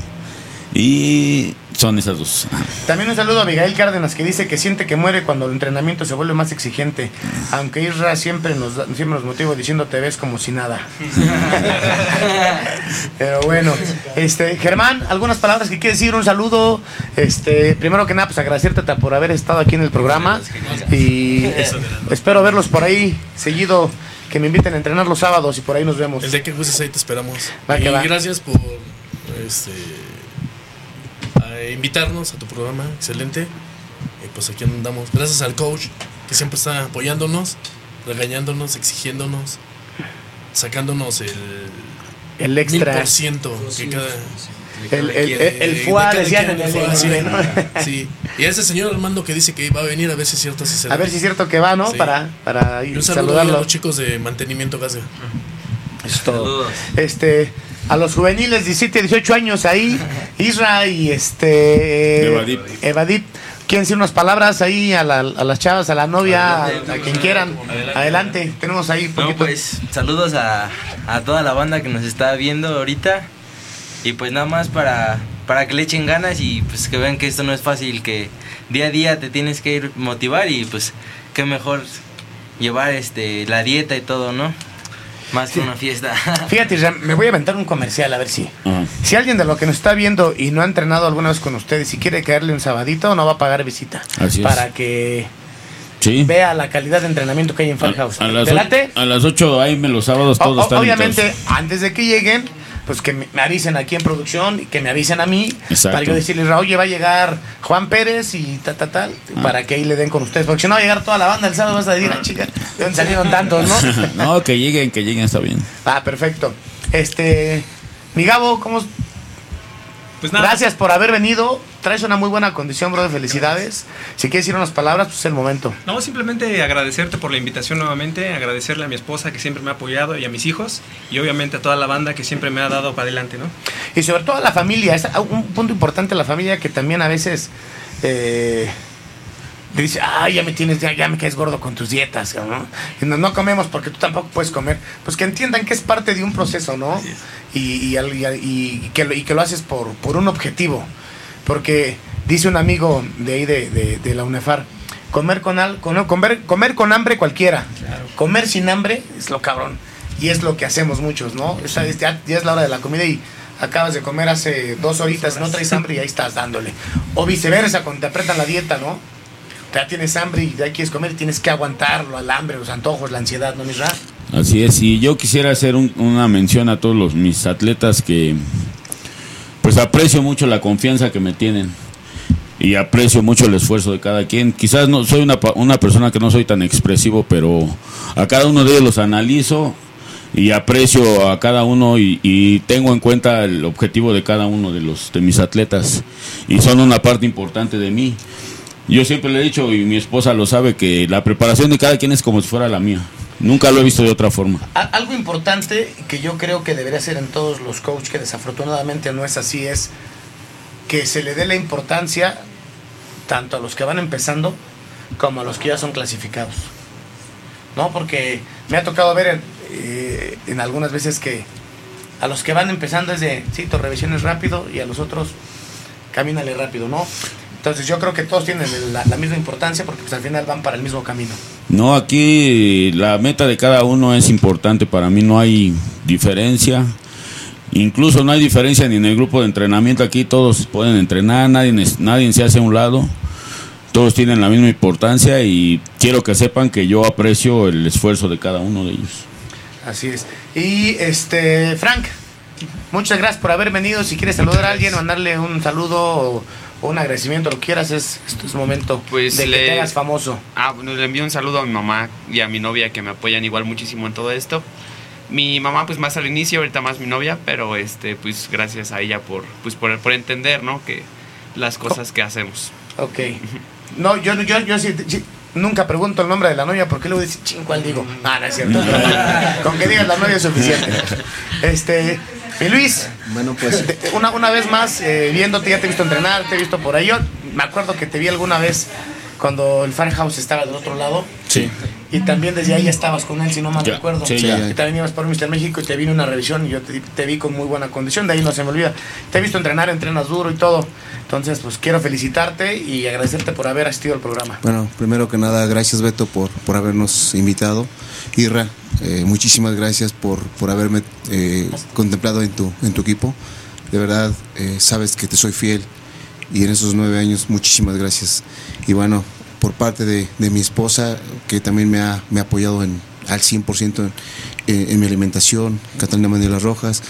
Y 0.73 1.53
son 1.79 1.97
esas 1.97 2.17
dos. 2.19 2.45
También 2.87 3.09
un 3.09 3.15
saludo 3.15 3.39
a 3.39 3.43
Abigail 3.43 3.73
Cárdenas 3.73 4.13
que 4.13 4.25
dice 4.25 4.49
que 4.49 4.57
siente 4.57 4.85
que 4.85 4.97
muere 4.97 5.23
cuando 5.23 5.45
el 5.45 5.53
entrenamiento 5.53 6.03
se 6.03 6.13
vuelve 6.13 6.33
más 6.33 6.51
exigente. 6.51 7.09
Aunque 7.51 7.81
Isra 7.81 8.17
siempre 8.17 8.53
nos, 8.55 8.75
da- 8.75 8.83
siempre 8.85 9.07
nos 9.15 9.23
motiva 9.23 9.55
diciendo 9.55 9.85
te 9.85 10.01
ves 10.01 10.17
como 10.17 10.37
si 10.39 10.51
nada. 10.51 10.81
Pero 13.17 13.41
bueno, 13.41 13.73
este 14.15 14.55
Germán, 14.57 15.05
algunas 15.09 15.37
palabras 15.37 15.69
que 15.69 15.79
quieres 15.79 15.99
decir, 15.99 16.15
un 16.15 16.23
saludo. 16.25 16.81
Este, 17.15 17.75
primero 17.75 18.05
que 18.05 18.13
nada, 18.13 18.27
pues 18.27 18.37
agradecerte 18.39 18.81
por 18.95 19.13
haber 19.13 19.31
estado 19.31 19.59
aquí 19.59 19.75
en 19.75 19.83
el 19.83 19.91
programa. 19.91 20.41
Y 20.91 21.45
es- 21.45 21.75
espero 22.09 22.43
verlos 22.43 22.67
por 22.67 22.83
ahí 22.83 23.17
seguido, 23.37 23.89
que 24.29 24.39
me 24.39 24.47
inviten 24.47 24.73
a 24.73 24.77
entrenar 24.77 25.07
los 25.07 25.19
sábados 25.19 25.57
y 25.57 25.61
por 25.61 25.77
ahí 25.77 25.85
nos 25.85 25.97
vemos. 25.97 26.23
El 26.23 26.31
día 26.31 26.43
que 26.43 26.51
gustes 26.51 26.79
ahí 26.81 26.89
te 26.89 26.97
esperamos. 26.97 27.51
Va 27.69 27.79
y 27.79 27.83
que 27.83 27.89
va. 27.89 28.01
gracias 28.03 28.39
por 28.41 28.59
este, 29.45 29.71
a 31.59 31.69
invitarnos 31.71 32.33
a 32.33 32.37
tu 32.37 32.45
programa. 32.45 32.85
Excelente. 32.97 33.47
Y 34.23 34.27
pues 34.33 34.49
aquí 34.49 34.63
andamos. 34.63 35.09
Gracias 35.13 35.41
al 35.41 35.55
coach 35.55 35.87
que 36.27 36.35
siempre 36.35 36.57
está 36.57 36.85
apoyándonos, 36.85 37.57
regañándonos, 38.05 38.75
exigiéndonos, 38.75 39.57
sacándonos 40.53 41.21
el, 41.21 41.31
El 42.37 42.57
extra. 42.57 42.91
mil 42.93 42.99
por 42.99 43.07
ciento 43.07 43.69
que 43.77 43.89
cada. 43.89 44.07
El, 44.91 45.09
el, 45.09 45.31
el, 45.33 45.61
el 45.61 45.75
FUA, 45.83 46.13
decían 46.13 46.45
quien, 46.45 46.61
en 46.61 46.65
el 46.67 46.71
sí. 46.71 46.79
inclusive, 46.79 47.21
¿no? 47.75 47.83
Sí. 47.83 48.07
Y 48.37 48.45
ese 48.45 48.63
señor 48.63 48.93
Armando 48.93 49.25
que 49.25 49.33
dice 49.33 49.53
que 49.53 49.69
va 49.71 49.81
a 49.81 49.83
venir 49.83 50.09
a 50.09 50.15
ver 50.15 50.25
si 50.25 50.37
es 50.37 50.41
cierto. 50.41 50.65
Si 50.65 50.73
se 50.77 50.89
A 50.91 50.95
ver 50.95 51.09
si 51.09 51.15
es 51.15 51.21
cierto 51.21 51.49
que 51.49 51.59
va, 51.59 51.75
¿no? 51.75 51.91
Sí. 51.91 51.97
Para, 51.97 52.29
para 52.45 52.85
Y 52.85 52.91
ir 52.91 52.97
un 52.97 53.03
saludo 53.03 53.41
a 53.41 53.43
los 53.43 53.67
chicos 53.67 53.97
de 53.97 54.19
mantenimiento 54.19 54.79
gas. 54.79 54.97
Es 56.05 56.21
todo. 56.23 56.65
Este, 56.95 57.51
a 57.89 57.97
los 57.97 58.13
juveniles 58.15 58.65
17, 58.65 59.01
18 59.01 59.33
años 59.33 59.65
ahí, 59.65 59.99
Isra 60.37 60.85
y 60.87 61.11
este 61.11 62.27
Evadip. 62.27 62.61
Evadip. 62.83 63.25
¿Quieren 63.67 63.83
decir 63.83 63.97
unas 63.97 64.11
palabras 64.11 64.61
ahí 64.63 64.93
a, 64.93 65.03
la- 65.03 65.19
a 65.19 65.43
las 65.43 65.59
chavas, 65.59 65.89
a 65.91 65.95
la 65.95 66.07
novia, 66.07 66.63
a, 66.63 66.67
a 66.67 66.97
quien 67.03 67.15
quieran? 67.17 67.55
Adelante, 67.93 68.51
tenemos 68.59 68.89
ahí 68.89 69.05
un 69.05 69.09
No, 69.15 69.21
poquito. 69.21 69.37
pues 69.37 69.79
saludos 69.91 70.33
a, 70.33 70.69
a 71.07 71.21
toda 71.21 71.43
la 71.43 71.53
banda 71.53 71.81
que 71.83 71.89
nos 71.89 72.03
está 72.03 72.33
viendo 72.33 72.67
ahorita. 72.69 73.21
Y 74.03 74.13
pues 74.13 74.31
nada 74.31 74.45
más 74.47 74.69
para, 74.69 75.19
para 75.45 75.67
que 75.67 75.73
le 75.75 75.83
echen 75.83 76.05
ganas 76.07 76.39
y 76.39 76.61
pues 76.63 76.87
que 76.87 76.97
vean 76.97 77.17
que 77.17 77.27
esto 77.27 77.43
no 77.43 77.53
es 77.53 77.61
fácil, 77.61 78.01
que 78.01 78.29
día 78.69 78.87
a 78.87 78.89
día 78.91 79.19
te 79.19 79.29
tienes 79.29 79.61
que 79.61 79.73
ir 79.75 79.91
motivar 79.95 80.49
y 80.49 80.65
pues 80.65 80.93
qué 81.35 81.43
mejor 81.45 81.83
llevar 82.59 82.93
este 82.93 83.45
la 83.45 83.61
dieta 83.61 83.95
y 83.97 84.01
todo, 84.01 84.31
¿no? 84.31 84.51
Más 85.33 85.51
que 85.51 85.59
una 85.59 85.73
fiesta. 85.75 86.13
Fíjate, 86.47 86.77
me 87.01 87.13
voy 87.13 87.27
a 87.27 87.29
aventar 87.29 87.55
un 87.55 87.65
comercial 87.65 88.13
a 88.13 88.17
ver 88.17 88.29
si. 88.29 88.49
Ajá. 88.65 88.83
Si 89.03 89.15
alguien 89.15 89.37
de 89.37 89.45
lo 89.45 89.57
que 89.57 89.65
nos 89.65 89.75
está 89.75 89.93
viendo 89.93 90.33
y 90.37 90.51
no 90.51 90.61
ha 90.61 90.65
entrenado 90.65 91.05
alguna 91.07 91.29
vez 91.29 91.39
con 91.39 91.53
ustedes 91.55 91.93
y 91.93 91.97
quiere 91.97 92.23
caerle 92.23 92.53
un 92.53 92.59
sabadito, 92.59 93.13
no 93.15 93.25
va 93.25 93.33
a 93.33 93.37
pagar 93.37 93.63
visita. 93.63 94.01
Así 94.19 94.41
es. 94.41 94.47
Para 94.47 94.69
que 94.69 95.27
Sí. 95.99 96.23
vea 96.23 96.53
la 96.53 96.69
calidad 96.69 97.01
de 97.01 97.07
entrenamiento 97.07 97.53
que 97.55 97.63
hay 97.63 97.69
en 97.71 97.77
Firehouse. 97.77 98.21
A, 98.21 98.25
a 98.25 98.27
las, 98.29 98.45
¿Te 98.47 98.53
late? 98.53 98.89
o- 98.95 98.99
a 99.01 99.05
las 99.05 99.23
8 99.25 99.59
ahí 99.61 99.75
me 99.75 99.89
los 99.89 100.05
sábados 100.05 100.39
todos 100.39 100.57
o- 100.57 100.61
están 100.63 100.79
obviamente, 100.79 101.33
antes 101.47 101.81
de 101.81 101.91
que 101.93 102.05
lleguen, 102.05 102.45
pues 102.89 103.03
que 103.03 103.13
me, 103.13 103.27
avisen 103.39 103.77
aquí 103.77 103.93
en 103.93 104.01
producción 104.01 104.61
y 104.61 104.65
que 104.65 104.81
me 104.81 104.89
avisen 104.89 105.21
a 105.21 105.27
mí 105.27 105.53
Exacto. 105.69 105.95
para 105.95 106.03
yo 106.07 106.15
decirles, 106.15 106.49
oye, 106.49 106.75
va 106.75 106.81
a 106.81 106.87
llegar 106.87 107.37
Juan 107.61 107.87
Pérez 107.87 108.33
y 108.33 108.59
tal, 108.63 108.77
tal, 108.77 108.89
tal, 108.89 109.11
Ah. 109.35 109.43
para 109.43 109.67
que 109.67 109.75
ahí 109.75 109.85
le 109.85 109.95
den 109.95 110.09
con 110.09 110.23
ustedes. 110.23 110.47
Porque 110.47 110.61
si 110.61 110.67
no 110.67 110.73
va 110.73 110.79
a 110.79 110.81
llegar 110.81 111.03
toda 111.03 111.19
la 111.19 111.27
banda 111.27 111.47
el 111.49 111.53
sábado, 111.53 111.75
vas 111.75 111.87
a 111.87 111.93
decir, 111.93 112.09
ah, 112.11 112.17
chica, 112.23 112.47
¿de 112.47 112.83
dónde 112.85 112.95
salieron 112.95 113.29
tantos, 113.29 113.67
no? 113.69 114.07
no, 114.15 114.43
que 114.43 114.57
lleguen, 114.57 114.89
que 114.89 115.03
lleguen, 115.03 115.25
está 115.25 115.37
bien. 115.37 115.63
ah, 115.85 116.03
perfecto. 116.03 116.51
Este, 116.91 117.63
mi 118.15 118.23
Gabo, 118.23 118.59
¿cómo? 118.59 118.83
Pues 120.19 120.33
nada. 120.33 120.47
Gracias 120.47 120.73
por 120.73 120.91
haber 120.91 121.11
venido. 121.11 121.61
Traes 121.81 122.03
una 122.03 122.17
muy 122.17 122.27
buena 122.27 122.53
condición, 122.53 122.91
bro, 122.91 123.03
de 123.03 123.09
felicidades. 123.09 123.85
Si 124.17 124.29
quieres 124.29 124.45
decir 124.45 124.55
unas 124.55 124.71
palabras, 124.71 125.07
pues 125.07 125.19
es 125.19 125.25
el 125.25 125.33
momento. 125.33 125.73
No, 125.85 126.01
simplemente 126.01 126.61
agradecerte 126.61 127.17
por 127.17 127.31
la 127.31 127.37
invitación 127.37 127.79
nuevamente, 127.79 128.33
agradecerle 128.33 128.83
a 128.83 128.87
mi 128.89 128.95
esposa 128.95 129.31
que 129.31 129.39
siempre 129.39 129.63
me 129.63 129.71
ha 129.71 129.75
apoyado 129.75 130.17
y 130.17 130.25
a 130.25 130.29
mis 130.29 130.45
hijos 130.45 130.81
y 131.09 131.19
obviamente 131.19 131.57
a 131.57 131.61
toda 131.61 131.77
la 131.77 131.87
banda 131.87 132.13
que 132.15 132.25
siempre 132.25 132.49
me 132.49 132.59
ha 132.59 132.67
dado 132.67 132.95
para 132.95 133.03
adelante, 133.03 133.37
¿no? 133.37 133.45
Y 133.95 134.03
sobre 134.03 134.23
todo 134.23 134.35
a 134.35 134.41
la 134.41 134.51
familia, 134.51 134.93
es 134.93 135.07
un 135.29 135.43
punto 135.47 135.71
importante 135.71 136.15
la 136.15 136.25
familia 136.25 136.59
que 136.59 136.67
también 136.67 137.01
a 137.01 137.07
veces 137.07 137.49
eh, 138.03 138.69
dice, 139.73 140.01
ay, 140.01 140.33
ya 140.33 140.43
me 140.43 140.51
tienes, 140.51 140.79
ya, 140.79 140.91
ya 140.91 141.07
me 141.07 141.17
caes 141.17 141.35
gordo 141.35 141.61
con 141.61 141.75
tus 141.75 141.89
dietas, 141.89 142.35
¿no? 142.35 142.67
Y 143.01 143.05
no, 143.05 143.17
no 143.17 143.33
comemos 143.33 143.67
porque 143.67 143.89
tú 143.89 143.99
tampoco 143.99 144.27
puedes 144.33 144.51
comer. 144.51 144.79
Pues 145.05 145.15
que 145.15 145.23
entiendan 145.23 145.65
que 145.65 145.73
es 145.73 145.81
parte 145.81 146.13
de 146.13 146.23
un 146.23 146.33
proceso, 146.33 146.75
¿no? 146.75 147.01
Y, 147.53 147.59
y, 147.59 147.97
y 147.97 148.91
que, 148.93 149.05
lo, 149.05 149.13
y 149.13 149.23
que 149.23 149.33
lo 149.33 149.41
haces 149.41 149.61
por, 149.61 149.93
por 149.95 150.17
un 150.17 150.27
objetivo. 150.27 150.85
Porque 151.49 151.97
dice 152.27 152.47
un 152.47 152.55
amigo 152.57 153.03
de 153.17 153.33
ahí 153.33 153.45
de, 153.47 153.69
de- 153.71 153.97
de 153.97 154.13
la 154.13 154.23
UNEFAR, 154.23 154.65
comer 155.09 155.41
con, 155.41 155.57
al, 155.57 155.79
con- 155.81 156.05
comer, 156.05 156.41
comer 156.45 156.75
con 156.75 156.93
hambre 156.93 157.17
cualquiera, 157.17 157.65
comer 158.15 158.47
sin 158.47 158.69
hambre 158.69 159.01
es 159.17 159.31
lo 159.31 159.41
cabrón. 159.41 159.77
Y 160.21 160.29
es 160.29 160.43
lo 160.43 160.55
que 160.55 160.65
hacemos 160.65 161.01
muchos, 161.01 161.33
¿no? 161.33 161.53
O 161.63 161.67
sea, 161.67 161.89
ya 161.89 162.21
es 162.27 162.45
la 162.45 162.53
hora 162.53 162.61
de 162.61 162.67
la 162.69 162.77
comida 162.77 163.03
y 163.03 163.19
acabas 163.59 163.95
de 163.95 164.01
comer 164.01 164.29
hace 164.29 164.75
dos 164.75 164.99
horitas, 164.99 165.39
no 165.39 165.49
traes 165.49 165.73
hambre 165.73 165.95
y 165.95 165.97
ahí 165.97 166.05
estás 166.05 166.35
dándole. 166.35 166.71
O 167.15 167.25
viceversa, 167.25 167.81
cuando 167.83 168.01
te 168.01 168.07
apretan 168.07 168.37
la 168.37 168.45
dieta, 168.45 168.77
¿no? 168.77 168.99
Ya 169.73 169.87
tienes 169.87 170.15
hambre 170.17 170.43
y 170.43 170.55
ya 170.55 170.65
quieres 170.71 170.91
comer 170.91 171.13
y 171.13 171.15
tienes 171.15 171.39
que 171.39 171.49
aguantarlo, 171.49 172.15
al 172.17 172.29
hambre, 172.29 172.57
los 172.59 172.69
antojos, 172.69 173.09
la 173.11 173.17
ansiedad, 173.17 173.55
¿no, 173.55 173.63
Misra? 173.63 173.87
Así 174.33 174.63
es, 174.63 174.81
y 174.83 174.99
yo 174.99 175.17
quisiera 175.17 175.49
hacer 175.49 175.75
un- 175.75 175.91
una 175.97 176.27
mención 176.27 176.69
a 176.69 176.79
todos 176.79 176.95
los 176.95 177.15
mis 177.15 177.47
atletas 177.47 178.01
que 178.03 178.35
pues 179.69 179.77
aprecio 179.77 180.23
mucho 180.23 180.47
la 180.47 180.61
confianza 180.61 181.11
que 181.11 181.19
me 181.19 181.31
tienen 181.31 181.69
y 182.59 182.73
aprecio 182.73 183.21
mucho 183.21 183.45
el 183.45 183.53
esfuerzo 183.53 183.91
de 183.91 183.99
cada 183.99 184.25
quien. 184.25 184.51
Quizás 184.51 184.89
no 184.89 185.03
soy 185.03 185.21
una, 185.21 185.37
una 185.53 185.77
persona 185.77 186.09
que 186.09 186.17
no 186.17 186.31
soy 186.31 186.43
tan 186.43 186.63
expresivo, 186.63 187.23
pero 187.29 187.69
a 188.15 188.25
cada 188.25 188.47
uno 188.47 188.63
de 188.63 188.71
ellos 188.71 188.83
los 188.83 188.97
analizo 188.97 189.75
y 190.33 190.49
aprecio 190.49 191.29
a 191.29 191.39
cada 191.39 191.65
uno 191.65 191.99
y, 191.99 192.19
y 192.23 192.61
tengo 192.61 192.93
en 192.93 192.99
cuenta 192.99 193.43
el 193.43 193.63
objetivo 193.63 194.11
de 194.11 194.23
cada 194.23 194.47
uno 194.47 194.71
de 194.71 194.81
los 194.81 195.11
de 195.13 195.21
mis 195.21 195.37
atletas 195.37 196.03
y 196.47 196.57
son 196.61 196.79
una 196.79 197.03
parte 197.03 197.27
importante 197.27 197.77
de 197.77 197.91
mí. 197.91 198.15
Yo 198.87 199.05
siempre 199.05 199.31
le 199.31 199.39
he 199.39 199.43
dicho 199.43 199.71
y 199.71 199.85
mi 199.85 199.97
esposa 199.97 200.33
lo 200.33 200.47
sabe 200.47 200.75
que 200.75 201.07
la 201.07 201.23
preparación 201.23 201.69
de 201.69 201.77
cada 201.77 201.99
quien 201.99 202.11
es 202.11 202.23
como 202.23 202.41
si 202.41 202.47
fuera 202.47 202.67
la 202.69 202.79
mía. 202.79 203.01
Nunca 203.39 203.71
lo 203.71 203.79
he 203.79 203.83
visto 203.83 204.03
de 204.03 204.11
otra 204.11 204.31
forma. 204.31 204.59
Algo 204.73 205.13
importante 205.13 205.93
que 206.07 206.19
yo 206.19 206.37
creo 206.37 206.63
que 206.63 206.75
debería 206.75 206.99
ser 206.99 207.17
en 207.17 207.27
todos 207.27 207.61
los 207.61 207.79
coaches, 207.79 208.09
que 208.09 208.19
desafortunadamente 208.19 209.13
no 209.13 209.23
es 209.23 209.37
así, 209.37 209.65
es 209.65 209.91
que 210.87 211.05
se 211.05 211.23
le 211.23 211.35
dé 211.35 211.45
la 211.45 211.55
importancia 211.55 212.39
tanto 213.27 213.55
a 213.57 213.59
los 213.59 213.75
que 213.75 213.83
van 213.85 213.99
empezando 213.99 214.53
como 215.17 215.41
a 215.41 215.43
los 215.43 215.57
que 215.57 215.69
ya 215.69 215.77
son 215.77 215.91
clasificados. 215.91 216.55
¿No? 217.75 217.91
Porque 217.91 218.41
me 218.67 218.77
ha 218.77 218.83
tocado 218.83 219.13
ver 219.15 219.27
en, 219.27 219.41
eh, 219.71 220.37
algunas 220.59 220.91
veces 220.91 221.19
que 221.19 221.45
a 222.19 222.27
los 222.27 222.43
que 222.43 222.53
van 222.53 222.69
empezando 222.69 223.13
es 223.13 223.21
de, 223.21 223.45
sí, 223.53 223.67
tu 223.67 223.77
revisión 223.77 224.13
es 224.13 224.23
rápido 224.23 224.67
y 224.69 224.79
a 224.79 224.85
los 224.85 224.99
otros 224.99 225.29
camínale 226.11 226.53
rápido, 226.55 226.89
¿no? 226.89 227.07
Entonces 227.59 227.85
yo 227.87 227.99
creo 227.99 228.13
que 228.13 228.23
todos 228.23 228.45
tienen 228.45 228.67
la, 228.93 229.03
la 229.05 229.17
misma 229.17 229.35
importancia 229.35 229.85
porque 229.85 230.01
pues, 230.01 230.13
al 230.13 230.21
final 230.21 230.45
van 230.45 230.61
para 230.61 230.77
el 230.77 230.81
mismo 230.81 231.03
camino. 231.03 231.31
No, 231.67 231.93
aquí 231.93 232.91
la 232.93 233.17
meta 233.17 233.47
de 233.47 233.57
cada 233.57 233.83
uno 233.83 234.15
es 234.15 234.29
importante. 234.29 234.85
Para 234.85 235.09
mí 235.09 235.21
no 235.21 235.39
hay 235.39 235.73
diferencia. 236.05 236.85
Incluso 237.71 238.23
no 238.23 238.31
hay 238.31 238.39
diferencia 238.39 238.87
ni 238.87 238.95
en 238.95 239.05
el 239.05 239.15
grupo 239.17 239.41
de 239.41 239.47
entrenamiento. 239.47 240.03
Aquí 240.03 240.23
todos 240.23 240.65
pueden 240.67 240.95
entrenar, 240.95 241.49
nadie, 241.49 241.73
nadie 241.99 242.31
se 242.31 242.43
hace 242.43 242.59
a 242.59 242.61
un 242.61 242.73
lado. 242.73 243.07
Todos 243.91 244.13
tienen 244.13 244.39
la 244.39 244.49
misma 244.49 244.69
importancia 244.69 245.41
y 245.41 245.81
quiero 245.99 246.23
que 246.23 246.35
sepan 246.35 246.69
que 246.69 246.87
yo 246.87 247.05
aprecio 247.05 247.67
el 247.67 247.85
esfuerzo 247.85 248.29
de 248.29 248.39
cada 248.39 248.59
uno 248.59 248.85
de 248.85 248.91
ellos. 248.91 249.25
Así 249.85 250.07
es. 250.07 250.25
Y 250.55 250.95
este, 250.99 251.75
Frank, 251.75 252.05
muchas 252.91 253.17
gracias 253.17 253.41
por 253.41 253.51
haber 253.51 253.71
venido. 253.71 254.03
Si 254.03 254.15
quieres 254.15 254.37
saludar 254.37 254.63
a 254.65 254.71
alguien, 254.71 254.95
mandarle 254.95 255.37
un 255.37 255.61
saludo 255.61 256.43
un 256.81 256.97
agradecimiento, 256.97 257.49
lo 257.49 257.59
quieras, 257.59 257.91
es, 257.91 258.19
es 258.43 258.55
momento 258.55 259.01
Pues 259.09 259.37
de 259.37 259.45
que 259.45 259.51
te 259.51 259.71
hagas 259.73 259.93
famoso. 259.93 260.39
Ah, 260.55 260.71
bueno, 260.71 260.93
le 260.93 261.03
envío 261.03 261.23
un 261.23 261.31
saludo 261.31 261.59
a 261.59 261.65
mi 261.65 261.71
mamá 261.71 262.09
y 262.31 262.39
a 262.39 262.47
mi 262.47 262.59
novia 262.59 262.91
que 262.91 263.01
me 263.01 263.11
apoyan 263.11 263.43
igual 263.43 263.65
muchísimo 263.65 264.07
en 264.07 264.13
todo 264.13 264.31
esto. 264.31 264.63
Mi 265.29 265.59
mamá 265.59 265.85
pues 265.85 265.99
más 265.99 266.17
al 266.17 266.25
inicio, 266.25 266.59
ahorita 266.59 266.81
más 266.81 266.99
mi 266.99 267.05
novia, 267.05 267.37
pero 267.45 267.75
este 267.75 268.15
pues 268.15 268.49
gracias 268.51 268.91
a 268.91 269.01
ella 269.01 269.19
por 269.19 269.43
pues 269.61 269.75
por, 269.75 269.97
por 269.99 270.13
entender, 270.13 270.63
¿no? 270.63 270.81
Que 270.85 271.03
las 271.55 271.77
cosas 271.77 272.11
que 272.11 272.21
hacemos. 272.21 272.71
Ok. 272.97 273.19
No, 273.97 274.17
yo, 274.17 274.33
yo, 274.41 274.59
yo 274.59 274.79
sí, 274.79 274.95
sí, 275.07 275.23
nunca 275.55 275.87
pregunto 275.87 276.21
el 276.21 276.29
nombre 276.29 276.49
de 276.49 276.55
la 276.55 276.65
novia 276.65 276.87
porque 276.87 277.09
luego 277.09 277.21
dice, 277.21 277.39
ching, 277.43 277.63
¿cuál 277.63 277.83
digo? 277.83 278.05
Ah, 278.23 278.39
no 278.39 278.45
es 278.45 278.55
cierto. 278.55 278.79
Con 279.63 279.77
que 279.77 279.87
digas 279.87 280.07
la 280.07 280.17
novia 280.17 280.35
es 280.35 280.43
suficiente. 280.43 280.91
Este, 281.61 282.19
mi 282.59 282.69
Luis, 282.69 283.07
Bueno, 283.27 283.55
pues 283.59 283.83
una, 284.13 284.31
una 284.31 284.49
vez 284.51 284.69
más, 284.69 285.01
eh, 285.01 285.31
viéndote, 285.33 285.69
ya 285.69 285.79
te 285.79 285.85
he 285.85 285.87
visto 285.87 286.03
entrenar, 286.03 286.43
te 286.49 286.55
he 286.55 286.57
visto 286.57 286.77
por 286.79 286.95
ahí. 286.95 287.07
Yo 287.07 287.17
me 287.53 287.63
acuerdo 287.63 287.95
que 287.95 288.05
te 288.05 288.19
vi 288.19 288.27
alguna 288.27 288.57
vez 288.57 288.87
cuando 289.37 289.85
el 289.85 289.93
Farmhouse 289.93 290.37
estaba 290.37 290.65
del 290.65 290.75
otro 290.75 290.95
lado. 290.95 291.25
Sí. 291.47 291.69
Y 292.11 292.21
también 292.21 292.55
desde 292.55 292.73
ahí 292.73 292.83
ya 292.83 292.89
estabas 292.89 293.23
con 293.25 293.39
él, 293.41 293.51
si 293.53 293.61
no 293.61 293.69
mal 293.69 293.83
Ya, 293.83 293.93
recuerdo. 293.95 294.25
sí, 294.25 294.39
ya. 294.39 294.69
Y 294.69 294.73
también 294.73 294.97
ibas 294.97 295.11
por 295.11 295.27
Mr. 295.27 295.47
México 295.47 295.79
y 295.79 295.83
te 295.83 295.95
vine 295.95 296.11
una 296.11 296.25
revisión 296.25 296.65
y 296.65 296.69
yo 296.69 296.81
te, 296.81 296.99
te 297.01 297.25
vi 297.27 297.37
con 297.37 297.53
muy 297.53 297.65
buena 297.67 297.89
condición, 297.89 298.25
de 298.25 298.33
ahí 298.33 298.41
no 298.41 298.51
se 298.51 298.63
me 298.63 298.69
olvida. 298.69 298.93
Te 299.31 299.37
he 299.37 299.41
visto 299.41 299.57
entrenar, 299.57 299.89
entrenas 299.89 300.27
duro 300.27 300.49
y 300.49 300.55
todo. 300.55 300.87
Entonces, 301.21 301.59
pues 301.59 301.77
quiero 301.77 301.99
felicitarte 301.99 302.75
y 302.77 303.05
agradecerte 303.05 303.51
por 303.51 303.67
haber 303.67 303.87
asistido 303.87 304.15
al 304.15 304.21
programa. 304.21 304.57
Bueno, 304.63 304.89
primero 304.97 305.29
que 305.29 305.37
nada, 305.37 305.67
gracias 305.67 306.01
Beto 306.01 306.25
por, 306.25 306.49
por 306.49 306.75
habernos 306.75 307.35
invitado. 307.35 307.85
Irra, 308.35 308.67
eh, 309.01 309.23
muchísimas 309.25 309.75
gracias 309.75 310.11
por, 310.11 310.39
por 310.39 310.71
haberme 310.71 311.03
eh, 311.29 311.69
contemplado 311.93 312.41
en 312.41 312.49
tu, 312.49 312.73
en 312.81 312.91
tu 312.93 313.01
equipo. 313.01 313.35
De 313.91 313.99
verdad, 313.99 314.31
eh, 314.55 314.77
sabes 314.79 315.15
que 315.15 315.27
te 315.27 315.35
soy 315.37 315.51
fiel 315.51 315.83
y 316.51 316.63
en 316.63 316.71
esos 316.71 316.95
nueve 316.95 317.19
años, 317.19 317.45
muchísimas 317.49 317.97
gracias. 317.97 318.43
Y 318.87 318.93
bueno, 318.93 319.23
por 319.59 319.73
parte 319.73 320.05
de, 320.05 320.27
de 320.37 320.49
mi 320.49 320.59
esposa, 320.59 321.17
que 321.47 321.59
también 321.59 321.89
me 321.89 321.99
ha, 321.99 322.23
me 322.29 322.39
ha 322.39 322.43
apoyado 322.43 322.83
en, 322.83 323.01
al 323.27 323.39
100% 323.41 324.11
en, 324.67 324.91
en, 324.91 324.99
mi 324.99 325.05
alimentación, 325.05 325.79
Catalina 325.97 326.29
Manuela 326.29 326.59
Rojas, 326.59 327.01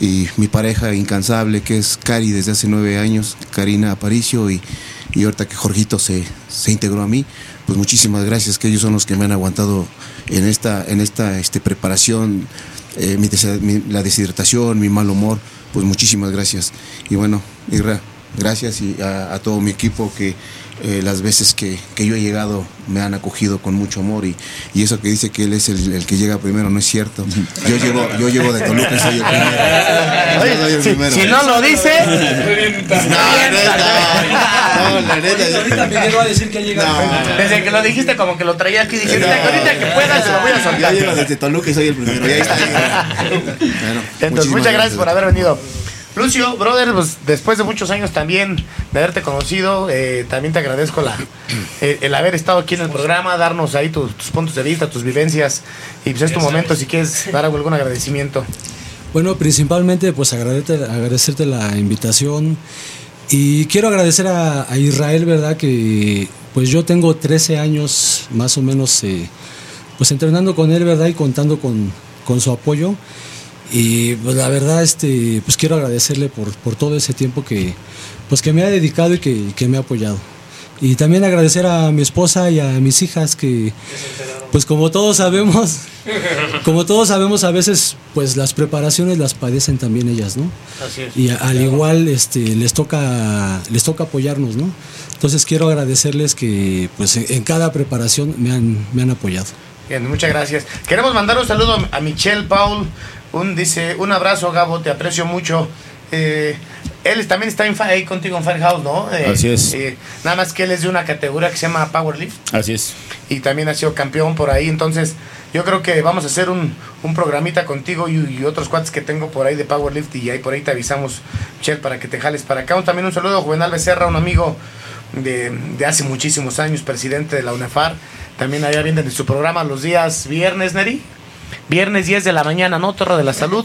y 0.00 0.26
mi 0.38 0.48
pareja 0.48 0.94
incansable, 0.94 1.60
que 1.60 1.76
es 1.78 1.98
Cari 2.02 2.30
desde 2.32 2.52
hace 2.52 2.66
nueve 2.66 2.98
años, 2.98 3.36
Karina 3.50 3.92
Aparicio, 3.92 4.50
y, 4.50 4.60
y 5.12 5.24
ahorita 5.24 5.46
que 5.46 5.54
Jorgito 5.54 5.98
se, 5.98 6.24
se 6.48 6.72
integró 6.72 7.02
a 7.02 7.08
mí, 7.08 7.26
pues 7.66 7.76
muchísimas 7.76 8.24
gracias, 8.24 8.58
que 8.58 8.68
ellos 8.68 8.80
son 8.82 8.94
los 8.94 9.04
que 9.06 9.16
me 9.16 9.26
han 9.26 9.32
aguantado 9.32 9.86
en 10.28 10.44
esta, 10.48 10.84
en 10.88 11.00
esta 11.00 11.38
este, 11.38 11.60
preparación, 11.60 12.46
eh, 12.96 13.16
mi 13.18 13.28
mi- 13.60 13.92
la 13.92 14.02
deshidratación, 14.02 14.78
mi 14.78 14.88
mal 14.88 15.10
humor, 15.10 15.38
pues 15.72 15.84
muchísimas 15.84 16.30
gracias. 16.30 16.72
Y 17.10 17.16
bueno, 17.16 17.42
Irra, 17.70 18.00
gracias 18.38 18.80
y 18.80 18.96
a, 19.02 19.34
a 19.34 19.38
todo 19.40 19.60
mi 19.60 19.70
equipo 19.70 20.12
que 20.16 20.34
eh, 20.84 21.00
las 21.02 21.22
veces 21.22 21.54
que, 21.54 21.78
que 21.94 22.04
yo 22.06 22.16
he 22.16 22.20
llegado 22.20 22.64
me 22.88 23.00
han 23.00 23.14
acogido 23.14 23.58
con 23.58 23.74
mucho 23.74 24.00
amor 24.00 24.24
y, 24.24 24.34
y 24.74 24.82
eso 24.82 25.00
que 25.00 25.08
dice 25.08 25.30
que 25.30 25.44
él 25.44 25.52
es 25.52 25.68
el, 25.68 25.92
el 25.92 26.04
que 26.06 26.16
llega 26.16 26.38
primero 26.38 26.68
no 26.70 26.78
es 26.80 26.86
cierto. 26.86 27.24
Yo 27.68 27.76
llego, 27.76 28.08
yo 28.18 28.28
llego 28.28 28.52
de 28.52 28.60
Toluca 28.62 28.90
y 28.94 28.98
soy 28.98 29.14
el 29.18 29.22
primero. 29.22 29.50
Oye, 30.42 30.54
Yo 30.56 30.62
soy 30.64 30.72
el 30.74 30.82
si, 30.82 30.88
primero. 30.90 31.14
si 31.14 31.22
no 31.28 31.42
lo 31.44 31.62
dice, 31.62 31.92
No, 33.08 33.16
la 35.06 35.16
neta. 35.16 35.58
Ahorita 35.58 35.86
Miguel 35.86 36.16
va 36.16 36.22
a 36.22 36.26
decir 36.26 36.50
que 36.50 36.58
ha 36.58 36.62
llegado. 36.62 36.96
desde 37.38 37.62
que 37.62 37.70
lo 37.70 37.82
dijiste, 37.82 38.16
como 38.16 38.36
que 38.36 38.44
lo 38.44 38.56
traía 38.56 38.82
aquí, 38.82 38.96
dije, 38.96 39.12
ahorita, 39.14 39.44
ahorita 39.44 39.78
que 39.78 39.86
pueda 39.86 40.22
se 40.22 40.32
lo 40.32 40.40
voy 40.40 40.50
a 40.50 40.56
Yo 40.58 40.62
soltar. 40.70 40.94
llego 40.94 41.14
desde 41.14 41.36
Toluca 41.36 41.70
y 41.70 41.74
soy 41.74 41.88
el 41.88 41.94
primero. 41.94 42.28
Y 42.28 42.32
ahí 42.32 42.40
está. 42.40 42.56
Bueno, 43.82 44.02
Entonces, 44.20 44.50
muchas 44.50 44.72
gracias 44.72 44.96
por 44.96 45.08
haber 45.08 45.26
venido. 45.26 45.58
Lucio, 46.14 46.56
brother, 46.56 46.92
pues 46.92 47.18
después 47.26 47.56
de 47.56 47.64
muchos 47.64 47.90
años 47.90 48.10
también 48.10 48.56
de 48.92 48.98
haberte 48.98 49.22
conocido, 49.22 49.88
eh, 49.90 50.26
también 50.28 50.52
te 50.52 50.58
agradezco 50.58 51.00
la, 51.00 51.16
eh, 51.80 51.98
el 52.02 52.14
haber 52.14 52.34
estado 52.34 52.58
aquí 52.58 52.74
en 52.74 52.82
el 52.82 52.90
programa, 52.90 53.36
darnos 53.38 53.74
ahí 53.74 53.88
tus, 53.88 54.14
tus 54.16 54.30
puntos 54.30 54.54
de 54.54 54.62
vista, 54.62 54.90
tus 54.90 55.04
vivencias. 55.04 55.62
Y 56.04 56.10
pues 56.10 56.22
es 56.22 56.32
tu 56.32 56.40
momento 56.40 56.76
si 56.76 56.86
quieres 56.86 57.30
dar 57.32 57.44
algún 57.44 57.72
agradecimiento. 57.72 58.44
Bueno, 59.12 59.36
principalmente 59.36 60.12
pues 60.12 60.32
agradecerte, 60.32 60.84
agradecerte 60.84 61.46
la 61.46 61.76
invitación 61.76 62.56
y 63.30 63.66
quiero 63.66 63.88
agradecer 63.88 64.26
a, 64.26 64.70
a 64.70 64.78
Israel, 64.78 65.24
¿verdad? 65.24 65.56
Que 65.56 66.28
pues 66.52 66.68
yo 66.68 66.84
tengo 66.84 67.16
13 67.16 67.58
años 67.58 68.26
más 68.30 68.58
o 68.58 68.62
menos 68.62 69.02
eh, 69.04 69.28
pues 69.96 70.10
entrenando 70.12 70.54
con 70.54 70.72
él, 70.72 70.84
¿verdad? 70.84 71.06
Y 71.06 71.14
contando 71.14 71.58
con, 71.58 71.90
con 72.26 72.40
su 72.40 72.50
apoyo. 72.50 72.94
Y 73.72 74.16
pues 74.16 74.36
la 74.36 74.48
verdad, 74.48 74.82
este, 74.82 75.40
pues 75.44 75.56
quiero 75.56 75.76
agradecerle 75.76 76.28
por, 76.28 76.50
por 76.52 76.76
todo 76.76 76.96
ese 76.96 77.14
tiempo 77.14 77.44
que, 77.44 77.72
pues 78.28 78.42
que 78.42 78.52
me 78.52 78.62
ha 78.62 78.68
dedicado 78.70 79.14
y 79.14 79.18
que, 79.18 79.52
que 79.56 79.66
me 79.68 79.76
ha 79.78 79.80
apoyado. 79.80 80.18
Y 80.80 80.96
también 80.96 81.22
agradecer 81.24 81.64
a 81.64 81.90
mi 81.92 82.02
esposa 82.02 82.50
y 82.50 82.58
a 82.60 82.66
mis 82.80 83.00
hijas 83.02 83.36
que, 83.36 83.72
pues 84.50 84.66
como 84.66 84.90
todos 84.90 85.18
sabemos, 85.18 85.78
como 86.64 86.84
todos 86.84 87.08
sabemos, 87.08 87.44
a 87.44 87.52
veces 87.52 87.96
pues 88.14 88.36
las 88.36 88.52
preparaciones 88.52 89.16
las 89.16 89.32
padecen 89.34 89.78
también 89.78 90.08
ellas, 90.08 90.36
¿no? 90.36 90.50
Así 90.84 91.02
es. 91.02 91.16
Y 91.16 91.30
a- 91.30 91.36
al 91.36 91.60
igual 91.60 92.08
este, 92.08 92.40
les, 92.40 92.72
toca, 92.74 93.62
les 93.70 93.84
toca 93.84 94.04
apoyarnos, 94.04 94.56
¿no? 94.56 94.68
Entonces 95.14 95.46
quiero 95.46 95.68
agradecerles 95.68 96.34
que 96.34 96.90
pues 96.96 97.16
en, 97.16 97.26
en 97.28 97.44
cada 97.44 97.72
preparación 97.72 98.34
me 98.38 98.50
han, 98.50 98.84
me 98.92 99.02
han 99.02 99.10
apoyado. 99.10 99.46
Bien, 99.88 100.06
muchas 100.08 100.30
gracias. 100.30 100.66
Queremos 100.88 101.14
mandar 101.14 101.38
un 101.38 101.46
saludo 101.46 101.76
a 101.92 102.00
Michelle 102.00 102.42
Paul. 102.42 102.86
Un, 103.32 103.54
dice, 103.56 103.96
un 103.98 104.12
abrazo, 104.12 104.52
Gabo, 104.52 104.80
te 104.80 104.90
aprecio 104.90 105.24
mucho. 105.24 105.68
Eh, 106.10 106.56
él 107.04 107.26
también 107.26 107.48
está 107.48 107.66
en, 107.66 107.74
ahí 107.80 108.04
contigo 108.04 108.36
en 108.36 108.44
Firehouse, 108.44 108.82
¿no? 108.84 109.08
Eh, 109.12 109.30
Así 109.32 109.48
es. 109.48 109.72
eh, 109.74 109.96
nada 110.24 110.36
más 110.36 110.52
que 110.52 110.64
él 110.64 110.70
es 110.70 110.82
de 110.82 110.88
una 110.88 111.04
categoría 111.04 111.50
que 111.50 111.56
se 111.56 111.66
llama 111.66 111.90
Powerlift. 111.90 112.54
Así 112.54 112.74
es. 112.74 112.94
y 113.28 113.40
también 113.40 113.68
ha 113.68 113.74
sido 113.74 113.94
campeón 113.94 114.34
por 114.34 114.50
ahí. 114.50 114.68
Entonces, 114.68 115.14
yo 115.54 115.64
creo 115.64 115.82
que 115.82 116.00
vamos 116.02 116.24
a 116.24 116.26
hacer 116.26 116.50
un, 116.50 116.74
un 117.02 117.14
programita 117.14 117.64
contigo 117.64 118.08
y, 118.08 118.16
y 118.38 118.44
otros 118.44 118.68
cuates 118.68 118.90
que 118.90 119.00
tengo 119.00 119.30
por 119.30 119.46
ahí 119.46 119.54
de 119.56 119.64
Powerlift 119.64 120.14
y 120.16 120.28
ahí 120.30 120.38
por 120.38 120.52
ahí 120.52 120.60
te 120.60 120.70
avisamos, 120.70 121.22
Michelle, 121.58 121.80
para 121.80 121.98
que 121.98 122.08
te 122.08 122.20
jales 122.20 122.42
para 122.42 122.60
acá. 122.60 122.76
Un- 122.76 122.84
También 122.84 123.06
un 123.06 123.12
saludo 123.12 123.38
a 123.38 123.40
Juvenal 123.40 123.70
Becerra, 123.70 124.06
un 124.06 124.16
amigo 124.16 124.56
de, 125.14 125.50
de 125.78 125.86
hace 125.86 126.04
muchísimos 126.04 126.58
años, 126.58 126.82
presidente 126.82 127.36
de 127.36 127.42
la 127.42 127.52
UNEFAR. 127.54 127.94
También 128.38 128.64
allá 128.64 128.82
vienen 128.82 129.04
de 129.06 129.10
su 129.10 129.24
programa 129.26 129.64
los 129.64 129.80
días 129.82 130.26
viernes, 130.28 130.74
Neri. 130.74 131.02
Viernes 131.68 132.06
10 132.06 132.24
de 132.24 132.32
la 132.32 132.44
mañana, 132.44 132.78
¿no? 132.78 132.92
Torre 132.94 133.16
de 133.16 133.24
la 133.24 133.32
Salud. 133.32 133.64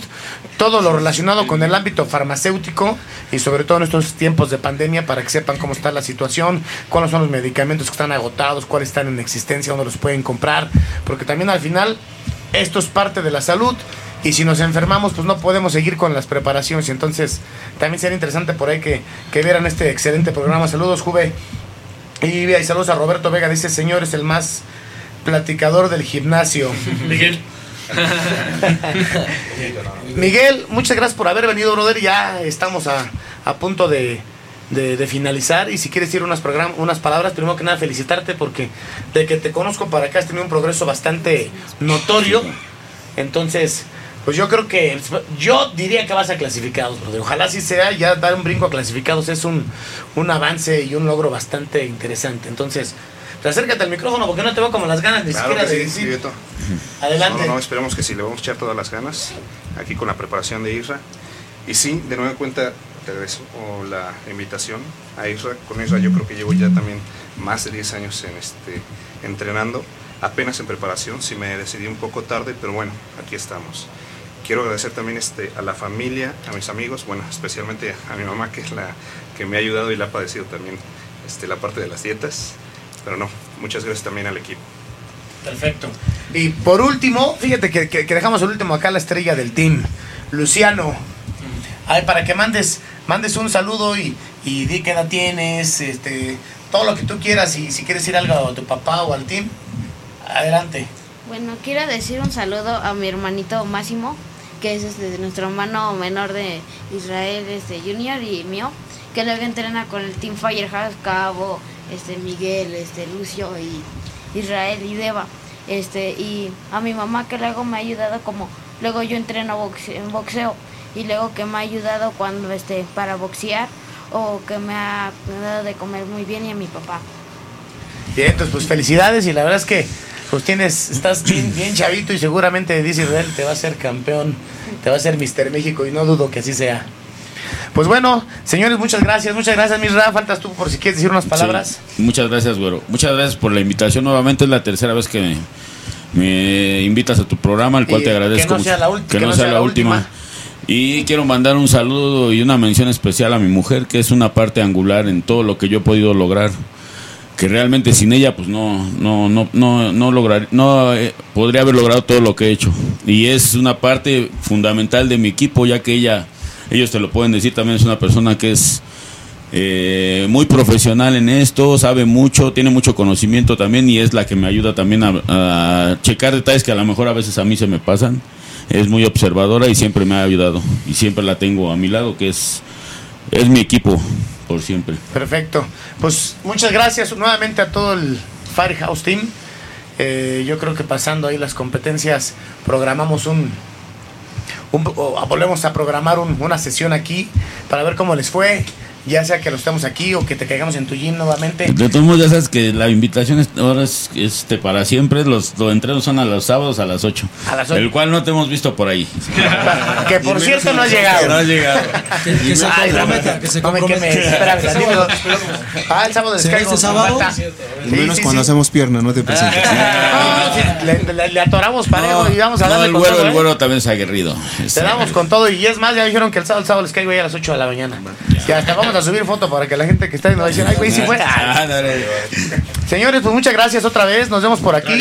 Todo 0.58 0.82
lo 0.82 0.94
relacionado 0.94 1.48
con 1.48 1.64
el 1.64 1.74
ámbito 1.74 2.06
farmacéutico 2.06 2.98
y 3.32 3.40
sobre 3.40 3.64
todo 3.64 3.78
en 3.78 3.84
estos 3.84 4.14
tiempos 4.14 4.50
de 4.50 4.58
pandemia 4.58 5.06
para 5.06 5.22
que 5.24 5.30
sepan 5.30 5.58
cómo 5.58 5.74
está 5.74 5.92
la 5.92 6.02
situación, 6.02 6.64
cuáles 6.90 7.12
son 7.12 7.22
los 7.22 7.30
medicamentos 7.30 7.88
que 7.88 7.92
están 7.92 8.12
agotados, 8.12 8.66
cuáles 8.66 8.90
están 8.90 9.08
en 9.08 9.20
existencia, 9.20 9.72
dónde 9.72 9.86
los 9.86 9.98
pueden 9.98 10.24
comprar. 10.24 10.70
Porque 11.06 11.26
también 11.26 11.50
al 11.50 11.60
final 11.60 11.98
esto 12.54 12.80
es 12.80 12.86
parte 12.86 13.22
de 13.22 13.32
la 13.32 13.42
salud 13.42 13.76
y 14.24 14.34
si 14.34 14.46
nos 14.46 14.60
enfermamos 14.60 15.14
pues 15.14 15.28
no 15.28 15.38
podemos 15.38 15.74
seguir 15.74 15.98
con 15.98 16.14
las 16.14 16.26
preparaciones. 16.26 16.90
Entonces 16.90 17.40
también 17.80 18.00
sería 18.00 18.16
interesante 18.16 18.54
por 18.54 18.70
ahí 18.70 18.80
que, 18.80 19.02
que 19.32 19.42
vieran 19.42 19.66
este 19.66 19.90
excelente 19.90 20.32
programa. 20.32 20.68
Saludos, 20.68 21.02
Juve. 21.02 21.34
Y, 22.22 22.50
y 22.50 22.64
saludos 22.64 22.90
a 22.90 22.96
Roberto 22.96 23.30
Vega. 23.30 23.48
Dice, 23.48 23.70
señor, 23.70 24.04
es 24.04 24.14
el 24.14 24.24
más 24.24 24.64
platicador 25.24 25.90
del 25.90 26.04
gimnasio. 26.04 26.72
Miguel. 27.08 27.40
Miguel, 30.16 30.66
muchas 30.70 30.98
gracias 30.98 31.18
por 31.18 31.28
haber 31.28 31.48
venido, 31.48 31.72
brother. 31.74 32.00
Ya 32.00 32.42
estamos 32.42 32.88
a, 32.88 33.10
punto 33.60 33.88
de, 33.88 34.22
finalizar. 35.08 35.70
Y 35.70 35.78
si 35.78 35.90
quieres 35.90 36.10
decir 36.10 36.24
unas, 36.24 36.42
palabras, 37.00 37.34
primero 37.34 37.56
que 37.56 37.64
nada 37.64 37.78
felicitarte 37.78 38.34
porque 38.34 38.70
de 39.14 39.26
que 39.26 39.38
te 39.38 39.52
conozco 39.52 39.88
para 39.88 40.08
acá 40.08 40.20
has 40.20 40.28
tenido 40.28 40.44
un 40.44 40.50
progreso 40.50 40.86
bastante 40.86 41.50
notorio. 41.80 42.42
Entonces, 43.16 43.86
pues 44.26 44.36
yo 44.36 44.50
creo 44.50 44.68
que 44.68 45.00
yo 45.40 45.72
diría 45.76 46.06
que 46.06 46.14
vas 46.14 46.30
a 46.30 46.38
clasificados, 46.38 47.00
brother. 47.02 47.22
Ojalá 47.22 47.46
así 47.46 47.62
sea, 47.62 47.92
ya 47.92 48.16
dar 48.16 48.36
un 48.36 48.44
brinco 48.44 48.66
a 48.66 48.70
clasificados 48.70 49.30
es 49.30 49.46
un, 49.46 49.66
un 50.16 50.30
avance 50.30 50.84
y 50.84 50.96
un 50.96 51.06
logro 51.06 51.30
bastante 51.30 51.86
interesante. 51.86 52.50
Entonces, 52.50 52.94
pues 53.42 53.58
acércate 53.58 53.84
al 53.84 53.90
micrófono 53.90 54.28
porque 54.28 54.44
no 54.44 54.54
te 54.54 54.60
veo 54.60 54.72
como 54.72 54.86
las 54.86 55.02
ganas 55.02 55.26
ni 55.26 55.32
Claro 55.32 55.50
siquiera 55.50 55.70
de 55.70 55.90
sí, 55.90 56.06
decir. 56.06 56.20
Adelante. 57.02 57.40
No, 57.42 57.48
no, 57.48 57.54
no, 57.54 57.60
esperemos 57.60 57.96
que 57.96 58.04
sí, 58.04 58.16
le 58.16 58.24
vamos 58.24 58.40
a 58.40 58.42
echar 58.42 58.56
todas 58.56 58.76
las 58.76 58.92
ganas 58.92 59.32
aquí 59.80 59.96
con 59.96 60.08
la 60.08 60.16
preparación 60.16 60.64
de 60.64 60.74
Isra. 60.74 61.00
Y 61.68 61.74
sí, 61.74 62.02
de 62.08 62.18
nueva 62.18 62.34
cuenta, 62.34 62.74
te 63.06 63.12
agradezco 63.12 63.44
la 63.90 64.12
invitación 64.30 64.82
a 65.18 65.28
Isra. 65.28 65.52
Con 65.68 65.82
Isra 65.82 66.00
yo 66.00 66.12
creo 66.12 66.28
que 66.28 66.36
llevo 66.36 66.54
ya 66.54 66.70
también 66.70 67.00
más 67.38 67.66
de 67.66 67.72
10 67.72 67.94
años 67.94 68.24
en 68.24 68.36
este, 68.38 68.82
entrenando, 69.24 69.84
apenas 70.22 70.60
en 70.60 70.66
preparación, 70.66 71.22
si 71.22 71.36
me 71.36 71.58
decidí 71.58 71.88
un 71.88 71.96
poco 71.96 72.24
tarde, 72.24 72.56
pero 72.60 72.74
bueno, 72.74 72.92
aquí 73.24 73.36
estamos. 73.36 73.88
Quiero 74.46 74.62
agradecer 74.62 74.92
también 74.92 75.18
este, 75.18 75.52
a 75.58 75.62
la 75.62 75.74
familia, 75.74 76.34
a 76.50 76.54
mis 76.54 76.70
amigos, 76.70 77.06
bueno, 77.06 77.24
especialmente 77.30 77.94
a 78.10 78.16
mi 78.16 78.24
mamá 78.24 78.52
que 78.52 78.62
es 78.62 78.72
la 78.72 78.92
que 79.38 79.46
me 79.46 79.58
ha 79.58 79.60
ayudado 79.60 79.92
y 79.92 79.98
la 79.98 80.06
ha 80.06 80.12
padecido 80.12 80.46
también 80.46 80.78
este, 81.28 81.48
la 81.48 81.58
parte 81.58 81.82
de 81.82 81.88
las 81.88 82.04
dietas, 82.04 82.54
pero 83.08 83.16
no, 83.16 83.30
muchas 83.62 83.86
gracias 83.86 84.04
también 84.04 84.28
al 84.28 84.36
equipo. 84.36 84.60
Perfecto. 85.46 85.88
Y 86.34 86.50
por 86.50 86.82
último, 86.82 87.38
fíjate 87.40 87.70
que, 87.72 87.88
que- 87.88 88.06
que 88.06 88.16
dejamos 88.16 88.42
el 88.42 88.50
último 88.50 88.74
acá 88.74 88.92
la 88.92 88.98
estrella 88.98 89.34
del 89.34 89.54
team, 89.54 89.82
Luciano. 90.32 90.94
Ay, 91.88 92.02
para 92.02 92.26
que 92.26 92.36
mandes, 92.36 92.82
mandes 93.08 93.38
un 93.38 93.50
saludo 93.50 93.96
y, 93.96 94.14
y 94.44 94.66
di 94.66 94.84
qué 94.84 94.92
edad 94.92 95.08
tienes, 95.08 95.80
este, 95.80 96.36
todo 96.70 96.84
lo 96.84 96.96
que 96.96 97.04
tú 97.04 97.18
quieras 97.22 97.58
y 97.58 97.72
si 97.72 97.86
quieres 97.86 98.04
decir 98.04 98.18
algo 98.18 98.34
a 98.50 98.54
tu 98.54 98.66
papá 98.66 99.04
o 99.04 99.14
al 99.14 99.24
team, 99.24 99.48
adelante. 100.28 100.86
Bueno, 101.30 101.54
quiero 101.64 101.88
decir 101.88 102.20
un 102.20 102.32
saludo 102.32 102.76
a 102.76 102.94
mi 102.94 103.08
hermanito 103.08 103.64
Máximo, 103.64 104.18
que 104.62 104.76
es 104.76 104.84
este, 104.84 105.18
nuestro 105.20 105.48
hermano 105.48 105.94
menor 105.94 106.34
de 106.34 106.60
Israel 106.94 107.46
este, 107.48 107.80
Junior 107.80 108.22
y 108.22 108.44
mío, 108.44 108.70
que 109.16 109.24
luego 109.24 109.44
entrena 109.44 109.86
con 109.86 110.02
el 110.02 110.12
Team 110.16 110.36
Firehouse, 110.36 110.94
Cabo, 111.06 111.62
este, 111.94 112.18
Miguel, 112.18 112.74
este, 112.74 113.08
Lucio 113.08 113.50
y 113.58 114.38
Israel 114.38 114.80
y 114.84 114.96
Deva. 114.96 115.26
Este, 115.68 116.12
y 116.12 116.52
a 116.72 116.80
mi 116.80 116.94
mamá 116.94 117.28
que 117.28 117.38
luego 117.38 117.66
me 117.66 117.78
ha 117.78 117.80
ayudado 117.82 118.20
como, 118.22 118.48
luego 118.82 119.04
yo 119.04 119.18
entreno 119.18 119.72
en 119.88 120.12
boxeo 120.12 120.56
y 120.96 121.04
luego 121.04 121.34
que 121.34 121.46
me 121.46 121.58
ha 121.58 121.62
ayudado 121.62 122.12
cuando 122.18 122.52
este, 122.52 122.86
para 122.96 123.16
boxear 123.16 123.68
o 124.12 124.40
que 124.48 124.58
me 124.58 124.74
ha, 124.74 125.12
me 125.28 125.46
ha 125.46 125.50
dado 125.50 125.64
de 125.64 125.74
comer 125.74 126.06
muy 126.06 126.24
bien 126.24 126.46
y 126.46 126.52
a 126.52 126.56
mi 126.56 126.68
papá. 126.68 127.00
Bien, 128.16 128.32
entonces 128.32 128.54
pues 128.54 128.66
felicidades 128.66 129.28
y 129.28 129.34
la 129.34 129.44
verdad 129.44 129.60
es 129.60 129.66
que 129.66 129.86
pues 130.30 130.44
tienes, 130.44 130.90
estás 130.90 131.24
bien, 131.24 131.54
bien 131.56 131.74
chavito 131.74 132.14
y 132.14 132.20
seguramente 132.20 132.82
dice 132.82 133.04
Israel 133.04 133.32
te 133.36 133.44
va 133.44 133.52
a 133.52 133.56
ser 133.56 133.76
campeón, 133.76 134.36
te 134.84 134.90
va 134.90 134.96
a 134.96 135.00
ser 135.00 135.18
Mister 135.18 135.52
México 135.52 135.86
y 135.86 135.92
no 135.92 136.06
dudo 136.06 136.32
que 136.32 136.40
así 136.40 136.54
sea. 136.54 136.86
Pues 137.74 137.88
bueno, 137.88 138.24
señores, 138.44 138.78
muchas 138.80 139.02
gracias, 139.04 139.34
muchas 139.36 139.56
gracias, 139.56 139.80
Misra. 139.80 140.12
Faltas 140.12 140.40
tú 140.40 140.52
por 140.54 140.70
si 140.70 140.78
quieres 140.78 140.98
decir 140.98 141.12
unas 141.12 141.26
palabras. 141.26 141.80
Sí, 141.96 142.02
muchas 142.02 142.30
gracias, 142.30 142.58
güero. 142.58 142.84
Muchas 142.88 143.14
gracias 143.14 143.36
por 143.36 143.52
la 143.52 143.60
invitación 143.60 144.04
nuevamente. 144.04 144.44
Es 144.46 144.50
la 144.50 144.64
tercera 144.64 144.94
vez 144.94 145.08
que 145.08 145.22
me, 145.22 145.38
me 146.14 146.82
invitas 146.84 147.20
a 147.20 147.24
tu 147.28 147.38
programa, 147.38 147.78
al 147.78 147.88
cual 147.88 148.02
Y 148.02 148.06
te 148.06 148.12
agradezco. 148.12 148.54
que 148.54 148.58
no 148.58 148.64
sea 148.64 148.78
la 148.78 148.90
que 149.08 149.20
no 149.20 149.34
sea 149.34 149.48
la 149.52 149.62
última. 149.62 150.08
Y 150.70 151.04
quiero 151.06 151.24
mandar 151.24 151.56
un 151.56 151.68
saludo 151.70 152.34
y 152.34 152.42
una 152.42 152.58
mención 152.58 152.90
especial 152.90 153.34
a 153.34 153.40
mi 153.40 153.48
mujer, 153.48 153.86
que 153.88 154.00
es 154.00 154.12
una 154.12 154.34
parte 154.34 154.62
angular 154.62 155.08
en 155.08 155.22
todo 155.22 155.42
lo 155.44 155.58
que 155.58 155.70
yo 155.70 155.78
he 155.78 155.82
podido 155.82 156.14
lograr. 156.14 156.52
Que 157.38 157.48
realmente 157.48 157.94
sin 157.94 158.12
ella, 158.14 158.36
pues 158.36 158.48
no, 158.48 158.84
no, 159.00 159.30
no, 159.30 159.48
no, 159.54 159.94
no 159.94 160.12
lograr, 160.12 160.48
no 160.50 160.94
eh, 160.96 161.14
podría 161.36 161.62
haber 161.62 161.76
logrado 161.76 162.04
todo 162.04 162.20
lo 162.20 162.36
que 162.36 162.48
he 162.48 162.52
hecho. 162.52 162.74
Y 163.06 163.28
es 163.28 163.54
una 163.54 163.78
parte 163.78 164.32
fundamental 164.42 165.08
de 165.08 165.20
mi 165.20 165.28
equipo, 165.30 165.68
ya 165.68 165.84
que 165.84 165.94
ella, 165.94 166.26
ellos 166.70 166.92
te 166.92 167.00
lo 167.00 167.12
pueden 167.12 167.32
decir, 167.32 167.54
también 167.54 167.78
es 167.78 167.84
una 167.84 168.00
persona 168.00 168.38
que 168.38 168.52
es 168.52 168.82
eh, 169.54 170.28
muy 170.30 170.46
profesional 170.46 171.16
en 171.16 171.30
esto, 171.30 171.78
sabe 171.78 172.04
mucho, 172.04 172.52
tiene 172.52 172.70
mucho 172.70 172.96
conocimiento 172.96 173.56
también 173.56 173.90
y 173.90 174.00
es 174.00 174.14
la 174.14 174.26
que 174.26 174.36
me 174.36 174.48
ayuda 174.48 174.76
también 174.76 175.04
a, 175.04 175.98
checar 176.02 176.34
detalles 176.36 176.64
que 176.64 176.72
a 176.72 176.76
lo 176.76 176.84
mejor 176.84 177.08
a 177.08 177.14
veces 177.14 177.38
a 177.38 177.46
mí 177.46 177.56
se 177.56 177.68
me 177.68 177.80
pasan. 177.80 178.22
Es 178.70 178.90
muy 178.90 179.06
observadora 179.06 179.68
y 179.68 179.76
siempre 179.76 180.04
me 180.04 180.16
ha 180.16 180.24
ayudado 180.24 180.62
y 180.86 180.94
siempre 180.94 181.24
la 181.24 181.40
tengo 181.40 181.72
a 181.72 181.78
mi 181.78 181.88
lado, 181.88 182.18
que 182.18 182.28
es, 182.28 182.62
es 183.32 183.48
mi 183.48 183.62
equipo 183.62 184.02
por 184.50 184.62
siempre. 184.62 184.96
Perfecto. 185.14 185.66
Pues 186.02 186.36
muchas 186.44 186.74
gracias 186.74 187.16
nuevamente 187.16 187.62
a 187.62 187.72
todo 187.72 187.94
el 187.94 188.18
Firehouse 188.54 189.04
Team. 189.04 189.22
Eh, 190.00 190.44
yo 190.46 190.60
creo 190.60 190.76
que 190.76 190.84
pasando 190.84 191.30
ahí 191.30 191.38
las 191.38 191.54
competencias, 191.54 192.34
programamos 192.66 193.26
un, 193.26 193.50
un- 194.72 194.92
o 194.96 195.26
volvemos 195.28 195.64
a 195.66 195.74
programar 195.74 196.20
un- 196.20 196.38
una 196.40 196.58
sesión 196.58 196.94
aquí 196.94 197.30
para 197.70 197.84
ver 197.84 197.96
cómo 197.96 198.16
les 198.16 198.30
fue, 198.30 198.66
ya 199.06 199.24
sea 199.24 199.40
que 199.40 199.50
lo 199.50 199.56
estemos 199.56 199.86
aquí 199.86 200.16
o 200.16 200.26
que 200.26 200.36
te 200.36 200.46
caigamos 200.48 200.76
en 200.76 200.86
tu 200.86 200.94
gym 200.94 201.16
nuevamente. 201.18 201.72
De 201.72 201.88
todos 201.88 202.04
modos, 202.04 202.20
ya 202.20 202.28
sabes 202.28 202.50
que 202.50 202.74
la 202.74 202.90
invitación 202.90 203.40
es- 203.40 203.48
ahora 203.58 203.84
es 203.84 204.10
este, 204.16 204.58
para 204.58 204.84
siempre. 204.84 205.24
Los, 205.24 205.58
los 205.58 205.72
entrenos 205.72 206.04
son 206.04 206.20
a 206.20 206.26
los 206.26 206.44
sábados 206.44 206.80
a 206.80 206.86
las 206.86 207.06
8. 207.06 207.26
A 207.50 207.56
las 207.56 207.70
ocho. 207.72 207.78
El 207.80 207.90
cual 207.90 208.12
no 208.12 208.24
te 208.24 208.32
hemos 208.32 208.50
visto 208.50 208.76
por 208.76 208.90
ahí. 208.90 209.08
Que 210.10 210.20
por 210.20 210.42
cierto 210.42 210.74
no 210.74 210.82
has 210.82 210.92
llegado. 210.92 211.26
No 211.28 211.36
has 211.36 211.46
llegado. 211.48 211.80
Que, 212.26 212.38
que 212.38 212.56
se 212.58 212.66
Ay, 212.66 212.92
no, 212.92 212.98
comprometa, 213.00 213.40
que 213.40 213.48
se 213.48 213.62
comprometa. 213.62 214.06
Ah, 215.90 216.06
el 216.08 216.14
sábado 216.14 216.38
¿Será 216.38 216.58
descargo. 216.58 216.76
este 216.76 216.82
sábado? 216.82 217.20
menos 217.86 218.20
cuando 218.20 218.42
hacemos 218.42 218.70
pierna, 218.70 219.02
no 219.02 219.14
te 219.14 219.24
presentes. 219.24 219.64
Le, 220.84 221.14
le- 221.14 221.28
le 221.30 221.40
atoramos 221.40 221.88
parejo 221.88 222.28
y 222.30 222.38
vamos 222.38 222.62
a 222.62 222.66
No, 222.66 222.72
darle 222.72 222.88
el 222.88 222.94
güero, 222.94 223.22
el 223.22 223.28
¿eh? 223.28 223.32
güero 223.32 223.58
también 223.58 223.80
es 223.80 223.88
aguerrido. 223.88 224.36
Te 224.74 224.82
damos 224.82 225.12
con 225.12 225.28
todo 225.30 225.50
y 225.50 225.66
es 225.66 225.78
más, 225.78 225.96
ya 225.96 226.06
dijeron 226.06 226.32
que 226.32 226.40
el 226.40 226.46
sábado, 226.46 226.62
el 226.62 226.68
sábado 226.68 226.84
les 226.84 226.94
caigo 226.94 227.12
ahí 227.12 227.20
a 227.20 227.24
las 227.24 227.34
8 227.34 227.52
de 227.52 227.58
la 227.58 227.68
mañana. 227.68 228.00
Y 228.48 228.52
hasta 228.52 228.76
vamos 228.76 228.96
a 228.96 229.02
subir 229.02 229.26
foto 229.26 229.50
para 229.50 229.68
que 229.68 229.76
la 229.78 229.86
gente 229.86 230.10
que 230.10 230.16
está 230.16 230.30
viendo 230.30 230.46
diga, 230.48 230.66
ay, 230.70 230.76
güey, 230.76 230.92
sí 230.92 231.02
fue. 231.02 231.18
Ah. 231.22 231.66
Señores, 232.88 233.22
pues 233.22 233.34
muchas 233.34 233.54
gracias 233.54 233.84
otra 233.86 234.06
vez. 234.06 234.30
Nos 234.30 234.42
vemos 234.42 234.60
por 234.60 234.76
aquí. 234.76 234.98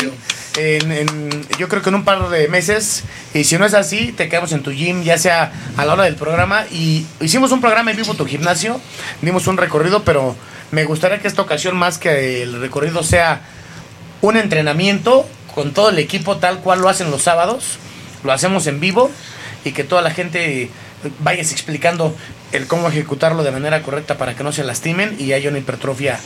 En, 0.57 0.91
en- 0.91 1.47
yo 1.59 1.67
creo 1.69 1.81
que 1.81 1.89
en 1.89 1.95
un 1.95 2.03
par 2.03 2.29
de 2.29 2.47
meses. 2.47 3.03
Y 3.33 3.43
si 3.43 3.57
no 3.57 3.65
es 3.65 3.73
así, 3.73 4.11
te 4.11 4.27
quedamos 4.27 4.51
en 4.51 4.63
tu 4.63 4.71
gym, 4.71 5.03
ya 5.03 5.17
sea 5.17 5.51
a 5.77 5.85
la 5.85 5.93
hora 5.93 6.03
del 6.03 6.15
programa. 6.15 6.65
Y 6.71 7.05
hicimos 7.21 7.51
un 7.51 7.61
programa 7.61 7.91
en 7.91 7.97
vivo, 7.97 8.13
tu 8.15 8.25
gimnasio. 8.25 8.81
Dimos 9.21 9.47
un 9.47 9.57
recorrido, 9.57 10.03
pero 10.03 10.35
me 10.71 10.83
gustaría 10.83 11.19
que 11.19 11.27
esta 11.27 11.41
ocasión, 11.41 11.75
más 11.77 11.97
que 11.97 12.43
el 12.43 12.59
recorrido, 12.59 13.03
sea 13.03 13.41
un 14.21 14.35
entrenamiento 14.35 15.27
con 15.57 15.73
todo 15.73 15.89
el 15.89 15.97
equipo, 15.97 16.37
tal 16.37 16.59
cual 16.59 16.81
lo 16.81 16.87
hacen 16.87 17.09
los 17.09 17.23
sábados. 17.23 17.79
Lo 18.23 18.31
hacemos 18.31 18.67
en 18.67 18.79
vivo 18.79 19.09
y 19.65 19.71
que 19.71 19.83
toda 19.83 20.03
la 20.03 20.11
gente 20.11 20.69
vayas 21.17 21.51
explicando 21.51 22.15
el 22.51 22.67
cómo 22.67 22.87
ejecutarlo 22.87 23.41
de 23.41 23.49
manera 23.49 23.81
correcta 23.81 24.19
para 24.19 24.35
que 24.35 24.43
no 24.43 24.51
se 24.51 24.63
lastimen 24.63 25.15
y 25.17 25.33
haya 25.33 25.49
una 25.49 25.57
hipertrofia 25.57 26.19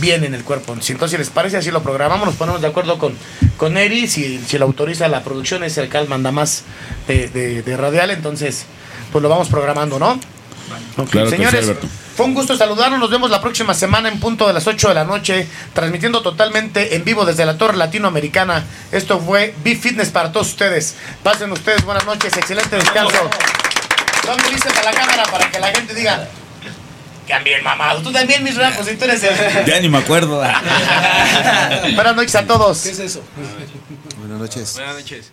bien 0.00 0.24
en 0.24 0.32
el 0.34 0.44
cuerpo. 0.44 0.74
Si 0.80 0.92
entonces 0.92 1.18
les 1.18 1.28
parece, 1.28 1.58
así 1.58 1.70
lo 1.70 1.82
programamos, 1.82 2.24
nos 2.26 2.36
ponemos 2.36 2.62
de 2.62 2.68
acuerdo 2.68 2.98
con, 2.98 3.14
con 3.58 3.76
Eri, 3.76 4.06
si, 4.08 4.38
si 4.38 4.56
lo 4.56 4.64
autoriza 4.64 5.08
la 5.08 5.22
producción, 5.22 5.62
es 5.62 5.76
el 5.76 5.90
que 5.90 6.00
manda 6.04 6.32
más 6.32 6.62
de, 7.06 7.28
de- 7.28 7.60
de 7.62 7.76
Radial, 7.76 8.10
entonces 8.12 8.64
pues 9.12 9.20
lo 9.22 9.28
vamos 9.28 9.50
programando, 9.50 9.98
¿no? 9.98 10.18
Ok, 10.96 11.10
Claro 11.10 11.30
que 11.30 11.36
sí, 11.36 11.44
Señores, 11.44 11.72
fue 12.16 12.26
un 12.26 12.34
gusto 12.34 12.56
saludarnos, 12.56 13.00
nos 13.00 13.10
vemos 13.10 13.30
la 13.30 13.40
próxima 13.40 13.74
semana 13.74 14.08
en 14.08 14.20
punto 14.20 14.46
de 14.46 14.52
las 14.52 14.66
8 14.66 14.88
de 14.88 14.94
la 14.94 15.04
noche, 15.04 15.48
transmitiendo 15.72 16.22
totalmente 16.22 16.94
en 16.94 17.04
vivo 17.04 17.24
desde 17.24 17.44
la 17.44 17.58
Torre 17.58 17.76
Latinoamericana. 17.76 18.64
Esto 18.92 19.18
fue 19.18 19.54
Be 19.64 19.74
Fitness 19.74 20.10
para 20.10 20.30
todos 20.30 20.48
ustedes. 20.48 20.94
Pasen 21.22 21.50
ustedes 21.50 21.84
buenas 21.84 22.06
noches, 22.06 22.36
excelente 22.36 22.76
descanso. 22.76 23.30
Son 24.24 24.38
felices 24.38 24.72
a 24.76 24.82
la 24.84 24.92
cámara 24.92 25.24
para 25.24 25.50
que 25.50 25.58
la 25.58 25.68
gente 25.68 25.92
diga, 25.92 26.28
también 27.26 27.62
mamado, 27.64 28.02
tú 28.02 28.12
también 28.12 28.44
mis 28.44 28.56
rapos, 28.56 28.90
y 28.90 28.96
tú 28.96 29.04
eres 29.04 29.22
el... 29.22 29.64
Ya 29.66 29.80
ni 29.80 29.88
me 29.88 29.98
acuerdo. 29.98 30.36
Buenas 31.94 32.16
noches 32.16 32.34
a 32.34 32.46
todos. 32.46 32.82
¿Qué 32.82 32.90
es 32.90 32.98
eso? 33.00 33.22
Buenas 34.18 34.38
noches. 34.38 34.74
Buenas 34.74 34.94
noches. 34.96 35.32